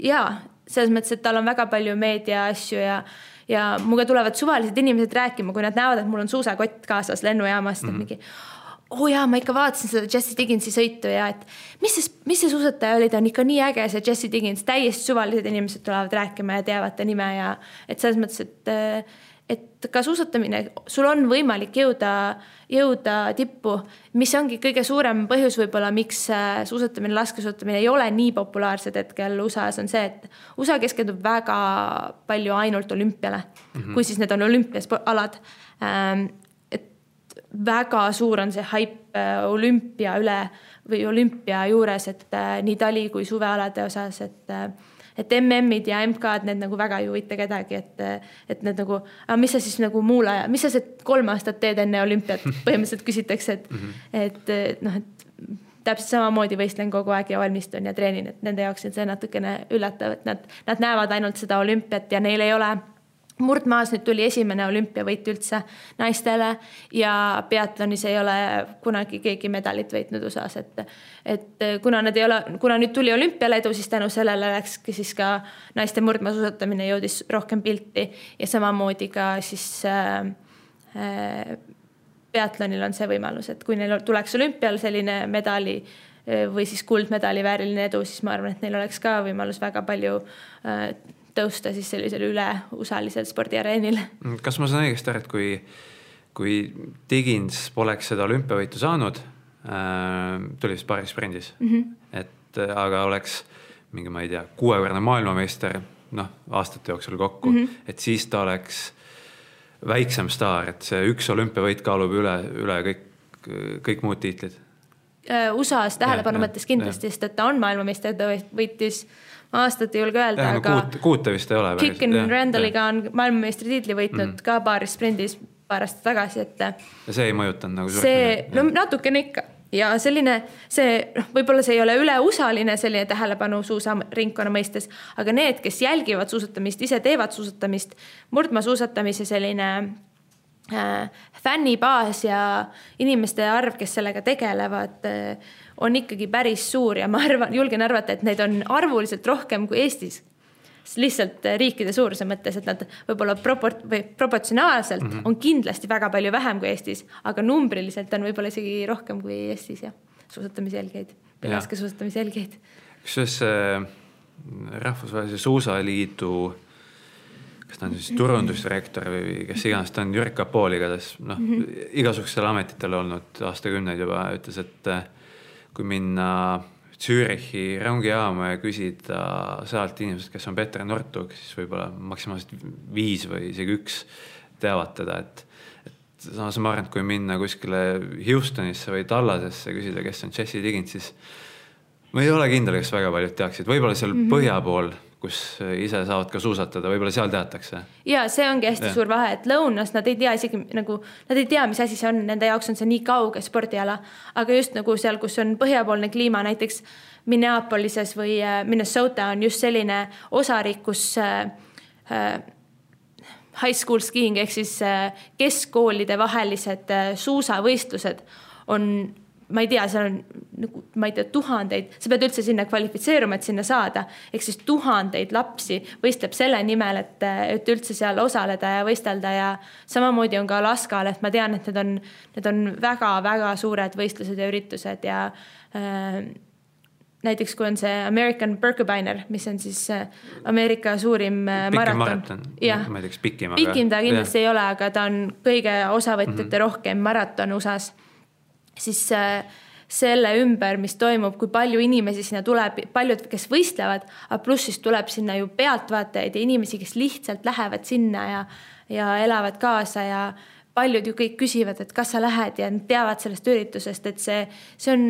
jaa, 0.09 0.41
selles 0.67 0.93
mõttes, 0.95 1.13
et 1.15 1.23
tal 1.25 1.41
on 1.41 1.53
väga 1.53 1.69
palju 1.71 1.97
meedia 2.01 2.49
asju 2.51 2.81
ja 2.81 3.03
ja 3.51 3.75
minuga 3.83 4.07
tulevad 4.07 4.39
suvalised 4.39 4.79
inimesed 4.79 5.13
rääkima, 5.17 5.53
kui 5.53 5.65
nad 5.67 5.77
näevad, 5.77 6.03
et 6.03 6.09
mul 6.09 6.23
on 6.23 6.31
suusakott 6.31 6.87
kaasas 6.87 7.25
lennujaamast 7.27 7.83
mm, 7.83 7.91
-hmm. 7.91 7.99
mingi 7.99 8.21
oo 8.91 9.05
oh 9.05 9.11
jaa, 9.11 9.27
ma 9.31 9.39
ikka 9.39 9.55
vaatasin 9.55 9.91
seda 9.91 10.09
Jesse 10.11 10.35
Digginsi 10.39 10.73
sõitu 10.75 11.11
ja 11.13 11.29
et 11.31 11.45
mis 11.83 11.95
see, 11.95 12.11
mis 12.27 12.41
see 12.43 12.51
suusataja 12.51 12.97
oli, 12.99 13.07
ta 13.11 13.21
on 13.21 13.29
ikka 13.31 13.45
nii 13.47 13.61
äge, 13.69 13.85
see 13.93 14.03
Jesse 14.07 14.31
Diggins, 14.33 14.65
täiesti 14.67 15.13
suvalised 15.13 15.47
inimesed 15.47 15.85
tulevad 15.87 16.13
rääkima 16.13 16.59
ja 16.59 16.67
teavad 16.67 16.97
ta 16.99 17.07
nime 17.07 17.29
ja 17.37 17.53
et 17.89 18.03
selles 18.03 18.19
mõttes, 18.19 18.41
et 18.43 18.73
et 19.51 19.89
ka 19.91 20.03
suusatamine, 20.05 20.61
sul 20.91 21.07
on 21.09 21.25
võimalik 21.31 21.75
jõuda, 21.81 22.13
jõuda 22.71 23.17
tippu, 23.39 23.75
mis 24.21 24.33
ongi 24.39 24.61
kõige 24.63 24.85
suurem 24.87 25.25
põhjus 25.31 25.57
võib-olla, 25.59 25.91
miks 25.95 26.23
äh, 26.35 26.61
suusatamine, 26.69 27.17
laskesuusatamine 27.17 27.81
ei 27.81 27.89
ole 27.91 28.07
nii 28.15 28.31
populaarsed 28.37 28.99
hetkel 29.01 29.41
USA-s, 29.43 29.81
on 29.83 29.91
see, 29.91 30.05
et 30.07 30.61
USA 30.61 30.79
keskendub 30.83 31.19
väga 31.25 31.57
palju 32.31 32.55
ainult 32.61 32.93
olümpiale 32.93 33.43
mm, 33.43 33.81
-hmm. 33.81 33.95
kui 33.95 34.07
siis 34.07 34.21
need 34.23 34.37
on 34.37 34.47
olümpiaalad. 34.47 35.41
Ähm, 35.83 36.27
et 36.71 36.87
väga 37.65 38.13
suur 38.13 38.41
on 38.41 38.53
see 38.53 38.63
haip 38.63 39.17
äh, 39.17 39.43
olümpia 39.51 40.19
üle 40.23 40.41
või 40.91 41.03
olümpia 41.07 41.67
juures, 41.73 42.09
et 42.09 42.27
äh, 42.35 42.63
nii 42.63 42.77
tali 42.77 43.09
kui 43.11 43.25
suvealade 43.25 43.85
osas, 43.85 44.21
et 44.21 44.57
et 45.19 45.33
MM-id 45.41 45.89
ja 45.91 46.03
MK-d, 46.07 46.49
need 46.49 46.61
nagu 46.63 46.79
väga 46.79 47.01
ei 47.01 47.09
huvita 47.11 47.39
kedagi, 47.39 47.81
et, 47.81 48.05
et 48.49 48.63
need 48.67 48.79
nagu, 48.81 49.01
aga 49.27 49.39
mis 49.41 49.57
sa 49.57 49.63
siis 49.63 49.81
nagu 49.83 50.03
muul 50.03 50.31
ajal, 50.31 50.51
mis 50.53 50.67
sa 50.67 50.73
see 50.73 50.85
kolm 51.07 51.33
aastat 51.33 51.61
teed 51.63 51.81
enne 51.83 52.03
olümpiat, 52.03 52.45
põhimõtteliselt 52.67 53.07
küsitakse, 53.07 53.59
et 53.59 53.71
mm, 53.71 53.91
-hmm. 54.13 54.21
et 54.27 54.87
noh, 54.87 55.01
et 55.01 55.21
täpselt 55.85 56.11
samamoodi 56.13 56.59
võistlen 56.61 56.91
kogu 56.93 57.13
aeg 57.17 57.31
ja 57.33 57.41
valmistun 57.41 57.87
ja 57.89 57.95
treenin, 57.97 58.31
et 58.33 58.43
nende 58.47 58.63
jaoks 58.63 58.85
on 58.87 58.95
see 58.95 59.07
natukene 59.09 59.55
üllatav, 59.73 60.19
et 60.19 60.25
nad, 60.29 60.43
nad 60.67 60.83
näevad 60.83 61.13
ainult 61.17 61.41
seda 61.41 61.59
olümpiat 61.63 62.13
ja 62.13 62.21
neil 62.21 62.45
ei 62.45 62.53
ole 62.55 62.69
murdmaas 63.45 63.93
nüüd 63.95 64.05
tuli 64.07 64.25
esimene 64.27 64.67
olümpiavõit 64.69 65.29
üldse 65.33 65.63
naistele 65.99 66.53
ja 66.97 67.13
peatlonis 67.51 68.05
ei 68.09 68.19
ole 68.21 68.37
kunagi 68.85 69.21
keegi 69.25 69.51
medalit 69.53 69.93
võitnud 69.95 70.27
USA-s, 70.29 70.61
et 70.61 70.85
et 71.31 71.65
kuna 71.83 72.01
nad 72.03 72.17
ei 72.17 72.25
ole, 72.25 72.39
kuna 72.61 72.79
nüüd 72.81 72.95
tuli 72.97 73.13
olümpiale 73.13 73.61
edu, 73.61 73.75
siis 73.77 73.89
tänu 73.93 74.09
sellele 74.13 74.55
läkski 74.55 74.95
siis 74.97 75.13
ka 75.15 75.41
naiste 75.77 76.01
murdmaasuusatamine 76.05 76.89
jõudis 76.89 77.21
rohkem 77.33 77.63
pilti 77.63 78.07
ja 78.39 78.49
samamoodi 78.49 79.11
ka 79.13 79.35
siis 79.45 79.67
äh, 79.89 80.31
äh, 80.97 81.59
peatlonil 82.33 82.83
on 82.87 82.95
see 82.97 83.09
võimalus, 83.11 83.51
et 83.53 83.65
kui 83.67 83.77
neil 83.79 83.99
tuleks 84.07 84.37
olümpial 84.39 84.79
selline 84.81 85.25
medali 85.31 85.77
äh, 85.81 86.47
või 86.53 86.67
siis 86.69 86.83
kuldmedali 86.87 87.45
vääriline 87.45 87.89
edu, 87.89 88.03
siis 88.07 88.25
ma 88.27 88.37
arvan, 88.37 88.55
et 88.55 88.65
neil 88.65 88.79
oleks 88.79 89.01
ka 89.03 89.21
võimalus 89.27 89.61
väga 89.63 89.83
palju 89.87 90.21
äh, 90.21 90.91
tõusta 91.35 91.73
siis 91.75 91.91
sellisel 91.91 92.25
üleusalisel 92.31 93.29
spordiareenil. 93.29 93.99
kas 94.43 94.59
ma 94.61 94.69
saan 94.71 94.89
õigesti 94.89 95.13
aru, 95.13 95.23
et 95.23 95.31
kui, 95.31 95.49
kui 96.37 96.57
Digins 97.11 97.69
poleks 97.75 98.13
seda 98.13 98.27
olümpiavõitu 98.29 98.81
saanud 98.83 99.21
äh,, 99.21 100.51
tuli 100.61 100.79
vist 100.79 100.89
paaris 100.89 101.15
sprindis 101.15 101.55
mm, 101.59 101.69
-hmm. 101.69 102.21
et 102.23 102.63
äh, 102.63 102.77
aga 102.77 103.05
oleks 103.09 103.43
mingi, 103.93 104.11
ma 104.11 104.23
ei 104.23 104.31
tea, 104.31 104.45
kuuekordne 104.57 105.01
maailmameister, 105.03 105.81
noh, 106.17 106.31
aastate 106.51 106.93
jooksul 106.93 107.19
kokku 107.19 107.51
mm, 107.51 107.59
-hmm. 107.59 107.69
et 107.89 107.99
siis 107.99 108.27
ta 108.27 108.43
oleks 108.43 108.93
väiksem 109.87 110.29
staar, 110.29 110.69
et 110.69 110.83
see 110.83 111.07
üks 111.09 111.31
olümpiavõit 111.33 111.83
kaalub 111.83 112.13
üle, 112.13 112.35
üle 112.63 112.81
kõik, 112.85 113.07
kõik 113.87 114.03
muud 114.03 114.21
tiitlid 114.21 114.59
äh, 115.31 115.49
USA-s 115.55 115.99
tähelepanu 115.99 116.43
mõttes 116.43 116.67
kindlasti, 116.67 117.11
sest 117.11 117.25
et 117.25 117.37
ta 117.37 117.49
on 117.49 117.61
maailmameister, 117.61 118.15
ta 118.15 118.29
võitis 118.57 119.07
aastat 119.53 119.95
ei 119.95 120.03
julge 120.05 120.21
öelda, 120.23 120.51
aga 120.57 120.75
no,. 120.77 121.01
kuute 121.03 121.33
vist 121.35 121.51
ei 121.51 121.59
ole. 121.59 121.77
Kicken 121.81 122.19
Randalliga 122.31 122.85
on 122.91 123.05
maailmameistritiitli 123.13 123.97
võitnud 123.99 124.27
mm 124.27 124.35
-hmm. 124.35 124.45
ka 124.47 124.61
paaris 124.67 124.95
sprindis 124.95 125.39
paar 125.71 125.87
aastat 125.87 126.03
tagasi, 126.03 126.41
et. 126.41 126.59
ja 127.07 127.13
see 127.13 127.31
ei 127.31 127.33
mõjutanud 127.37 127.83
nagu. 127.83 127.91
see, 127.95 128.47
no 128.55 128.67
natukene 128.71 129.27
ikka 129.27 129.47
ja 129.73 129.91
selline, 130.03 130.37
see 130.71 130.99
noh, 131.15 131.31
võib-olla 131.35 131.63
see 131.67 131.77
ei 131.77 131.83
ole 131.83 131.97
üleusaline 132.01 132.77
selline 132.81 133.07
tähelepanu 133.11 133.63
suusaringkonna 133.67 134.53
mõistes, 134.55 134.91
aga 135.21 135.35
need, 135.37 135.63
kes 135.65 135.83
jälgivad 135.83 136.33
suusatamist, 136.33 136.83
ise 136.83 137.01
teevad 137.05 137.35
suusatamist, 137.35 137.95
murdmaasuusatamise 138.35 139.25
selline 139.29 139.71
äh, 140.75 141.23
fännibaas 141.43 142.25
ja 142.27 142.43
inimeste 142.99 143.47
arv, 143.47 143.79
kes 143.79 143.95
sellega 144.01 144.25
tegelevad 144.27 145.07
äh,, 145.07 145.53
on 145.81 145.97
ikkagi 145.97 146.27
päris 146.31 146.65
suur 146.73 146.99
ja 146.99 147.09
ma 147.09 147.23
arvan, 147.25 147.55
julgen 147.55 147.83
arvata, 147.83 148.13
et 148.13 148.25
neid 148.27 148.41
on 148.45 148.61
arvuliselt 148.69 149.27
rohkem 149.27 149.69
kui 149.69 149.81
Eestis. 149.85 150.23
lihtsalt 150.97 151.45
riikide 151.61 151.93
suuruse 151.93 152.25
mõttes, 152.27 152.57
et 152.57 152.67
nad 152.67 152.81
võib-olla 153.09 153.37
proport- 153.39 153.83
või 153.91 154.03
proportsionaalselt 154.17 155.03
mm 155.03 155.11
-hmm. 155.11 155.23
on 155.25 155.37
kindlasti 155.37 155.89
väga 155.89 156.11
palju 156.11 156.33
vähem 156.33 156.61
kui 156.61 156.69
Eestis, 156.69 157.05
aga 157.25 157.43
numbriliselt 157.43 158.15
on 158.15 158.23
võib-olla 158.23 158.49
isegi 158.49 158.87
rohkem 158.87 159.21
kui 159.23 159.35
Eestis 159.51 159.83
jah, 159.83 159.93
suusatamise 160.29 160.77
jälgijaid, 160.77 161.15
laskesuusatamise 161.43 162.19
jälgijaid. 162.19 162.57
kusjuures 163.03 163.43
äh, 163.43 163.87
Rahvusvahelise 164.83 165.39
Suusaliidu 165.39 166.55
kas 167.71 167.79
ta 167.79 167.87
on 167.87 167.95
siis 167.95 168.17
turundusdirektor 168.19 169.09
või 169.13 169.47
kes 169.47 169.65
iganes 169.65 169.91
ta 169.95 170.03
on, 170.03 170.15
Jürk 170.15 170.35
Kapool 170.35 170.73
igatahes 170.73 171.15
noh 171.21 171.39
mm 171.39 171.55
-hmm., 171.55 171.89
igasugustel 172.03 172.47
ametitel 172.47 172.95
olnud 172.99 173.43
aastakümneid 173.47 173.99
juba, 173.99 174.31
ütles, 174.35 174.59
et 174.59 174.91
kui 175.75 175.87
minna 175.87 176.29
Zürichi 177.01 177.79
rongijaama 177.81 178.51
ja 178.51 178.59
küsida 178.61 179.21
sealt 179.69 180.01
inimesed, 180.05 180.29
kes 180.35 180.49
on 180.51 180.57
Peeter 180.59 180.85
Nortug, 180.85 181.33
siis 181.33 181.55
võib-olla 181.57 181.89
maksimaalselt 182.13 182.67
viis 182.93 183.25
või 183.31 183.55
isegi 183.55 183.79
üks 183.79 184.03
teavad 184.61 184.93
teda, 184.99 185.21
et 185.25 185.47
et 186.21 186.35
samas 186.37 186.59
ma 186.61 186.75
arvan, 186.75 186.85
et 186.85 186.93
kui 186.93 187.05
minna 187.07 187.39
kuskile 187.41 187.79
Houstonisse 188.27 188.93
või 188.93 189.07
Tallasesse, 189.09 189.73
küsida, 189.73 190.03
kes 190.05 190.27
on 190.27 190.35
Jesse 190.37 190.61
Diggins, 190.61 190.93
siis 190.93 191.15
ma 192.13 192.21
ei 192.21 192.29
ole 192.29 192.51
kindel, 192.53 192.77
kas 192.83 192.93
väga 192.93 193.13
paljud 193.15 193.33
teaksid, 193.39 193.71
võib-olla 193.71 193.97
seal 193.97 194.13
mm 194.13 194.27
-hmm. 194.27 194.35
põhja 194.35 194.59
pool 194.67 194.91
kus 195.21 195.37
ise 195.77 196.01
saavad 196.09 196.31
ka 196.33 196.41
suusatada, 196.41 196.89
võib-olla 196.89 197.13
seal 197.13 197.29
teatakse. 197.33 197.83
ja 198.09 198.25
see 198.33 198.47
ongi 198.49 198.71
hästi 198.71 198.89
ja. 198.89 198.95
suur 198.95 199.09
vahe, 199.11 199.35
et 199.37 199.47
lõunas 199.51 199.93
nad 199.93 200.07
ei 200.09 200.17
tea 200.17 200.33
isegi 200.39 200.63
nagu, 200.77 200.97
nad 201.29 201.41
ei 201.41 201.47
tea, 201.51 201.67
mis 201.69 201.81
asi 201.85 201.99
see 201.99 202.09
on, 202.09 202.23
nende 202.31 202.49
jaoks 202.49 202.73
on 202.73 202.79
see 202.79 202.89
nii 202.89 203.03
kauge 203.05 203.43
spordiala. 203.45 203.99
aga 204.41 204.57
just 204.57 204.75
nagu 204.79 204.97
seal, 204.97 205.21
kus 205.21 205.37
on 205.43 205.59
põhjapoolne 205.61 206.09
kliima, 206.13 206.41
näiteks 206.47 206.81
Minneapolises 207.29 208.15
või 208.17 208.39
äh, 208.41 208.63
Minnesota 208.65 209.29
on 209.35 209.43
just 209.45 209.61
selline 209.61 210.07
osariik, 210.31 210.83
kus 210.87 211.05
äh, 211.21 211.51
äh, 212.11 212.41
high 213.61 213.77
school 213.77 214.01
skiing 214.01 214.39
ehk 214.41 214.53
siis 214.55 214.79
keskkoolide 215.39 216.17
vahelised 216.17 216.89
suusavõistlused 217.21 218.23
on 218.73 218.87
ma 219.51 219.65
ei 219.65 219.69
tea, 219.71 219.85
seal 219.91 220.09
on 220.09 220.19
nagu, 220.65 220.83
ma 221.01 221.09
ei 221.09 221.15
tea, 221.17 221.27
tuhandeid, 221.33 221.95
sa 221.99 222.11
pead 222.13 222.27
üldse 222.27 222.45
sinna 222.47 222.67
kvalifitseeruma, 222.69 223.39
et 223.39 223.47
sinna 223.47 223.65
saada. 223.67 224.05
ehk 224.33 224.45
siis 224.45 224.61
tuhandeid 224.67 225.33
lapsi 225.35 225.81
võistleb 226.03 226.37
selle 226.37 226.61
nimel, 226.67 227.03
et, 227.05 227.25
et 227.57 227.73
üldse 227.73 227.97
seal 227.97 228.19
osaleda 228.23 228.77
ja 228.79 228.85
võistelda 228.87 229.33
ja 229.35 229.49
samamoodi 229.91 230.39
on 230.41 230.51
ka 230.51 230.61
Alaskal, 230.61 231.11
et 231.11 231.23
ma 231.23 231.33
tean, 231.35 231.57
et 231.57 231.67
need 231.67 231.81
on, 231.81 231.97
need 232.37 232.53
on 232.53 232.63
väga-väga 232.83 233.57
suured 233.61 233.99
võistlused 233.99 234.39
ja 234.39 234.51
üritused 234.51 235.09
ja 235.09 235.25
äh, 235.77 236.23
näiteks 237.27 237.55
kui 237.57 237.67
on 237.69 237.77
see 237.77 237.93
American 238.07 238.57
Birkebeiner, 238.61 239.25
mis 239.29 239.47
on 239.49 239.59
siis 239.61 239.83
äh, 239.93 240.07
Ameerika 240.45 240.97
suurim 240.99 241.43
äh, 241.49 241.67
pikim 241.71 241.99
maraton. 241.99 242.45
jah, 242.63 242.87
pikim 243.57 243.91
ta 243.91 244.03
kindlasti 244.05 244.39
ja. 244.39 244.45
ei 244.45 244.53
ole, 244.53 244.69
aga 244.77 244.91
ta 244.95 245.09
on 245.11 245.27
kõige 245.45 245.75
osavõtjate 245.91 246.45
mm 246.45 246.49
-hmm. 246.49 246.63
rohkem 246.65 247.03
maraton 247.05 247.53
USA-s 247.53 247.93
siis 248.81 249.05
äh, 249.13 249.45
selle 249.91 250.31
ümber, 250.39 250.79
mis 250.79 250.95
toimub, 250.99 251.35
kui 251.39 251.51
palju 251.51 251.81
inimesi 251.83 252.23
sinna 252.27 252.45
tuleb, 252.47 252.79
paljud, 252.95 253.25
kes 253.31 253.49
võistlevad, 253.51 254.07
aga 254.29 254.39
pluss 254.45 254.69
siis 254.69 254.79
tuleb 254.83 255.11
sinna 255.11 255.35
ju 255.41 255.51
pealtvaatajaid 255.59 256.37
ja 256.37 256.45
inimesi, 256.45 256.79
kes 256.79 256.95
lihtsalt 256.99 257.47
lähevad 257.47 257.87
sinna 257.89 258.27
ja, 258.29 258.43
ja 258.93 259.11
elavad 259.25 259.59
kaasa 259.63 260.05
ja 260.07 260.21
paljud 260.79 261.11
ju 261.11 261.17
kõik 261.19 261.35
küsivad, 261.41 261.83
et 261.83 261.95
kas 261.95 262.15
sa 262.15 262.21
lähed 262.23 262.61
ja 262.63 262.69
nad 262.71 262.87
teavad 262.89 263.23
sellest 263.23 263.51
üritusest, 263.51 264.07
et 264.07 264.23
see, 264.23 264.45
see 264.79 264.95
on 264.95 265.09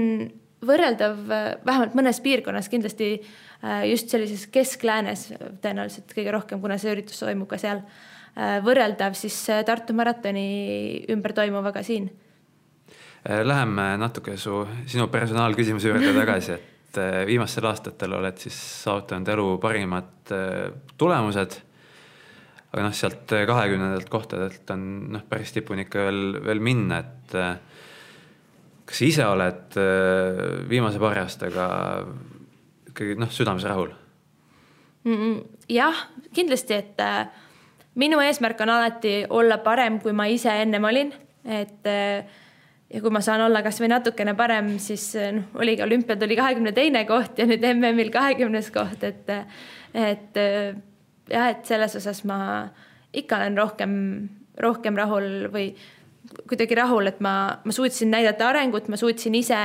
võrreldav 0.65 1.21
vähemalt 1.29 1.93
mõnes 1.97 2.23
piirkonnas 2.25 2.73
kindlasti 2.73 3.13
äh, 3.19 3.85
just 3.91 4.09
sellises 4.13 4.47
keskläänes 4.53 5.29
tõenäoliselt 5.61 6.17
kõige 6.17 6.33
rohkem, 6.33 6.65
kuna 6.65 6.81
see 6.81 6.97
üritus 6.97 7.21
toimub 7.21 7.53
ka 7.53 7.61
seal, 7.61 7.85
äh, 8.33 8.57
võrreldav 8.65 9.13
siis 9.19 9.37
Tartu 9.69 9.93
maratoni 9.97 10.49
ümber 11.13 11.37
toimuvaga 11.37 11.85
siin 11.85 12.09
läheme 13.25 13.97
natuke 14.01 14.37
su, 14.41 14.63
sinu 14.89 15.09
personaalküsimuse 15.13 15.91
juurde 15.91 16.13
tagasi, 16.17 16.55
et 16.57 17.01
äh, 17.01 17.19
viimastel 17.29 17.67
aastatel 17.69 18.15
oled 18.17 18.39
siis 18.41 18.57
saavutanud 18.85 19.29
elu 19.35 19.49
parimad 19.63 20.33
äh, 20.37 20.71
tulemused. 20.99 21.59
aga 22.71 22.85
noh, 22.87 22.95
sealt 22.95 23.33
kahekümnendalt 23.47 24.09
kohtadelt 24.09 24.71
on 24.71 24.83
noh, 25.17 25.23
päris 25.29 25.51
tipuni 25.53 25.89
ikka 25.89 26.05
veel, 26.07 26.21
veel 26.45 26.61
minna, 26.63 27.01
et 27.03 27.33
kas 28.87 29.01
ise 29.03 29.27
oled 29.27 29.75
viimase 30.71 31.01
paari 31.03 31.19
aastaga 31.25 31.65
ikkagi 32.93 33.17
noh, 33.19 33.33
südames 33.35 33.67
rahul? 33.67 33.91
Jah, 35.67 35.99
kindlasti, 36.31 36.79
et 36.79 37.03
minu 37.99 38.21
eesmärk 38.23 38.61
on 38.63 38.71
alati 38.71 39.25
olla 39.29 39.59
parem, 39.65 39.99
kui 40.03 40.13
ma 40.17 40.29
ise 40.31 40.53
ennem 40.63 40.85
olin, 40.87 41.13
et 41.45 41.89
äh, 41.89 42.40
ja 42.91 43.01
kui 43.03 43.13
ma 43.15 43.23
saan 43.25 43.45
olla 43.47 43.63
kasvõi 43.63 43.91
natukene 43.93 44.35
parem, 44.39 44.75
siis 44.83 45.13
noh, 45.37 45.47
oligi 45.63 45.85
olümpial 45.85 46.19
tuli 46.21 46.39
kahekümne 46.39 46.73
teine 46.77 47.05
koht 47.09 47.39
ja 47.39 47.47
nüüd 47.47 47.65
MM-il 47.75 48.11
kahekümnes 48.15 48.73
koht, 48.75 49.05
et, 49.07 49.31
et 49.95 50.41
jah, 51.31 51.47
et 51.53 51.65
selles 51.69 51.97
osas 52.01 52.25
ma 52.29 52.41
ikka 53.17 53.39
olen 53.41 53.59
rohkem, 53.59 53.95
rohkem 54.63 54.99
rahul 54.99 55.49
või 55.55 55.71
kuidagi 56.47 56.77
rahul, 56.79 57.09
et 57.11 57.19
ma, 57.25 57.35
ma 57.65 57.75
suutsin 57.75 58.11
näidata 58.13 58.51
arengut, 58.51 58.89
ma 58.91 58.99
suutsin 58.99 59.35
ise, 59.39 59.59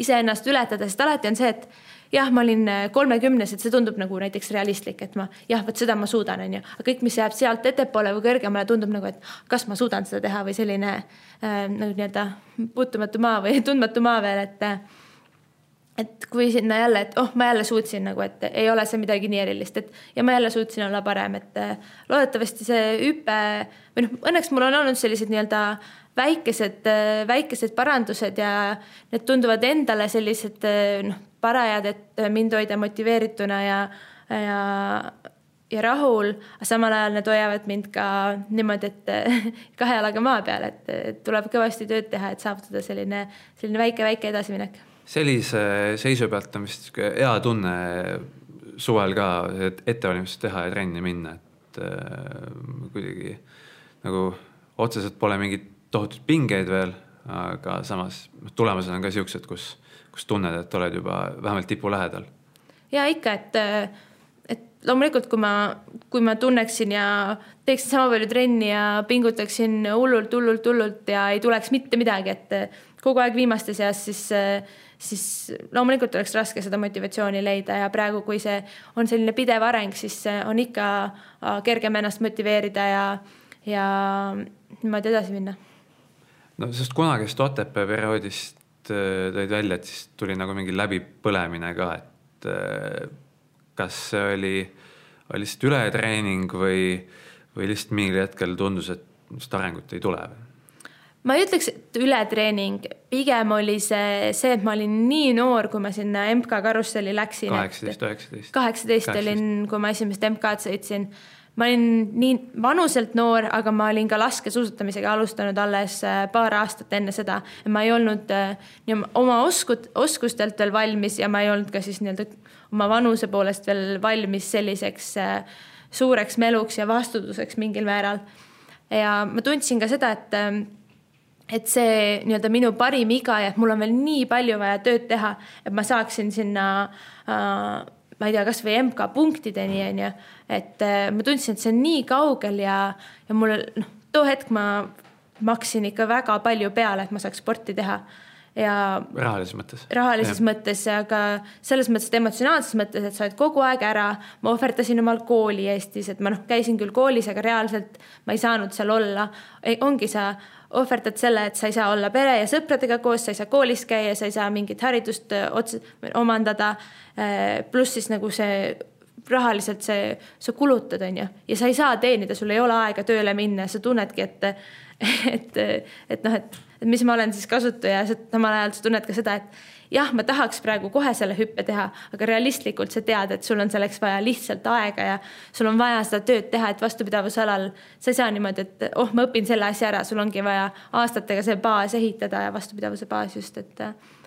iseennast 0.00 0.46
ületada, 0.50 0.88
sest 0.88 1.02
alati 1.04 1.30
on 1.30 1.38
see, 1.38 1.52
et 1.54 1.68
jah, 2.12 2.30
ma 2.32 2.42
olin 2.44 2.68
äh, 2.68 2.84
kolmekümnes, 2.92 3.52
et 3.52 3.62
see 3.62 3.72
tundub 3.72 3.98
nagu 4.00 4.20
näiteks 4.22 4.52
realistlik, 4.56 5.02
et 5.04 5.16
ma 5.18 5.28
jah, 5.50 5.64
vot 5.66 5.76
seda 5.76 5.96
ma 5.98 6.08
suudan, 6.10 6.42
onju, 6.46 6.62
aga 6.76 6.86
kõik, 6.86 7.02
mis 7.06 7.18
jääb 7.18 7.34
sealt 7.36 7.66
ettepoole 7.68 8.14
või 8.16 8.24
kõrgemale, 8.30 8.68
tundub 8.68 8.92
nagu, 8.94 9.10
et 9.10 9.20
kas 9.50 9.68
ma 9.68 9.76
suudan 9.78 10.08
seda 10.08 10.22
teha 10.24 10.44
või 10.46 10.56
selline 10.56 10.94
äh, 10.94 11.66
nagu 11.68 11.92
nii-öelda 11.92 12.24
puutumatu 12.76 13.20
maa 13.22 13.42
või 13.44 13.60
tundmatu 13.66 14.04
maa 14.04 14.22
veel, 14.24 14.46
et 14.46 14.66
et 15.98 16.28
kui 16.30 16.52
sinna 16.54 16.76
jälle, 16.78 17.00
et 17.08 17.16
oh, 17.18 17.32
ma 17.34 17.48
jälle 17.48 17.64
suutsin 17.66 18.04
nagu, 18.06 18.22
et 18.22 18.44
ei 18.52 18.68
ole 18.70 18.84
see 18.86 19.00
midagi 19.02 19.26
nii 19.28 19.40
erilist, 19.42 19.80
et 19.80 19.88
ja 20.14 20.22
ma 20.22 20.36
jälle 20.36 20.50
suutsin 20.54 20.84
olla 20.86 21.00
parem, 21.02 21.34
et 21.40 21.58
loodetavasti 22.08 22.66
see 22.68 22.84
hüpe 23.00 23.38
või 23.96 24.04
noh, 24.06 24.12
õnneks 24.30 24.52
mul 24.54 24.68
on 24.68 24.78
olnud 24.78 25.00
sellised 25.00 25.32
nii-öelda 25.32 25.62
väikesed, 26.18 26.86
väikesed 27.26 27.74
parandused 27.74 28.38
ja 28.38 28.52
need 29.10 29.26
tunduvad 29.26 29.66
endale 29.66 30.06
sellised 30.12 30.62
noh, 31.10 31.18
parajad, 31.40 31.86
et 31.86 32.22
mind 32.32 32.54
hoida 32.56 32.76
motiveerituna 32.80 33.58
ja, 33.62 33.78
ja, 34.30 34.60
ja 35.70 35.82
rahul, 35.84 36.32
aga 36.56 36.68
samal 36.68 36.96
ajal 36.96 37.18
need 37.18 37.30
hoiavad 37.30 37.68
mind 37.70 37.90
ka 37.94 38.08
niimoodi, 38.48 38.92
et 38.92 39.12
kahe 39.80 39.98
jalaga 40.00 40.22
maa 40.24 40.42
peal, 40.46 40.68
et 40.70 41.22
tuleb 41.26 41.50
kõvasti 41.52 41.88
tööd 41.90 42.10
teha, 42.12 42.32
et 42.34 42.44
saavutada 42.44 42.82
selline, 42.84 43.26
selline 43.60 43.82
väike-väike 43.84 44.32
edasiminek. 44.32 44.80
Sellise 45.08 45.60
seisu 45.96 46.28
pealt 46.28 46.56
on 46.58 46.66
vist 46.68 46.90
hea 46.98 47.30
tunne 47.40 47.76
suvel 48.78 49.14
ka 49.16 49.28
ettevalmistust 49.88 50.44
teha 50.46 50.66
ja 50.66 50.72
trenni 50.74 51.02
minna, 51.02 51.34
et 51.38 51.80
äh, 51.82 52.50
kuidagi 52.92 53.34
nagu 54.04 54.28
otseselt 54.78 55.18
pole 55.18 55.38
mingeid 55.40 55.64
tohutuid 55.90 56.24
pingeid 56.28 56.68
veel, 56.70 56.92
aga 57.28 57.80
samas 57.86 58.26
tulemused 58.56 58.92
on 58.92 59.04
ka 59.04 59.10
siuksed, 59.12 59.46
kus, 59.48 59.72
kus 60.18 60.26
tunned, 60.26 60.54
et 60.64 60.74
oled 60.74 60.98
juba 60.98 61.20
vähemalt 61.38 61.70
tipu 61.70 61.90
lähedal. 61.90 62.26
ja 62.92 63.06
ikka, 63.06 63.32
et, 63.32 63.56
et 64.48 64.66
loomulikult, 64.88 65.30
kui 65.30 65.38
ma, 65.38 65.52
kui 66.10 66.24
ma 66.24 66.34
tunneksin 66.36 66.92
ja 66.96 67.06
teeksin 67.68 67.94
sama 67.94 68.10
palju 68.14 68.28
trenni 68.30 68.72
ja 68.72 69.04
pingutaksin 69.08 69.86
hullult, 69.94 70.34
hullult, 70.34 70.66
hullult 70.66 71.08
ja 71.14 71.28
ei 71.30 71.40
tuleks 71.40 71.70
mitte 71.70 72.00
midagi, 72.00 72.34
et 72.34 73.00
kogu 73.02 73.22
aeg 73.22 73.38
viimaste 73.38 73.74
seas, 73.76 74.04
siis 74.08 74.26
siis 74.98 75.52
loomulikult 75.72 76.14
oleks 76.18 76.34
raske 76.34 76.62
seda 76.62 76.78
motivatsiooni 76.80 77.38
leida 77.44 77.76
ja 77.84 77.90
praegu, 77.94 78.24
kui 78.26 78.40
see 78.42 78.56
on 78.98 79.06
selline 79.06 79.30
pidev 79.36 79.62
areng, 79.62 79.94
siis 79.94 80.24
on 80.26 80.58
ikka 80.58 80.86
äh, 81.04 81.60
kergem 81.66 82.00
ennast 82.00 82.22
motiveerida 82.24 82.86
ja, 82.90 83.04
ja 83.66 83.88
niimoodi 84.82 85.12
edasi 85.12 85.36
minna. 85.36 85.54
no 86.58 86.72
sest 86.72 86.94
kunagist 86.98 87.40
Otepää 87.40 87.86
perioodist 87.86 88.56
äh, 88.56 88.57
tõid 88.90 89.52
välja, 89.52 89.78
et 89.78 89.88
siis 89.88 90.08
tuli 90.18 90.36
nagu 90.38 90.54
mingi 90.56 90.74
läbipõlemine 90.76 91.72
ka, 91.76 91.92
et 91.98 92.50
äh, 92.50 93.08
kas 93.78 94.02
see 94.12 94.34
oli, 94.34 94.56
oli 95.32 95.44
lihtsalt 95.44 95.68
ületreening 95.70 96.52
või, 96.52 96.82
või 97.56 97.70
lihtsalt 97.70 97.96
mingil 97.98 98.22
hetkel 98.24 98.58
tundus, 98.58 98.92
et 98.94 99.06
just 99.34 99.54
arengut 99.54 99.92
ei 99.96 100.02
tule 100.04 100.22
või? 100.24 100.44
ma 101.28 101.36
ei 101.36 101.44
ütleks, 101.44 101.68
et 101.72 101.98
ületreening, 102.00 102.86
pigem 103.12 103.52
oli 103.56 103.78
see, 103.82 104.30
see, 104.36 104.54
et 104.56 104.64
ma 104.64 104.74
olin 104.76 104.94
nii 105.08 105.32
noor, 105.36 105.68
kui 105.72 105.82
ma 105.82 105.90
sinna 105.94 106.28
MK 106.32 106.60
karusselli 106.64 107.14
läksin. 107.16 107.52
kaheksateist, 107.52 108.04
üheksateist. 108.06 108.52
kaheksateist 108.54 109.12
olin, 109.12 109.42
kui 109.68 109.82
ma 109.82 109.92
esimest 109.94 110.24
MK-d 110.30 110.68
sõitsin. 110.68 111.08
Ma 111.58 111.66
olin 111.66 111.84
nii 112.18 112.34
vanuselt 112.62 113.16
noor, 113.18 113.48
aga 113.52 113.72
ma 113.74 113.88
olin 113.92 114.08
ka 114.10 114.18
laskesuusatamisega 114.20 115.10
alustanud 115.12 115.58
alles 115.58 115.98
äh, 116.06 116.26
paar 116.32 116.54
aastat 116.60 116.92
enne 116.94 117.14
seda. 117.14 117.40
ma 117.68 117.82
ei 117.82 117.92
olnud 117.92 118.30
äh, 118.34 118.54
nii 118.86 119.00
oma 119.18 119.40
oskut, 119.46 119.90
oskustelt 119.98 120.58
veel 120.58 120.72
valmis 120.72 121.18
ja 121.18 121.28
ma 121.28 121.42
ei 121.42 121.50
olnud 121.50 121.72
ka 121.74 121.82
siis 121.84 122.00
nii-öelda 122.04 122.28
oma 122.72 122.88
vanuse 122.90 123.30
poolest 123.32 123.66
veel 123.66 123.98
valmis 124.02 124.50
selliseks 124.54 125.10
äh, 125.18 125.60
suureks 125.90 126.38
meluks 126.38 126.78
ja 126.78 126.86
vastutuseks 126.88 127.58
mingil 127.58 127.86
määral. 127.88 128.22
ja 128.90 129.24
ma 129.28 129.42
tundsin 129.42 129.80
ka 129.80 129.90
seda, 129.90 130.14
et 130.14 130.38
et 131.48 131.68
see 131.68 131.92
nii-öelda 132.28 132.50
minu 132.52 132.72
parim 132.76 133.10
iga 133.10 133.38
ja 133.40 133.52
et 133.52 133.58
mul 133.60 133.72
on 133.72 133.80
veel 133.80 133.94
nii 133.96 134.26
palju 134.30 134.58
vaja 134.60 134.82
tööd 134.84 135.06
teha, 135.10 135.34
et 135.64 135.74
ma 135.74 135.82
saaksin 135.86 136.30
sinna 136.32 136.66
äh, 137.26 137.86
ma 138.18 138.28
ei 138.28 138.34
tea, 138.34 138.44
kasvõi 138.48 138.78
MK 138.88 139.10
punktideni 139.14 139.82
onju, 139.88 140.08
et 140.58 140.84
äh, 140.84 141.10
ma 141.14 141.26
tundsin, 141.26 141.54
et 141.54 141.62
see 141.62 141.72
on 141.72 141.82
nii 141.82 142.04
kaugel 142.08 142.62
ja, 142.62 142.78
ja 143.28 143.36
mul 143.36 143.54
noh, 143.78 143.92
too 144.14 144.26
hetk 144.26 144.50
ma 144.54 144.64
maksin 145.44 145.86
ikka 145.88 146.08
väga 146.10 146.38
palju 146.42 146.72
peale, 146.74 147.06
et 147.06 147.14
ma 147.14 147.22
saaks 147.22 147.42
sporti 147.44 147.76
teha 147.78 148.00
ja. 148.56 148.74
rahalises 149.14 149.56
mõttes. 149.58 149.86
rahalises 149.94 150.40
ja. 150.40 150.46
mõttes, 150.50 150.84
aga 150.92 151.22
selles 151.62 151.90
mõttes, 151.92 152.10
et 152.10 152.18
emotsionaalses 152.20 152.78
mõttes, 152.80 153.08
et 153.08 153.16
sa 153.16 153.26
oled 153.26 153.38
kogu 153.38 153.64
aeg 153.64 153.82
ära. 153.86 154.10
ma 154.42 154.52
ohverdasin 154.54 155.00
omal 155.02 155.24
kooli 155.28 155.68
Eestis, 155.72 156.08
et 156.12 156.20
ma 156.20 156.32
noh, 156.34 156.44
käisin 156.48 156.78
küll 156.80 156.94
koolis, 156.94 157.28
aga 157.28 157.44
reaalselt 157.44 157.98
ma 158.26 158.36
ei 158.36 158.42
saanud 158.42 158.72
seal 158.72 158.90
olla. 158.94 159.28
ongi 159.80 160.08
sa 160.08 160.32
ohverdad 160.70 161.16
selle, 161.16 161.46
et 161.48 161.56
sa 161.56 161.66
ei 161.66 161.72
saa 161.72 161.88
olla 161.92 162.10
pere 162.12 162.38
ja 162.42 162.48
sõpradega 162.50 162.98
koos, 163.04 163.24
sa 163.24 163.32
ei 163.32 163.38
saa 163.38 163.48
koolis 163.48 163.86
käia, 163.88 164.12
sa 164.18 164.28
ei 164.28 164.34
saa 164.34 164.50
mingit 164.52 164.82
haridust 164.84 165.32
äh, 165.32 165.48
otse 165.52 165.80
omandada. 166.14 166.74
Äh, 167.16 167.64
pluss 167.72 167.96
siis 167.96 168.10
nagu 168.12 168.30
see 168.30 168.76
rahaliselt 169.28 169.82
see, 169.84 170.12
sa 170.40 170.52
kulutad, 170.56 171.02
on 171.04 171.18
ju, 171.20 171.26
ja 171.48 171.56
sa 171.56 171.68
ei 171.68 171.74
saa 171.76 171.96
teenida, 172.00 172.36
sul 172.36 172.52
ei 172.52 172.60
ole 172.60 172.76
aega 172.86 173.04
tööle 173.04 173.34
minna, 173.36 173.66
sa 173.68 173.80
tunnedki, 173.84 174.24
et, 174.24 174.46
et, 175.34 175.60
et 176.08 176.24
noh, 176.24 176.38
et, 176.38 176.58
et 176.80 176.86
mis 176.88 177.02
ma 177.04 177.16
olen 177.18 177.32
siis 177.34 177.48
kasutaja, 177.50 178.04
samal 178.32 178.54
ajal 178.60 178.76
sa 178.76 178.86
tunned 178.86 179.06
ka 179.06 179.16
seda, 179.16 179.36
et 179.40 179.58
jah, 179.94 180.10
ma 180.16 180.24
tahaks 180.26 180.60
praegu 180.64 180.90
kohe 180.92 181.12
selle 181.16 181.36
hüppe 181.38 181.64
teha, 181.66 181.88
aga 182.14 182.28
realistlikult 182.28 182.92
sa 182.94 183.02
tead, 183.04 183.32
et 183.34 183.46
sul 183.46 183.60
on 183.60 183.70
selleks 183.72 184.00
vaja 184.02 184.18
lihtsalt 184.24 184.66
aega 184.72 185.06
ja 185.12 185.16
sul 185.52 185.70
on 185.70 185.80
vaja 185.80 186.02
seda 186.06 186.20
tööd 186.28 186.50
teha, 186.52 186.72
et 186.74 186.84
vastupidavusalal 186.84 187.70
sa 187.98 188.12
ei 188.12 188.18
saa 188.18 188.28
niimoodi, 188.34 188.66
et 188.66 188.86
oh, 189.00 189.12
ma 189.16 189.26
õpin 189.28 189.48
selle 189.48 189.68
asja 189.68 189.90
ära, 189.92 190.04
sul 190.06 190.20
ongi 190.22 190.44
vaja 190.44 190.68
aastatega 191.00 191.44
see 191.46 191.58
baas 191.62 191.96
ehitada 191.98 192.46
ja 192.46 192.54
vastupidavuse 192.54 193.08
baas 193.10 193.36
just, 193.38 193.58
et 193.58 193.84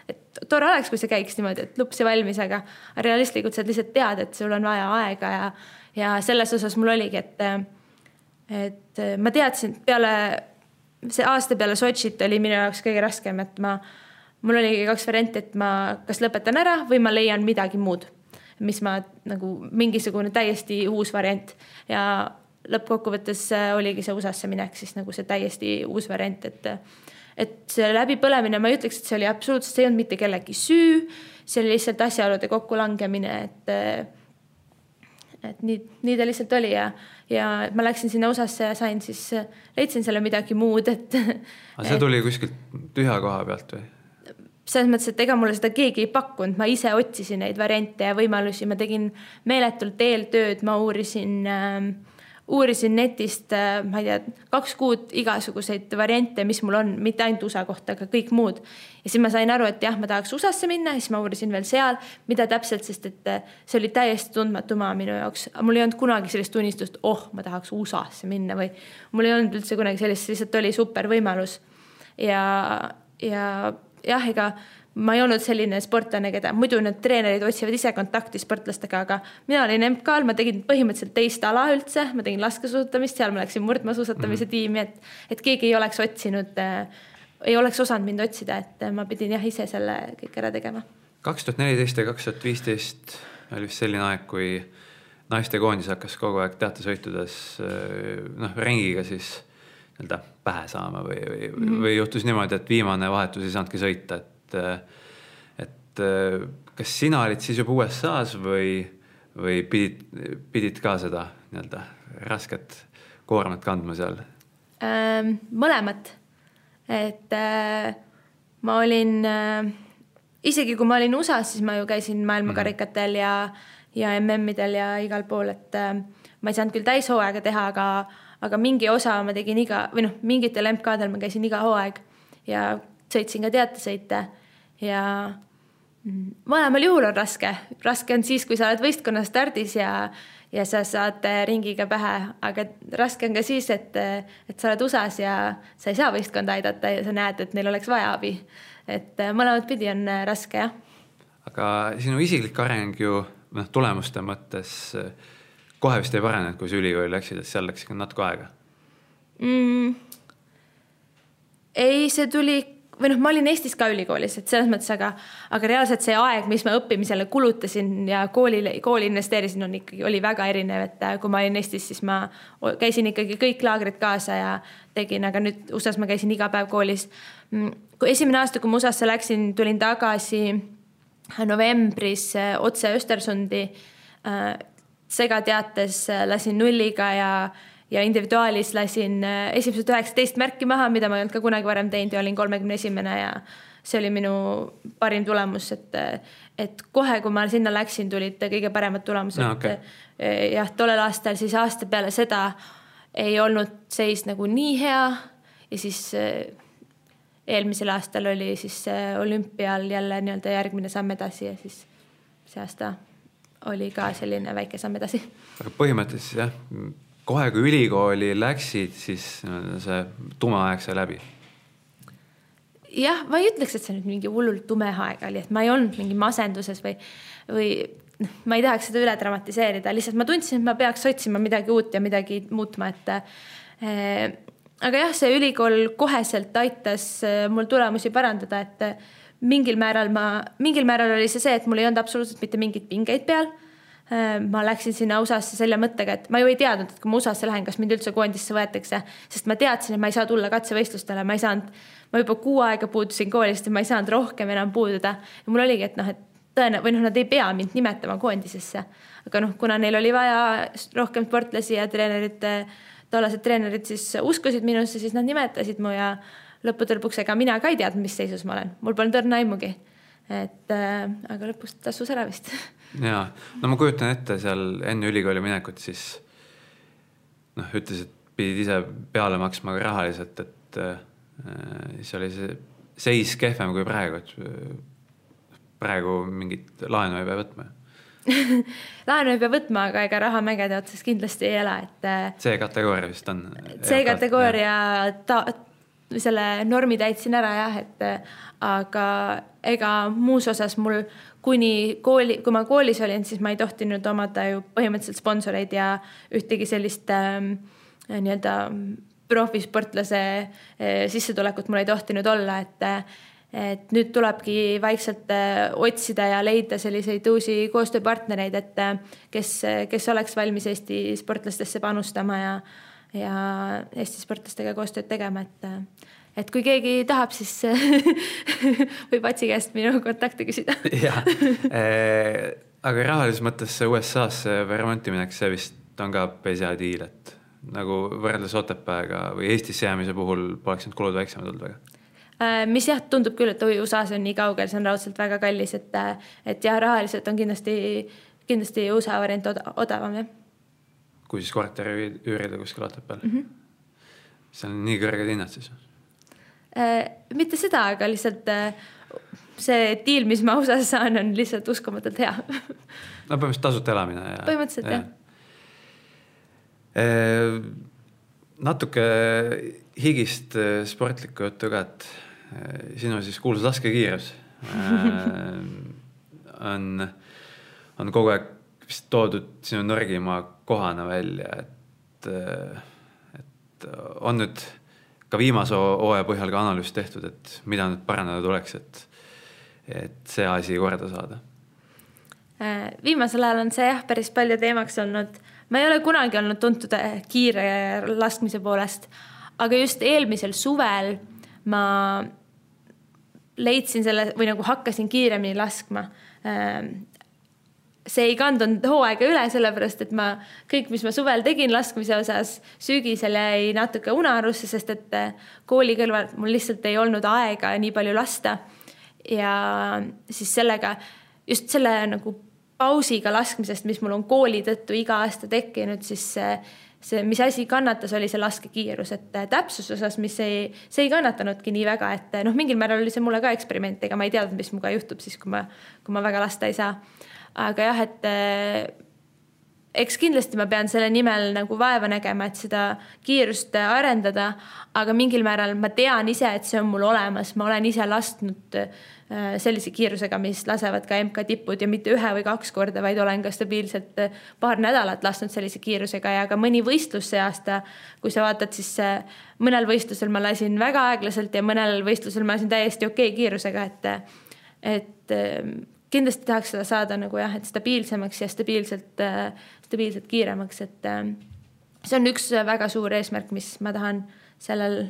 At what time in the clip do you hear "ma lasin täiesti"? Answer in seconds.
462.47-463.11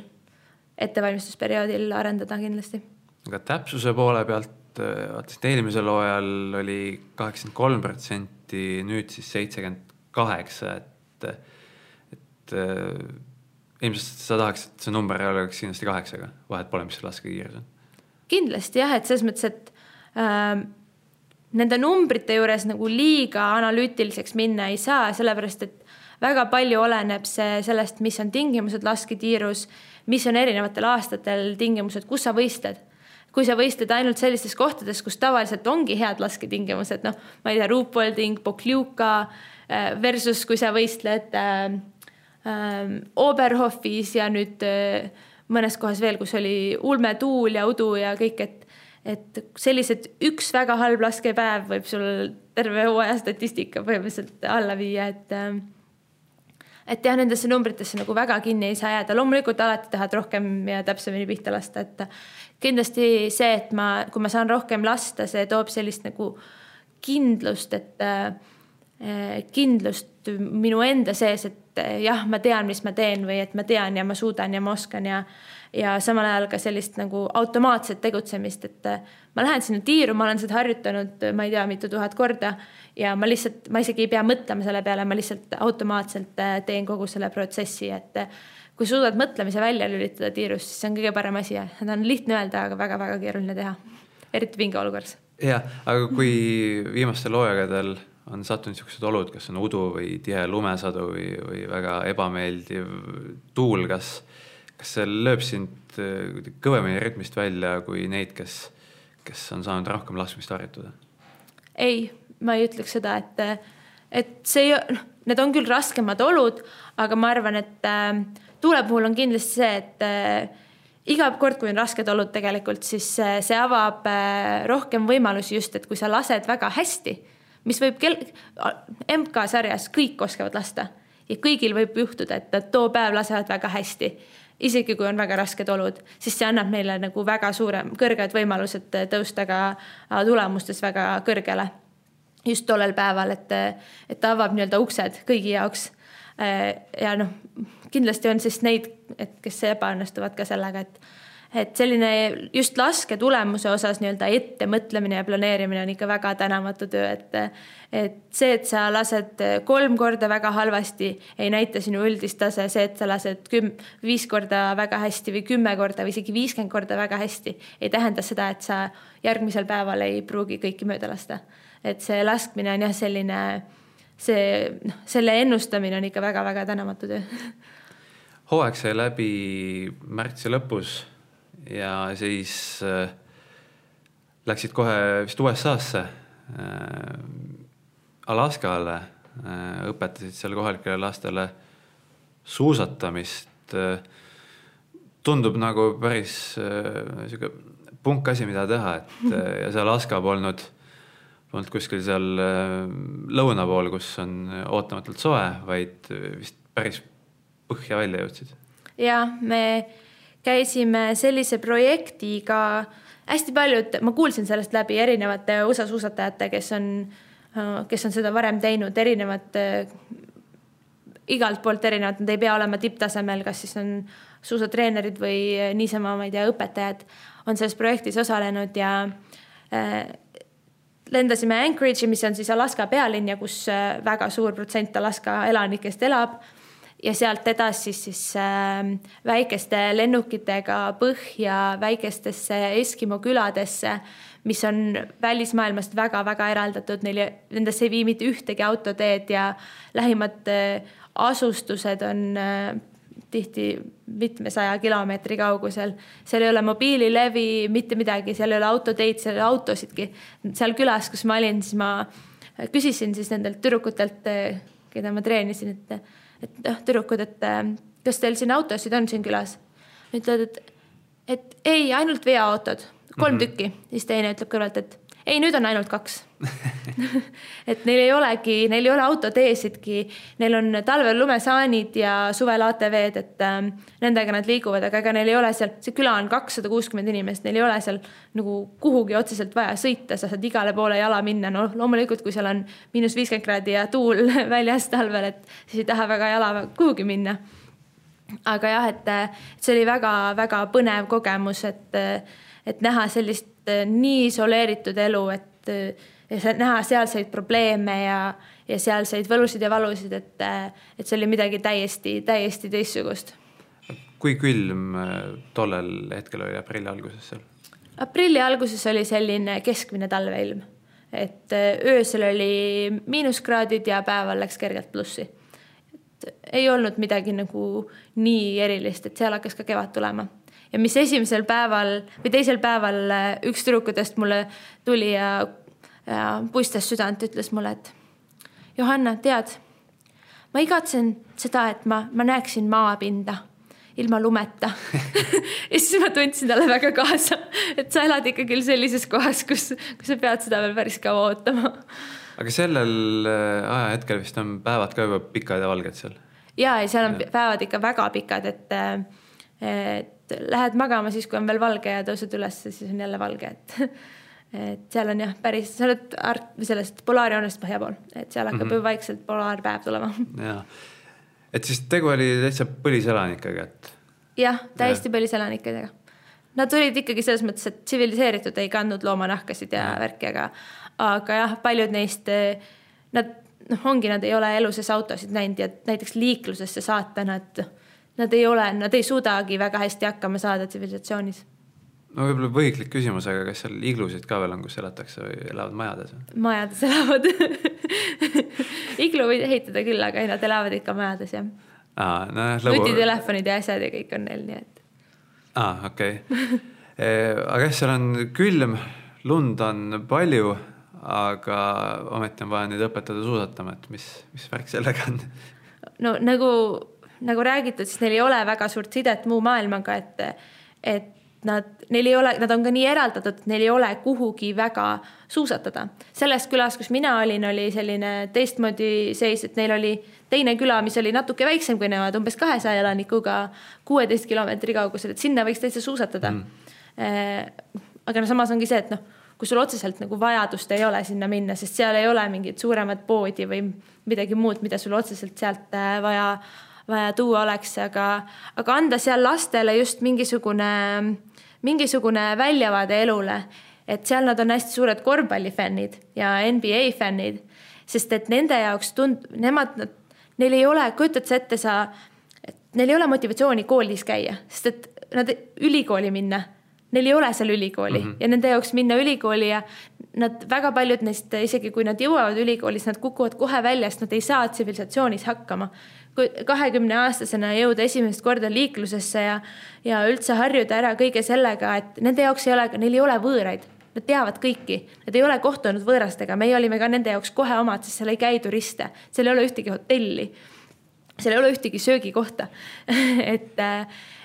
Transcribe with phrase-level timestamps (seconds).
[0.82, 2.82] ettevalmistusperioodil arendada kindlasti.
[3.28, 6.80] aga täpsuse poole pealt, vaatasin eelmisel hooajal oli
[7.18, 11.28] kaheksakümmend kolm protsenti, nüüd siis seitsekümmend kaheksa, et,
[12.16, 12.54] et
[13.82, 17.66] ilmselt sa tahaks, et see number oleks kindlasti kaheksaga, vahet pole, mis laskekiirus on.
[18.32, 19.72] kindlasti jah, et selles mõttes, et
[20.16, 20.62] äh,
[21.58, 25.82] nende numbrite juures nagu liiga analüütiliseks minna ei saa, sellepärast et
[26.22, 29.66] väga palju oleneb see sellest, mis on tingimused lasketiirus,
[30.12, 32.80] mis on erinevatel aastatel tingimused, kus sa võistled.
[33.32, 37.68] kui sa võistled ainult sellistes kohtades, kus tavaliselt ongi head lasketingimused, noh, ma ei tea,
[37.70, 41.78] Ruupolding, Pokljuka äh, versus kui sa võistled äh,
[42.44, 45.08] äh, Oberhofis ja nüüd äh,
[45.48, 48.68] mõnes kohas veel, kus oli ulmetuul ja udu ja kõik, et
[49.04, 52.04] et sellised üks väga halb laskepäev võib sul
[52.54, 55.56] terve hooaja statistika põhimõtteliselt alla viia, et äh,
[56.86, 60.82] et jah, nendesse numbritesse nagu väga kinni ei saa jääda, loomulikult alati tahad rohkem ja
[60.86, 62.06] täpsemini pihta lasta, et
[62.62, 66.32] kindlasti see, et ma, kui ma saan rohkem lasta, see toob sellist nagu
[67.02, 73.40] kindlust, et äh, kindlust minu enda sees, et jah, ma tean, mis ma teen või
[73.42, 75.22] et ma tean ja ma suudan ja ma oskan ja
[75.72, 80.26] ja samal ajal ka sellist nagu automaatset tegutsemist, et äh, ma lähen sinna tiiru, ma
[80.26, 82.54] olen seda harjutanud, äh, ma ei tea, mitu tuhat korda
[82.98, 86.88] ja ma lihtsalt, ma isegi ei pea mõtlema selle peale, ma lihtsalt automaatselt äh, teen
[86.88, 88.20] kogu selle protsessi, et
[88.76, 92.06] kui suudad mõtlemise välja lülitada tiirus, siis see on kõige parem asi ja seda on
[92.08, 93.74] lihtne öelda, aga väga-väga keeruline teha,
[94.32, 95.16] eriti pingeolukorras.
[95.42, 96.32] jah, aga kui
[96.92, 97.94] viimastel hooaegadel
[98.32, 102.92] on sattunud niisugused olud, kas on udu või tihe lumesadu või, või väga ebameeldiv
[103.56, 104.20] tuul, kas
[104.82, 108.66] kas see lööb sind äh, kõvemini rütmist välja kui neid, kes,
[109.26, 110.90] kes on saanud rohkem laskmist harjutada?
[111.78, 112.10] ei,
[112.44, 113.68] ma ei ütleks seda, et,
[114.12, 116.58] et see, noh, need on küll raskemad olud,
[117.00, 118.24] aga ma arvan, et äh,
[118.60, 120.50] tuule puhul on kindlasti see, et äh,
[121.14, 124.04] iga kord, kui on rasked olud tegelikult, siis see avab
[124.70, 127.16] rohkem võimalusi just, et kui sa lased väga hästi,
[127.66, 128.20] mis võib kel-,
[129.10, 130.90] MK-sarjas kõik oskavad lasta
[131.30, 134.12] ja kõigil võib juhtuda, et nad too päev lasevad väga hästi
[134.60, 138.90] isegi kui on väga rasked olud, siis see annab neile nagu väga suure, kõrged võimalused
[139.12, 141.70] tõusta ka äh, tulemustes väga kõrgele.
[142.44, 143.52] just tollel päeval, et,
[144.08, 145.90] et ta avab nii-öelda uksed kõigi jaoks.
[146.40, 147.28] Äh, ja noh,
[147.90, 148.88] kindlasti on siis neid,
[149.18, 151.00] et kes ebaõnnestuvad ka sellega, et
[151.54, 152.10] et selline
[152.54, 157.36] just laske tulemuse osas nii-öelda ettemõtlemine ja planeerimine on ikka väga tänamatu töö, et
[157.92, 162.86] et see, et sa lased kolm korda väga halvasti, ei näita sinu üldist tase, see,
[162.88, 166.96] et sa lased küm-, viis korda väga hästi või kümme korda või isegi viiskümmend korda
[166.96, 167.52] väga hästi,
[167.84, 168.86] ei tähenda seda, et sa
[169.24, 171.42] järgmisel päeval ei pruugi kõiki mööda lasta.
[171.84, 173.38] et see laskmine on jah, selline,
[174.16, 174.42] see,
[174.88, 177.20] noh, selle ennustamine on ikka väga-väga tänamatu töö.
[178.50, 179.32] hooaeg sai läbi
[180.08, 181.11] märtsi lõpus
[181.70, 182.54] ja siis
[182.86, 183.10] äh,
[184.48, 187.16] läksid kohe vist USA-sse äh,,
[188.32, 191.48] Alaskale äh,, õpetasid seal kohalikele lastele
[192.44, 193.72] suusatamist
[195.22, 197.52] tundub nagu päris sihuke
[198.02, 200.60] punk asi, mida teha, et ja see Alaska polnud,
[201.52, 202.26] polnud kuskil seal
[203.30, 206.10] lõuna pool, kus on ootamatult soe, vaid
[206.42, 206.98] vist päris
[207.70, 208.52] põhja välja jõudsid.
[208.98, 209.62] ja me
[210.42, 212.84] käisime sellise projektiga,
[213.28, 216.88] hästi paljud, ma kuulsin sellest läbi erinevate USA suusatajate, kes on,
[217.88, 219.58] kes on seda varem teinud, erinevad,
[221.32, 223.92] igalt poolt erinevad, nad ei pea olema tipptasemel, kas siis on
[224.42, 225.38] suusatreenerid või
[225.78, 227.06] niisama, ma ei tea, õpetajad
[227.46, 228.92] on selles projektis osalenud ja
[229.70, 230.02] äh,
[231.12, 233.66] lendasime Anchorage'i, mis on siis Alaska pealinn ja kus
[234.04, 236.40] väga suur protsent Alaska elanikest elab
[237.02, 238.84] ja sealt edasi siis äh,
[239.26, 243.96] väikeste lennukitega põhja väikestesse Eskimo küladesse,
[244.44, 249.52] mis on välismaailmast väga-väga eraldatud, neil, nendesse ei vii mitte ühtegi autoteed ja
[249.94, 252.72] lähimad äh, asustused on äh,
[253.32, 253.66] tihti
[254.06, 255.94] mitmesaja kilomeetri kaugusel.
[256.24, 260.10] seal ei ole mobiililevi, mitte midagi, seal ei ole autoteid, seal ei ole autosidki.
[260.52, 261.92] seal külas, kus ma olin, siis ma
[262.72, 264.28] küsisin siis nendelt tüdrukutelt,
[264.92, 267.44] keda ma treenisin, et, et noh, tüdrukud, et
[268.04, 269.58] kas teil siin autosid on siin külas?
[270.12, 270.72] ütlevad, et,
[271.28, 272.82] et ei, ainult veoautod,
[273.18, 273.46] kolm mm -hmm.
[273.46, 273.72] tükki.
[273.90, 276.22] siis teine ütleb kõrvalt, et ei, nüüd on ainult kaks.
[277.70, 280.00] Et neil ei olegi, neil ei ole autoteesidki,
[280.42, 283.60] neil on talvel lumesaanid ja suvel ATV-d, et äh,
[284.02, 287.46] nendega nad liiguvad, aga ega neil ei ole seal, see küla on kakssada kuuskümmend inimest,
[287.46, 288.00] neil ei ole seal
[288.38, 292.50] nagu kuhugi otseselt vaja sõita, sa saad igale poole jala minna, no loomulikult, kui seal
[292.50, 292.64] on
[292.96, 297.38] miinus viiskümmend kraadi ja tuul väljas talvel, et siis ei taha väga jala kuhugi minna.
[298.48, 299.08] Aga jah, et
[299.60, 301.98] see oli väga-väga põnev kogemus, et,
[302.66, 305.72] et näha sellist nii isoleeritud elu, et
[306.32, 308.34] ja näha sealseid probleeme ja,
[308.68, 313.34] ja sealseid võlusid ja valusid, et, eh, et see oli midagi täiesti, täiesti teistsugust.
[314.22, 314.94] kui külm
[315.54, 317.40] tollel hetkel oli aprilli alguses seal?
[317.98, 320.62] aprilli alguses oli selline keskmine talveilm,
[321.12, 321.52] et
[321.84, 325.28] öösel oli miinuskraadid ja päeval läks kergelt plussi.
[326.52, 330.26] ei olnud midagi nagu nii erilist, et seal hakkas ka kevad tulema
[330.72, 334.46] ja mis esimesel päeval või teisel päeval äh, üks tüdrukutest mulle
[334.86, 335.44] tuli ja,
[336.08, 337.92] ja puistas südant, ütles mulle, et
[338.78, 339.52] Johanna, tead,
[340.54, 343.42] ma igatsen seda, et ma, ma näeksin maapinda
[344.00, 344.70] ilma lumeta
[345.72, 347.36] ja siis ma tundsin talle väga kaasa,
[347.76, 351.28] et sa elad ikka küll sellises kohas, kus, kus sa pead seda veel päris kaua
[351.32, 351.74] ootama.
[352.40, 356.16] aga sellel äh, ajahetkel vist on päevad ka juba pikad ja valged seal?
[356.56, 357.28] ja, ja seal on ja.
[357.34, 362.02] päevad ikka väga pikad, et, äh, et lähed magama siis, kui on veel valge ja
[362.06, 363.76] tõused üles, siis on jälle valge, et
[364.72, 368.66] et seal on jah, päris, sa oled art-, sellest polaarjoonest põhja pool, et seal hakkab
[368.66, 368.80] mm -hmm.
[368.80, 370.12] ju vaikselt polaarpäev tulema.
[370.48, 370.58] ja,
[371.52, 373.92] et siis tegu oli täitsa põliselanikega, et.
[374.36, 375.18] jah, täiesti ja.
[375.18, 375.88] põliselanikega.
[376.56, 380.00] Nad olid ikkagi selles mõttes, et tsiviliseeritud ei kandnud loomanahkasid ja, ja.
[380.00, 380.50] värki, aga,
[380.98, 382.28] aga jah, paljud neist,
[383.12, 383.30] nad
[383.70, 387.62] noh, ongi, nad ei ole elu sees autosid näinud ja näiteks liiklusesse saata nad
[388.16, 391.42] nad ei ole, nad ei suudagi väga hästi hakkama saada tsivilisatsioonis.
[392.12, 395.78] no võib-olla põiklik küsimus, aga kas seal iglusid ka veel on, kus elatakse või elavad
[395.80, 396.14] majades?
[396.36, 397.28] majades elavad
[399.06, 401.48] iglu võid ehitada küll, aga ei, nad elavad ikka majades jah.
[401.96, 402.82] aa, nojah lõbu....
[402.82, 404.84] nutitelefonid ja asjad ja kõik on neil, nii et.
[405.54, 406.60] aa, okei okay.
[407.00, 408.76] aga jah, seal on külm,
[409.24, 410.52] lund on palju,
[411.02, 411.58] aga
[412.12, 415.22] ometi on vaja neid õpetada suusatama, et mis, mis värk sellega on?
[416.04, 416.52] no nagu
[417.22, 420.22] nagu räägitud, siis neil ei ole väga suurt sidet muu maailmaga, et,
[420.82, 421.10] et
[421.44, 424.86] nad, neil ei ole, nad on ka nii eraldatud, et neil ei ole kuhugi väga
[425.28, 425.86] suusatada.
[426.12, 429.94] selles külas, kus mina olin, oli selline teistmoodi seis, et neil oli
[430.30, 433.48] teine küla, mis oli natuke väiksem kui nemad, umbes kahesaja elanikuga,
[433.84, 437.82] kuueteist kilomeetri kaugusel, et sinna võiks täitsa suusatada mm..
[438.06, 439.02] aga no samas ongi see, et noh,
[439.38, 443.02] kui sul otseselt nagu vajadust ei ole sinna minna, sest seal ei ole mingit suuremat
[443.08, 443.64] poodi või
[444.06, 446.36] midagi muud, mida sul otseselt sealt äh, vaja
[446.88, 448.06] vaja tuua oleks, aga,
[448.56, 450.70] aga anda seal lastele just mingisugune,
[451.62, 453.42] mingisugune väljavaade elule.
[453.88, 457.40] et seal nad on hästi suured korvpallifännid ja NBA fännid,
[457.86, 459.74] sest et nende jaoks tund-, nemad,
[460.38, 461.74] neil ei ole, kujutad sa ette, sa,
[462.78, 466.44] neil ei ole motivatsiooni koolis käia, sest et nad ülikooli minna
[466.92, 468.16] neil ei ole seal ülikooli mm -hmm.
[468.20, 469.62] ja nende jaoks minna ülikooli ja
[470.16, 474.12] nad, väga paljud neist, isegi kui nad jõuavad ülikoolis, nad kukuvad kohe välja, sest nad
[474.12, 475.70] ei saa tsivilisatsioonis hakkama
[476.46, 479.38] kahekümne aastasena jõuda esimest korda liiklusesse ja,
[479.84, 483.68] ja üldse harjuda ära kõige sellega, et nende jaoks ei ole, neil ei ole võõraid.
[483.92, 487.84] Nad teavad kõiki, nad ei ole kohtunud võõrastega, meie olime ka nende jaoks kohe omad,
[487.84, 490.32] sest seal ei käi turiste, seal ei ole ühtegi hotelli.
[491.18, 492.48] seal ei ole ühtegi söögikohta.
[493.34, 493.60] Et,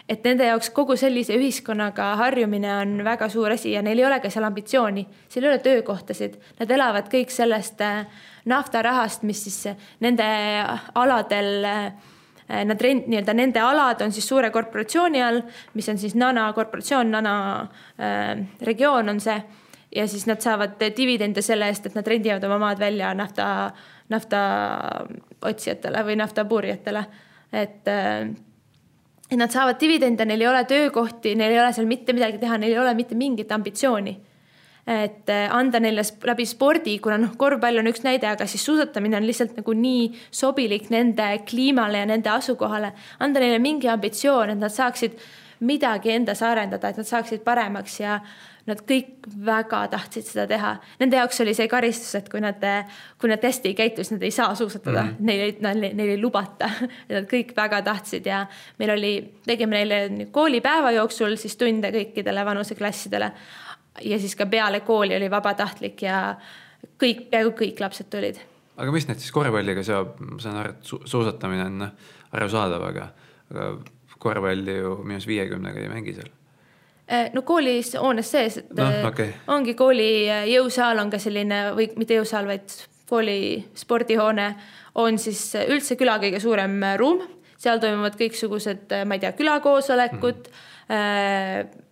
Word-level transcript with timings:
et 0.07 0.23
nende 0.23 0.47
jaoks 0.47 0.69
kogu 0.71 0.95
sellise 0.95 1.35
ühiskonnaga 1.35 2.13
harjumine 2.15 2.71
on 2.77 3.03
väga 3.03 3.27
suur 3.29 3.51
asi 3.51 3.73
ja 3.73 3.81
neil 3.83 3.99
ei 3.99 4.05
ole 4.07 4.21
ka 4.23 4.31
seal 4.31 4.47
ambitsiooni, 4.47 5.03
seal 5.27 5.43
ei 5.43 5.51
ole 5.51 5.59
töökohtasid, 5.59 6.39
nad 6.61 6.71
elavad 6.71 7.11
kõik 7.11 7.33
sellest 7.35 7.83
äh, 7.83 8.07
naftarahast, 8.47 9.23
mis 9.27 9.43
siis 9.47 9.75
nende 10.03 10.27
aladel 10.95 11.65
Nad 12.47 12.79
rent-, 12.79 13.09
nii-öelda 13.11 13.33
nende 13.35 13.59
alad 13.59 13.99
on 14.05 14.13
siis 14.15 14.27
suure 14.29 14.47
korporatsiooni 14.55 15.19
all, 15.19 15.41
mis 15.75 15.89
on 15.91 15.97
siis 15.99 16.13
Nana 16.15 16.45
korporatsioon, 16.55 17.09
Nana 17.11 17.33
äh, 17.99 18.37
regioon 18.63 19.09
on 19.11 19.19
see. 19.19 19.41
ja 19.95 20.07
siis 20.07 20.25
nad 20.27 20.39
saavad 20.43 20.79
dividende 20.97 21.41
selle 21.41 21.67
eest, 21.67 21.85
et 21.87 21.95
nad 21.95 22.07
rendivad 22.07 22.43
oma 22.43 22.57
maad 22.59 22.79
välja 22.79 23.13
nafta, 23.15 23.71
nafta 24.09 24.39
otsijatele 25.41 26.03
või 26.07 26.15
naftapuurijatele. 26.23 27.03
et 27.51 27.87
äh, 27.87 28.31
et 29.31 29.37
nad 29.37 29.51
saavad 29.51 29.75
dividende, 29.79 30.25
neil 30.25 30.41
ei 30.41 30.47
ole 30.47 30.63
töökohti, 30.63 31.35
neil 31.35 31.51
ei 31.51 31.59
ole 31.59 31.73
seal 31.73 31.87
mitte 31.87 32.13
midagi 32.13 32.39
teha, 32.39 32.57
neil 32.57 32.71
ei 32.71 32.79
ole 32.79 32.93
mitte 32.93 33.15
mingit 33.15 33.51
ambitsiooni 33.51 34.15
et 34.87 35.29
äh, 35.29 35.47
anda 35.51 35.81
neile 35.83 36.05
läbi 36.23 36.45
spordi, 36.47 36.97
kuna 37.03 37.17
noh, 37.19 37.33
korvpall 37.39 37.81
on 37.81 37.89
üks 37.91 38.05
näide, 38.05 38.29
aga 38.29 38.47
siis 38.47 38.63
suusatamine 38.65 39.19
on 39.19 39.27
lihtsalt 39.27 39.57
nagu 39.59 39.75
nii 39.75 40.05
sobilik 40.31 40.87
nende 40.93 41.25
kliimale 41.47 42.05
ja 42.05 42.07
nende 42.07 42.31
asukohale. 42.31 42.93
anda 43.19 43.43
neile 43.43 43.59
mingi 43.59 43.91
ambitsioon, 43.91 44.55
et 44.55 44.61
nad 44.61 44.71
saaksid 44.71 45.19
midagi 45.67 46.13
endas 46.13 46.43
arendada, 46.45 46.89
et 46.89 47.01
nad 47.01 47.09
saaksid 47.09 47.43
paremaks 47.43 47.99
ja 47.99 48.21
nad 48.67 48.81
kõik 48.87 49.27
väga 49.47 49.85
tahtsid 49.91 50.27
seda 50.27 50.43
teha. 50.49 50.73
Nende 50.99 51.19
jaoks 51.19 51.39
oli 51.43 51.53
see 51.55 51.69
karistus, 51.71 52.13
et 52.19 52.27
kui 52.31 52.41
nad, 52.43 52.63
kui 53.19 53.31
nad 53.31 53.43
hästi 53.43 53.71
ei 53.71 53.77
käitu, 53.77 54.03
siis 54.03 54.17
nad 54.17 54.25
ei 54.27 54.33
saa 54.35 54.55
suusatada 54.59 55.03
mm, 55.03 55.13
-hmm. 55.13 55.29
neil, 55.29 55.53
neil, 55.63 55.95
neil 55.95 56.09
ei 56.15 56.21
lubata. 56.21 56.69
Nad 57.15 57.29
kõik 57.31 57.55
väga 57.55 57.81
tahtsid 57.81 58.25
ja 58.27 58.45
meil 58.79 58.91
oli, 58.91 59.13
tegime 59.47 59.79
neile 59.79 60.27
koolipäeva 60.31 60.91
jooksul 60.91 61.35
siis 61.35 61.55
tunde 61.55 61.91
kõikidele 61.95 62.45
vanuseklassidele 62.45 63.31
ja 64.05 64.19
siis 64.19 64.35
ka 64.35 64.45
peale 64.45 64.81
kooli 64.85 65.15
oli 65.15 65.29
vabatahtlik 65.31 66.01
ja 66.05 66.21
kõik, 67.01 67.27
peaaegu 67.31 67.53
kõik 67.57 67.81
lapsed 67.81 68.09
tulid. 68.13 68.39
aga 68.77 68.93
mis 68.93 69.07
need 69.09 69.21
siis 69.21 69.33
korvpalliga 69.33 69.83
seob, 69.85 70.17
ma 70.21 70.39
saan 70.41 70.59
aru, 70.61 70.73
et 70.75 70.89
su 70.89 70.99
suusatamine 71.05 71.69
on 71.69 71.79
noh, 71.85 72.09
arusaadav, 72.37 72.83
aga, 72.91 73.07
aga 73.53 73.69
korvpalli 74.17 74.79
ju 74.79 74.97
miinus 75.03 75.27
viiekümnega 75.29 75.81
ei 75.83 75.93
mängi 75.93 76.17
seal 76.17 76.29
äh, 77.07 77.31
no 77.33 77.43
koolis 77.47 77.95
hoones 77.97 78.31
sees, 78.31 78.59
et 78.61 78.75
no, 78.77 78.89
okay. 79.09 79.33
ongi 79.53 79.77
kooli 79.77 80.27
jõusaal 80.51 81.01
on 81.03 81.13
ka 81.13 81.21
selline 81.21 81.63
või 81.77 81.89
mitte 81.97 82.19
jõusaal, 82.19 82.49
vaid 82.49 82.77
kooli 83.07 83.39
spordihoone 83.77 84.51
on 84.99 85.17
siis 85.21 85.41
üldse 85.63 85.95
küla 85.95 86.17
kõige 86.21 86.41
suurem 86.43 86.75
ruum, 86.99 87.21
seal 87.57 87.79
toimuvad 87.81 88.17
kõiksugused, 88.19 88.93
ma 89.07 89.17
ei 89.17 89.25
tea, 89.25 89.33
külakoosolekud 89.37 90.47
mm. 90.47 90.55
-hmm 90.93 91.85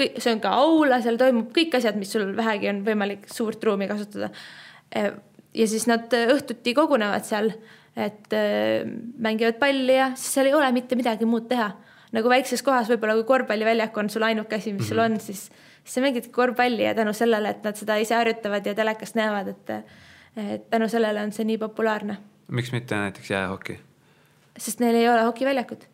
see 0.00 0.32
on 0.32 0.40
ka 0.42 0.52
aula, 0.62 1.00
seal 1.04 1.18
toimub 1.20 1.50
kõik 1.56 1.76
asjad, 1.78 1.98
mis 2.00 2.12
sul 2.12 2.30
vähegi 2.36 2.70
on 2.72 2.80
võimalik 2.86 3.28
suurt 3.32 3.62
ruumi 3.64 3.88
kasutada. 3.90 4.30
ja 5.54 5.66
siis 5.66 5.86
nad 5.90 6.12
õhtuti 6.12 6.74
kogunevad 6.74 7.26
seal, 7.26 7.52
et 7.96 8.34
äh, 8.36 8.86
mängivad 9.18 9.58
palli 9.60 9.96
ja 9.96 10.12
siis 10.14 10.34
seal 10.38 10.50
ei 10.50 10.54
ole 10.54 10.70
mitte 10.72 10.96
midagi 10.98 11.26
muud 11.26 11.48
teha. 11.50 11.72
nagu 12.12 12.30
väikses 12.30 12.62
kohas 12.66 12.88
võib-olla, 12.90 13.14
kui 13.20 13.28
korvpalliväljak 13.28 13.96
on 14.02 14.10
sul 14.10 14.26
ainuke 14.26 14.56
asi, 14.56 14.72
mis 14.74 14.88
sul 14.88 14.98
mhm. 14.98 15.12
on, 15.12 15.20
siis, 15.20 15.44
siis 15.84 15.94
sa 15.94 16.02
mängid 16.02 16.30
korvpalli 16.34 16.82
ja 16.88 16.94
tänu 16.94 17.12
sellele, 17.14 17.54
et 17.54 17.62
nad 17.66 17.78
seda 17.78 18.00
ise 18.02 18.16
harjutavad 18.18 18.66
ja 18.66 18.74
telekast 18.74 19.18
näevad, 19.18 19.52
et, 19.54 19.94
et 20.36 20.66
tänu 20.70 20.88
sellele 20.90 21.22
on 21.22 21.32
see 21.32 21.46
nii 21.46 21.60
populaarne. 21.62 22.18
miks 22.48 22.72
mitte 22.72 22.98
näiteks 22.98 23.30
jäähoki? 23.30 23.78
sest 24.58 24.80
neil 24.82 24.98
ei 24.98 25.08
ole 25.08 25.22
hokiväljakut 25.28 25.86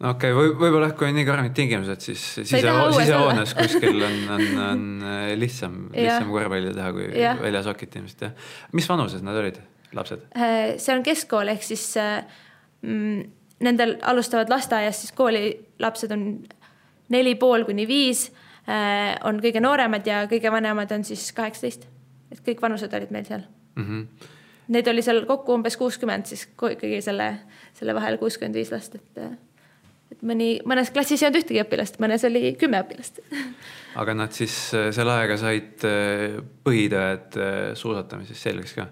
okei 0.00 0.32
okay, 0.32 0.36
või, 0.36 0.52
võib-olla 0.56 0.88
jah, 0.88 0.94
kui 0.96 1.08
on 1.10 1.18
nii 1.18 1.26
karmid 1.28 1.54
tingimused, 1.56 2.04
siis 2.04 2.22
sise, 2.38 2.60
sisehoones 2.96 3.52
kuskil 3.56 4.00
on, 4.06 4.16
on, 4.36 4.44
on 4.70 4.86
äh, 5.04 5.26
lihtsam, 5.38 5.76
lihtsam 5.92 6.30
korvpalli 6.32 6.72
teha 6.76 6.92
kui 6.96 7.08
ja. 7.20 7.34
väljas 7.40 7.68
hokit 7.68 7.98
ilmselt 8.00 8.24
jah. 8.24 8.48
mis 8.76 8.88
vanuses 8.88 9.24
nad 9.26 9.36
olid, 9.36 9.60
lapsed? 9.96 10.24
Äh, 10.36 10.78
see 10.80 10.96
on 10.96 11.04
keskkool 11.06 11.52
ehk 11.52 11.66
siis 11.66 11.84
äh, 12.00 12.22
mm, 12.86 13.20
nendel 13.66 13.98
alustavad 14.08 14.52
lasteaias 14.52 15.02
siis 15.04 15.12
kooli 15.16 15.44
lapsed 15.82 16.16
on 16.16 16.26
neli 17.12 17.36
pool 17.36 17.66
kuni 17.68 17.88
viis 17.90 18.30
on 19.26 19.40
kõige 19.42 19.58
nooremad 19.58 20.04
ja 20.06 20.20
kõige 20.30 20.52
vanemad 20.52 20.92
on 20.94 21.02
siis 21.02 21.24
kaheksateist. 21.34 21.88
et 22.30 22.42
kõik 22.46 22.60
vanused 22.62 22.92
olid 22.94 23.10
meil 23.10 23.24
seal 23.26 23.42
mm. 23.74 23.86
-hmm. 23.86 24.28
Neid 24.70 24.86
oli 24.86 25.02
seal 25.02 25.24
kokku 25.26 25.56
umbes 25.56 25.74
kuuskümmend, 25.76 26.28
siis 26.30 26.44
kõigi 26.54 27.00
selle, 27.02 27.40
selle 27.74 27.94
vahel 27.94 28.20
kuuskümmend 28.20 28.54
viis 28.54 28.70
last, 28.70 28.94
et 28.94 29.18
et 30.10 30.22
mõni, 30.26 30.52
mõnes 30.68 30.92
klassis 30.94 31.22
ei 31.22 31.28
olnud 31.28 31.42
ühtegi 31.42 31.62
õpilast, 31.64 32.00
mõnes 32.02 32.24
oli 32.26 32.54
kümme 32.60 32.82
õpilast. 32.84 33.20
aga 34.00 34.16
nad 34.16 34.34
siis 34.36 34.56
äh, 34.76 34.90
selle 34.94 35.18
ajaga 35.18 35.36
said 35.40 35.84
äh, 35.88 36.40
põhitõed 36.66 37.38
äh, 37.38 37.60
suusatamises 37.78 38.42
selgeks 38.48 38.76
ka? 38.78 38.90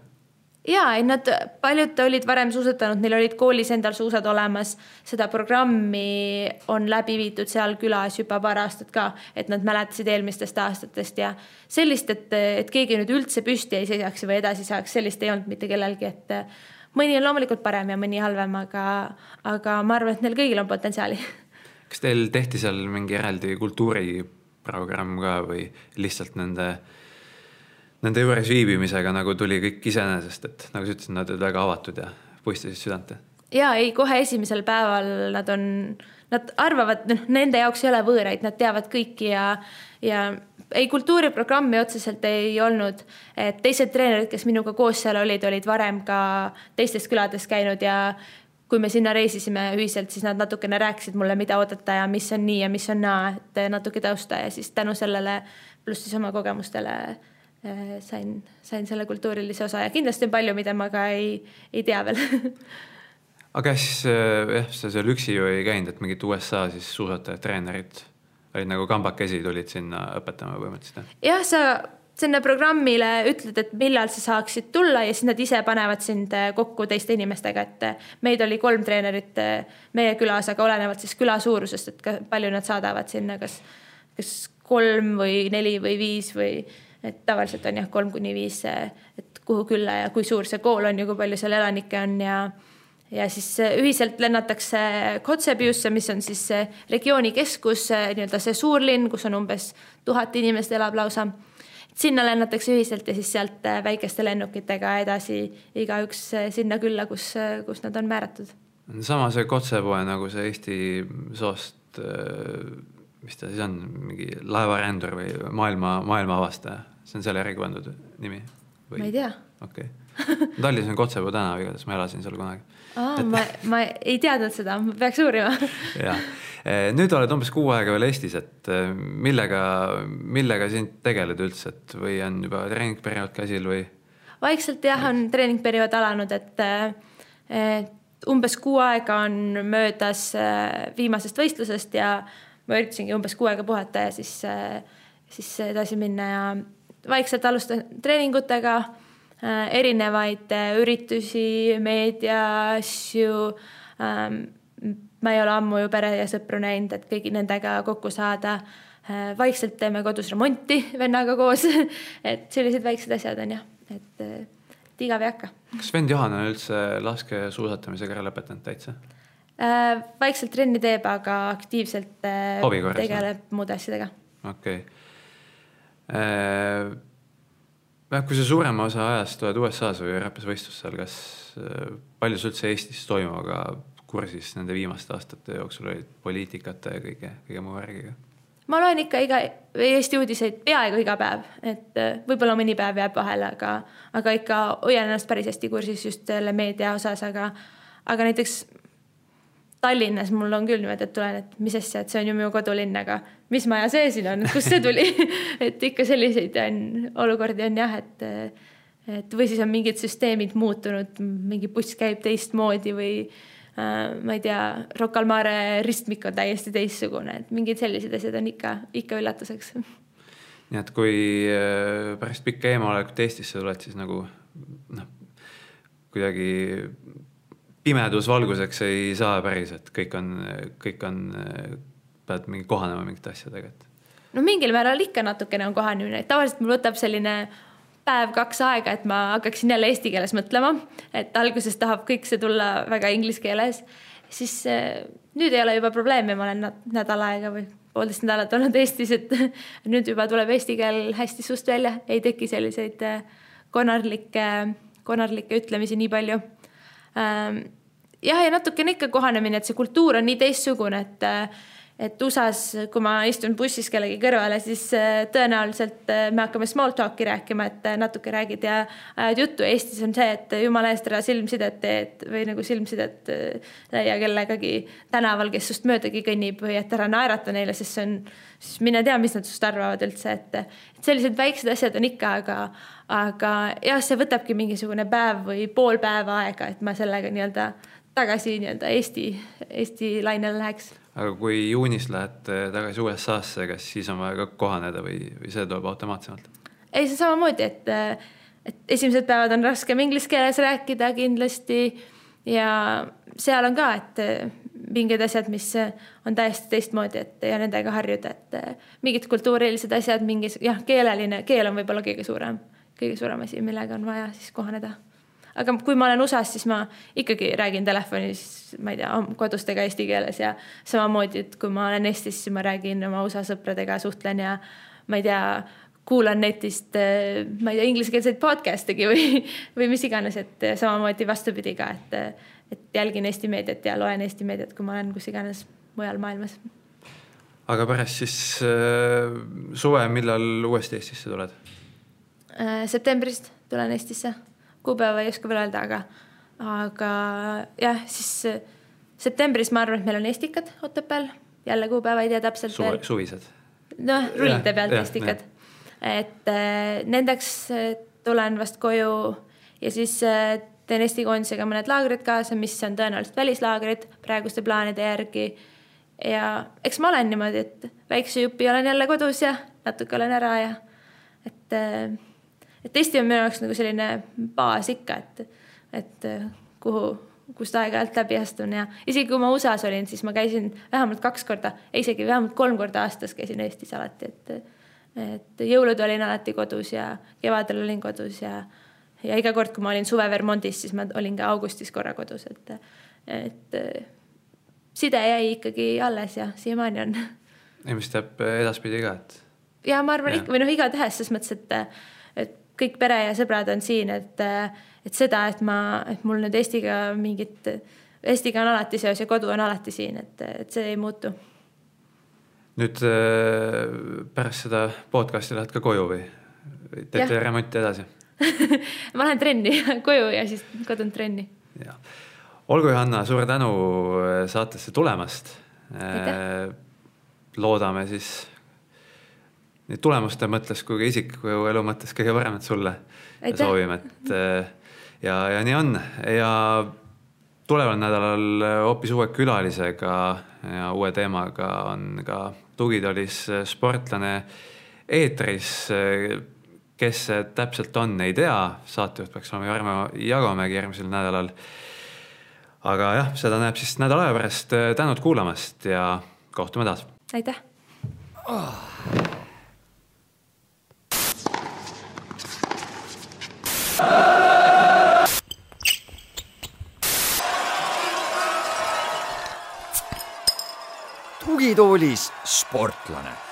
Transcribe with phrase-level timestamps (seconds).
[0.68, 1.28] ja, ei nad,
[1.62, 4.74] paljud olid varem suusatanud, neil olid koolis endal suusad olemas,
[5.06, 10.58] seda programmi on läbi viidud seal külas juba paar aastat ka, et nad mäletasid eelmistest
[10.60, 11.32] aastatest ja
[11.68, 15.48] sellist, et, et keegi nüüd üldse püsti ei seisaks või edasi saaks, sellist ei olnud
[15.48, 16.36] mitte kellelgi, et
[16.96, 18.84] mõni on loomulikult parem ja mõni halvem, aga,
[19.48, 21.18] aga ma arvan, et neil kõigil on potentsiaali.
[21.88, 25.66] kas teil tehti seal mingi eraldi kultuuriprogramm ka või
[26.00, 26.68] lihtsalt nende,
[28.04, 32.04] nende juures viibimisega nagu tuli kõik iseenesest, et nagu sa ütlesid, nad olid väga avatud
[32.04, 32.12] ja
[32.44, 33.16] puistasid südant?
[33.54, 35.62] ja ei, kohe esimesel päeval nad on,
[36.32, 39.50] nad arvavad, noh, nende jaoks ei ole võõraid, nad teavad kõiki ja,
[40.04, 40.28] ja
[40.74, 43.00] ei, kultuuriprogrammi otseselt ei olnud,
[43.36, 46.18] et teised treenerid, kes minuga koos seal olid, olid varem ka
[46.76, 47.98] teistes külades käinud ja
[48.68, 52.44] kui me sinna reisisime ühiselt, siis nad natukene rääkisid mulle, mida oodata ja mis on
[52.46, 55.40] nii ja mis on naa, et natuke tausta ja siis tänu sellele
[55.84, 56.98] pluss siis oma kogemustele
[57.64, 59.86] eh, sain, sain selle kultuurilise osa.
[59.86, 61.38] Ja kindlasti on palju, mida ma ka ei,
[61.72, 62.20] ei tea veel.
[63.58, 67.40] Aga siis eh, jah, sa seal üksi ju ei käinud, et mingit USA siis suusatajat,
[67.40, 68.04] treenerit
[68.58, 71.16] olid nagu kambakesi tulid sinna õpetama põhimõtteliselt?
[71.24, 71.62] jah, sa
[72.18, 76.50] sinna programmile ütled, et millal sa saaksid tulla ja siis nad ise panevad sind äh,
[76.56, 81.14] kokku teiste inimestega, et äh, meid oli kolm treenerit äh, meie külas, aga olenevalt siis
[81.18, 83.60] küla suurusest, et ka palju nad saadavad sinna, kas,
[84.18, 84.32] kas
[84.68, 86.64] kolm või neli või viis või
[87.06, 90.90] et tavaliselt on jah, kolm kuni viis, et kuhu külla ja kui suur see kool
[90.90, 92.40] on ja kui palju seal elanikke on ja
[93.10, 94.78] ja siis äh, ühiselt lennatakse
[95.22, 96.48] Kotsebiusse, mis on siis
[96.90, 99.72] regiooni keskus, nii-öelda see suurlinn, kus on umbes
[100.04, 101.26] tuhat inimest elab lausa.
[101.98, 105.40] sinna lennatakse ühiselt ja siis sealt äh, väikeste lennukitega edasi
[105.74, 107.34] igaüks äh, sinna külla, kus,
[107.66, 108.52] kus nad on määratud.
[109.00, 110.78] sama see Kotsepoe nagu see Eesti
[111.34, 111.98] soost,
[113.22, 113.80] mis ta siis on,
[114.10, 118.42] mingi laevarändur või maailma, maailma avastaja, see on selle järgi pandud nimi?
[118.90, 119.32] ma ei tea.
[119.64, 119.96] okei okay.,
[120.60, 124.78] Tallinnas on Kotsepuu tänav, igatahes ma elasin seal kunagi aa, ma, ma ei teadnud seda,
[124.82, 125.54] ma peaks uurima.
[126.08, 126.24] Jah,
[126.98, 129.60] nüüd oled umbes kuu aega veel Eestis, et millega,
[130.08, 133.84] millega sind tegeled üldse, et või on juba treeningperiood käsil või?
[134.42, 136.60] vaikselt jah, on treeningperiood alanud, et
[138.30, 140.30] umbes kuu aega on möödas
[140.96, 142.12] viimasest võistlusest ja
[142.68, 144.32] ma üritasingi umbes kuu aega puhata ja siis,
[145.32, 146.42] siis edasi minna ja
[147.08, 148.80] vaikselt alustan treeningutega
[149.46, 153.34] erinevaid äh, üritusi, meediaasju.
[154.02, 154.40] Ähm,
[155.22, 158.58] ma ei ole ammu ju pere ja sõpru näinud, et kõigi nendega kokku saada.
[159.08, 161.64] Äh, vaikselt teeme kodus remonti vennaga koos
[162.30, 165.52] et sellised väiksed asjad on jah, et, et igav ei hakka.
[165.78, 168.98] kas vend Juhan on üldse laskesuusatamisega ära lõpetanud täitsa?
[170.20, 174.06] vaikselt trenni teeb, aga aktiivselt tegeleb muude asjadega.
[174.52, 174.84] okei
[176.06, 176.98] okay
[178.10, 181.18] jah, kui sa suurema osa ajast oled USA-s või räpasvõistlustel, kas
[182.20, 183.62] palju sa üldse Eestis toimuvaga
[184.08, 188.14] kursis nende viimaste aastate jooksul olid poliitikate ja kõige, kõige muu värgiga?
[188.68, 189.40] ma loen ikka iga
[189.88, 193.74] Eesti uudiseid peaaegu iga päev, et äh, võib-olla mõni päev jääb vahele, aga,
[194.16, 197.52] aga ikka hoian ennast päris hästi kursis just selle meedia osas, aga,
[198.04, 198.58] aga näiteks
[199.80, 202.48] Tallinnas mul on küll niimoodi, et tulen, et mis asja, et see on ju minu
[202.54, 203.20] kodulinn, aga
[203.54, 205.04] mis maja see siin on, kust see tuli
[205.66, 206.80] et ikka selliseid on,
[207.26, 208.26] olukordi on jah, et
[209.08, 214.42] et või siis on mingid süsteemid muutunud, mingi buss käib teistmoodi või äh, ma ei
[214.44, 214.60] tea,
[215.00, 215.54] Rocca al Mare
[215.86, 219.72] ristmik on täiesti teistsugune, et mingid sellised asjad on ikka, ikka üllatuseks.
[220.72, 221.14] nii et kui
[221.54, 224.24] äh, pärast pikka eemalolekut Eestisse tuled, siis nagu
[224.98, 225.08] noh,
[226.12, 226.50] kuidagi
[227.86, 230.32] pimedusvalguseks ei saa päris, et kõik on,
[230.82, 231.20] kõik on,
[232.28, 233.86] pead mingi kohanema mingite asjadega, et.
[234.36, 237.38] no mingil määral ikka natukene on kohanemine, tavaliselt mul võtab selline
[238.08, 240.74] päev-kaks aega, et ma hakkaksin jälle eesti keeles mõtlema,
[241.16, 243.82] et alguses tahab kõik see tulla väga inglise keeles,
[244.32, 245.04] siis eh,
[245.38, 249.32] nüüd ei ole juba probleemi, ma olen nädal aega või poolteist nädalat olnud Eestis, et
[249.92, 253.24] nüüd juba tuleb eesti keel hästi sust välja, ei teki selliseid eh,
[253.74, 254.46] konarlikke,
[255.08, 256.40] konarlikke ütlemisi nii palju
[257.18, 261.28] jah, ja natukene ikka kohanemine, et see kultuur on nii teistsugune, et
[261.98, 266.94] et USA-s, kui ma istun bussis kellegi kõrvale, siis äh, tõenäoliselt äh, me hakkame small
[266.94, 268.76] talk'i rääkima, et äh, natuke räägid ja
[269.16, 269.66] ajad juttu.
[269.66, 273.32] Eestis on see, et jumala eest ära silmsidet teed või nagu silmsidet
[273.90, 274.72] leia kellegagi
[275.10, 278.14] tänaval, kes sust möödagi kõnnib või et ära naerata neile, sest see on,
[278.62, 282.34] siis mine tea, mis nad sinust arvavad üldse, et, et sellised väiksed asjad on ikka,
[282.44, 282.60] aga,
[283.10, 283.52] aga
[283.82, 287.72] jah, see võtabki mingisugune päev või pool päeva aega, et ma sellega nii-öelda
[288.18, 289.28] tagasi nii-öelda Eesti,
[289.70, 290.92] Eesti lainele läheks.
[291.18, 295.66] Aga kui juunis lähed tagasi USA-sse, kas siis on vaja ka kohaneda või, või see
[295.66, 296.46] tuleb automaatsemalt?
[296.92, 297.90] ei, see samamoodi, et,
[298.68, 301.82] et esimesed päevad on raskem inglise keeles rääkida kindlasti
[302.48, 302.70] ja
[303.38, 304.22] seal on ka, et
[304.94, 305.66] mingid asjad, mis
[306.26, 311.70] on täiesti teistmoodi, et ja nendega harjuda, et mingid kultuurilised asjad, mingi jah, keeleline, keel
[311.70, 312.60] on võib-olla kõige suurem,
[312.98, 314.94] kõige suurem asi, millega on vaja siis kohaneda
[315.58, 316.82] aga kui ma olen USA-s, siis ma
[317.18, 318.42] ikkagi räägin telefonis,
[318.82, 319.10] ma ei tea,
[319.40, 320.54] kodustega eesti keeles ja
[320.86, 324.56] samamoodi, et kui ma olen Eestis, siis ma räägin oma USA sõpradega, suhtlen ja
[325.08, 325.42] ma ei tea,
[326.08, 326.96] kuulan netist,
[327.60, 329.42] ma ei tea, inglisekeelseid podcast'egi või,
[329.78, 334.46] või mis iganes, et samamoodi vastupidi ka, et, et jälgin Eesti meediat ja loen Eesti
[334.48, 335.66] meediat, kui ma olen kus iganes
[335.98, 336.58] mujal maailmas.
[337.68, 339.34] aga pärast siis äh,
[339.74, 341.50] suve, millal uuesti Eestisse tuled
[342.54, 342.86] äh,?
[342.86, 344.36] septembrist tulen Eestisse
[344.86, 346.02] kuupäeva ei oska veel öelda, aga,
[346.78, 347.12] aga
[347.80, 348.60] jah, siis äh,
[349.18, 351.28] septembris ma arvan, et meil on estikad Otepääl,
[351.66, 353.02] jälle kuupäeva ei tea täpselt Suve, veel.
[353.02, 353.46] suvised.
[353.98, 355.44] noh, rullide pealt ja, estikad.
[356.00, 357.94] et äh, nendeks äh,
[358.24, 359.36] tulen vast koju
[359.80, 365.04] ja siis äh, teen Eesti koondisega mõned laagrid kaasa, mis on tõenäoliselt välislaagrid praeguste plaanide
[365.04, 365.50] järgi.
[366.24, 370.54] ja eks ma olen niimoodi, et väikse jupi olen jälle kodus ja natuke olen ära
[370.60, 370.72] ja
[371.46, 372.16] et äh,
[372.84, 374.08] et Eesti on minu jaoks nagu selline
[374.56, 375.60] baas ikka, et,
[375.92, 376.28] et
[376.80, 377.12] kuhu,
[377.58, 381.46] kust aeg-ajalt läbi astun ja isegi kui ma USA-s olin, siis ma käisin vähemalt kaks
[381.48, 384.74] korda, isegi vähemalt kolm korda aastas käisin Eestis alati, et
[385.18, 388.62] et jõulud olin alati kodus ja kevadel olin kodus ja
[389.24, 392.46] ja iga kord, kui ma olin suve Vermontis, siis ma olin ka augustis korra kodus,
[392.46, 392.76] et
[393.26, 393.78] et
[394.94, 397.16] side jäi ikkagi alles ja siiamaani on.
[397.88, 399.40] ja mis teeb edaspidi ka, et?
[399.86, 400.42] ja ma arvan ja.
[400.42, 401.74] ikka või noh, igatahes selles mõttes, et
[402.78, 404.42] kõik pere ja sõbrad on siin, et,
[405.06, 405.78] et seda, et ma,
[406.10, 407.70] et mul nüüd Eestiga mingit,
[408.22, 411.32] Eestiga on alati seos ja kodu on alati siin, et, et see ei muutu.
[412.78, 416.22] nüüd äh, pärast seda podcast'i lähed ka koju või
[417.10, 418.04] teete remonti edasi
[419.18, 419.72] ma lähen trenni
[420.06, 421.48] koju ja siis kodunt trenni.
[422.68, 423.70] olgu Johanna, suur tänu
[424.20, 425.56] äh, saatesse tulemast.
[425.94, 426.68] Äh,
[427.56, 428.46] loodame siis
[429.88, 432.94] nii tulemuste mõttes kui ka isikliku elu mõttes kõige paremat sulle
[433.42, 433.64] Aitäh.
[433.64, 434.72] soovime, et äh,
[435.22, 435.94] ja, ja nii on
[436.36, 436.50] ja
[437.68, 440.14] tuleval nädalal hoopis uue külalisega
[440.74, 442.40] ja uue teemaga on ka
[442.76, 444.34] tugitoolis sportlane
[445.08, 445.88] eetris.
[446.98, 448.54] kes see täpselt on, ei tea,
[448.86, 451.50] saatejuht peaks olema Jarmo Jagomägi järgmisel nädalal.
[452.82, 454.76] aga jah, seda näeb siis nädala aja pärast.
[454.96, 456.20] tänud kuulamast ja
[456.52, 457.06] kohtume taas.
[457.32, 457.62] aitäh
[458.48, 459.46] oh..
[471.44, 473.47] Tugitoolis sportlane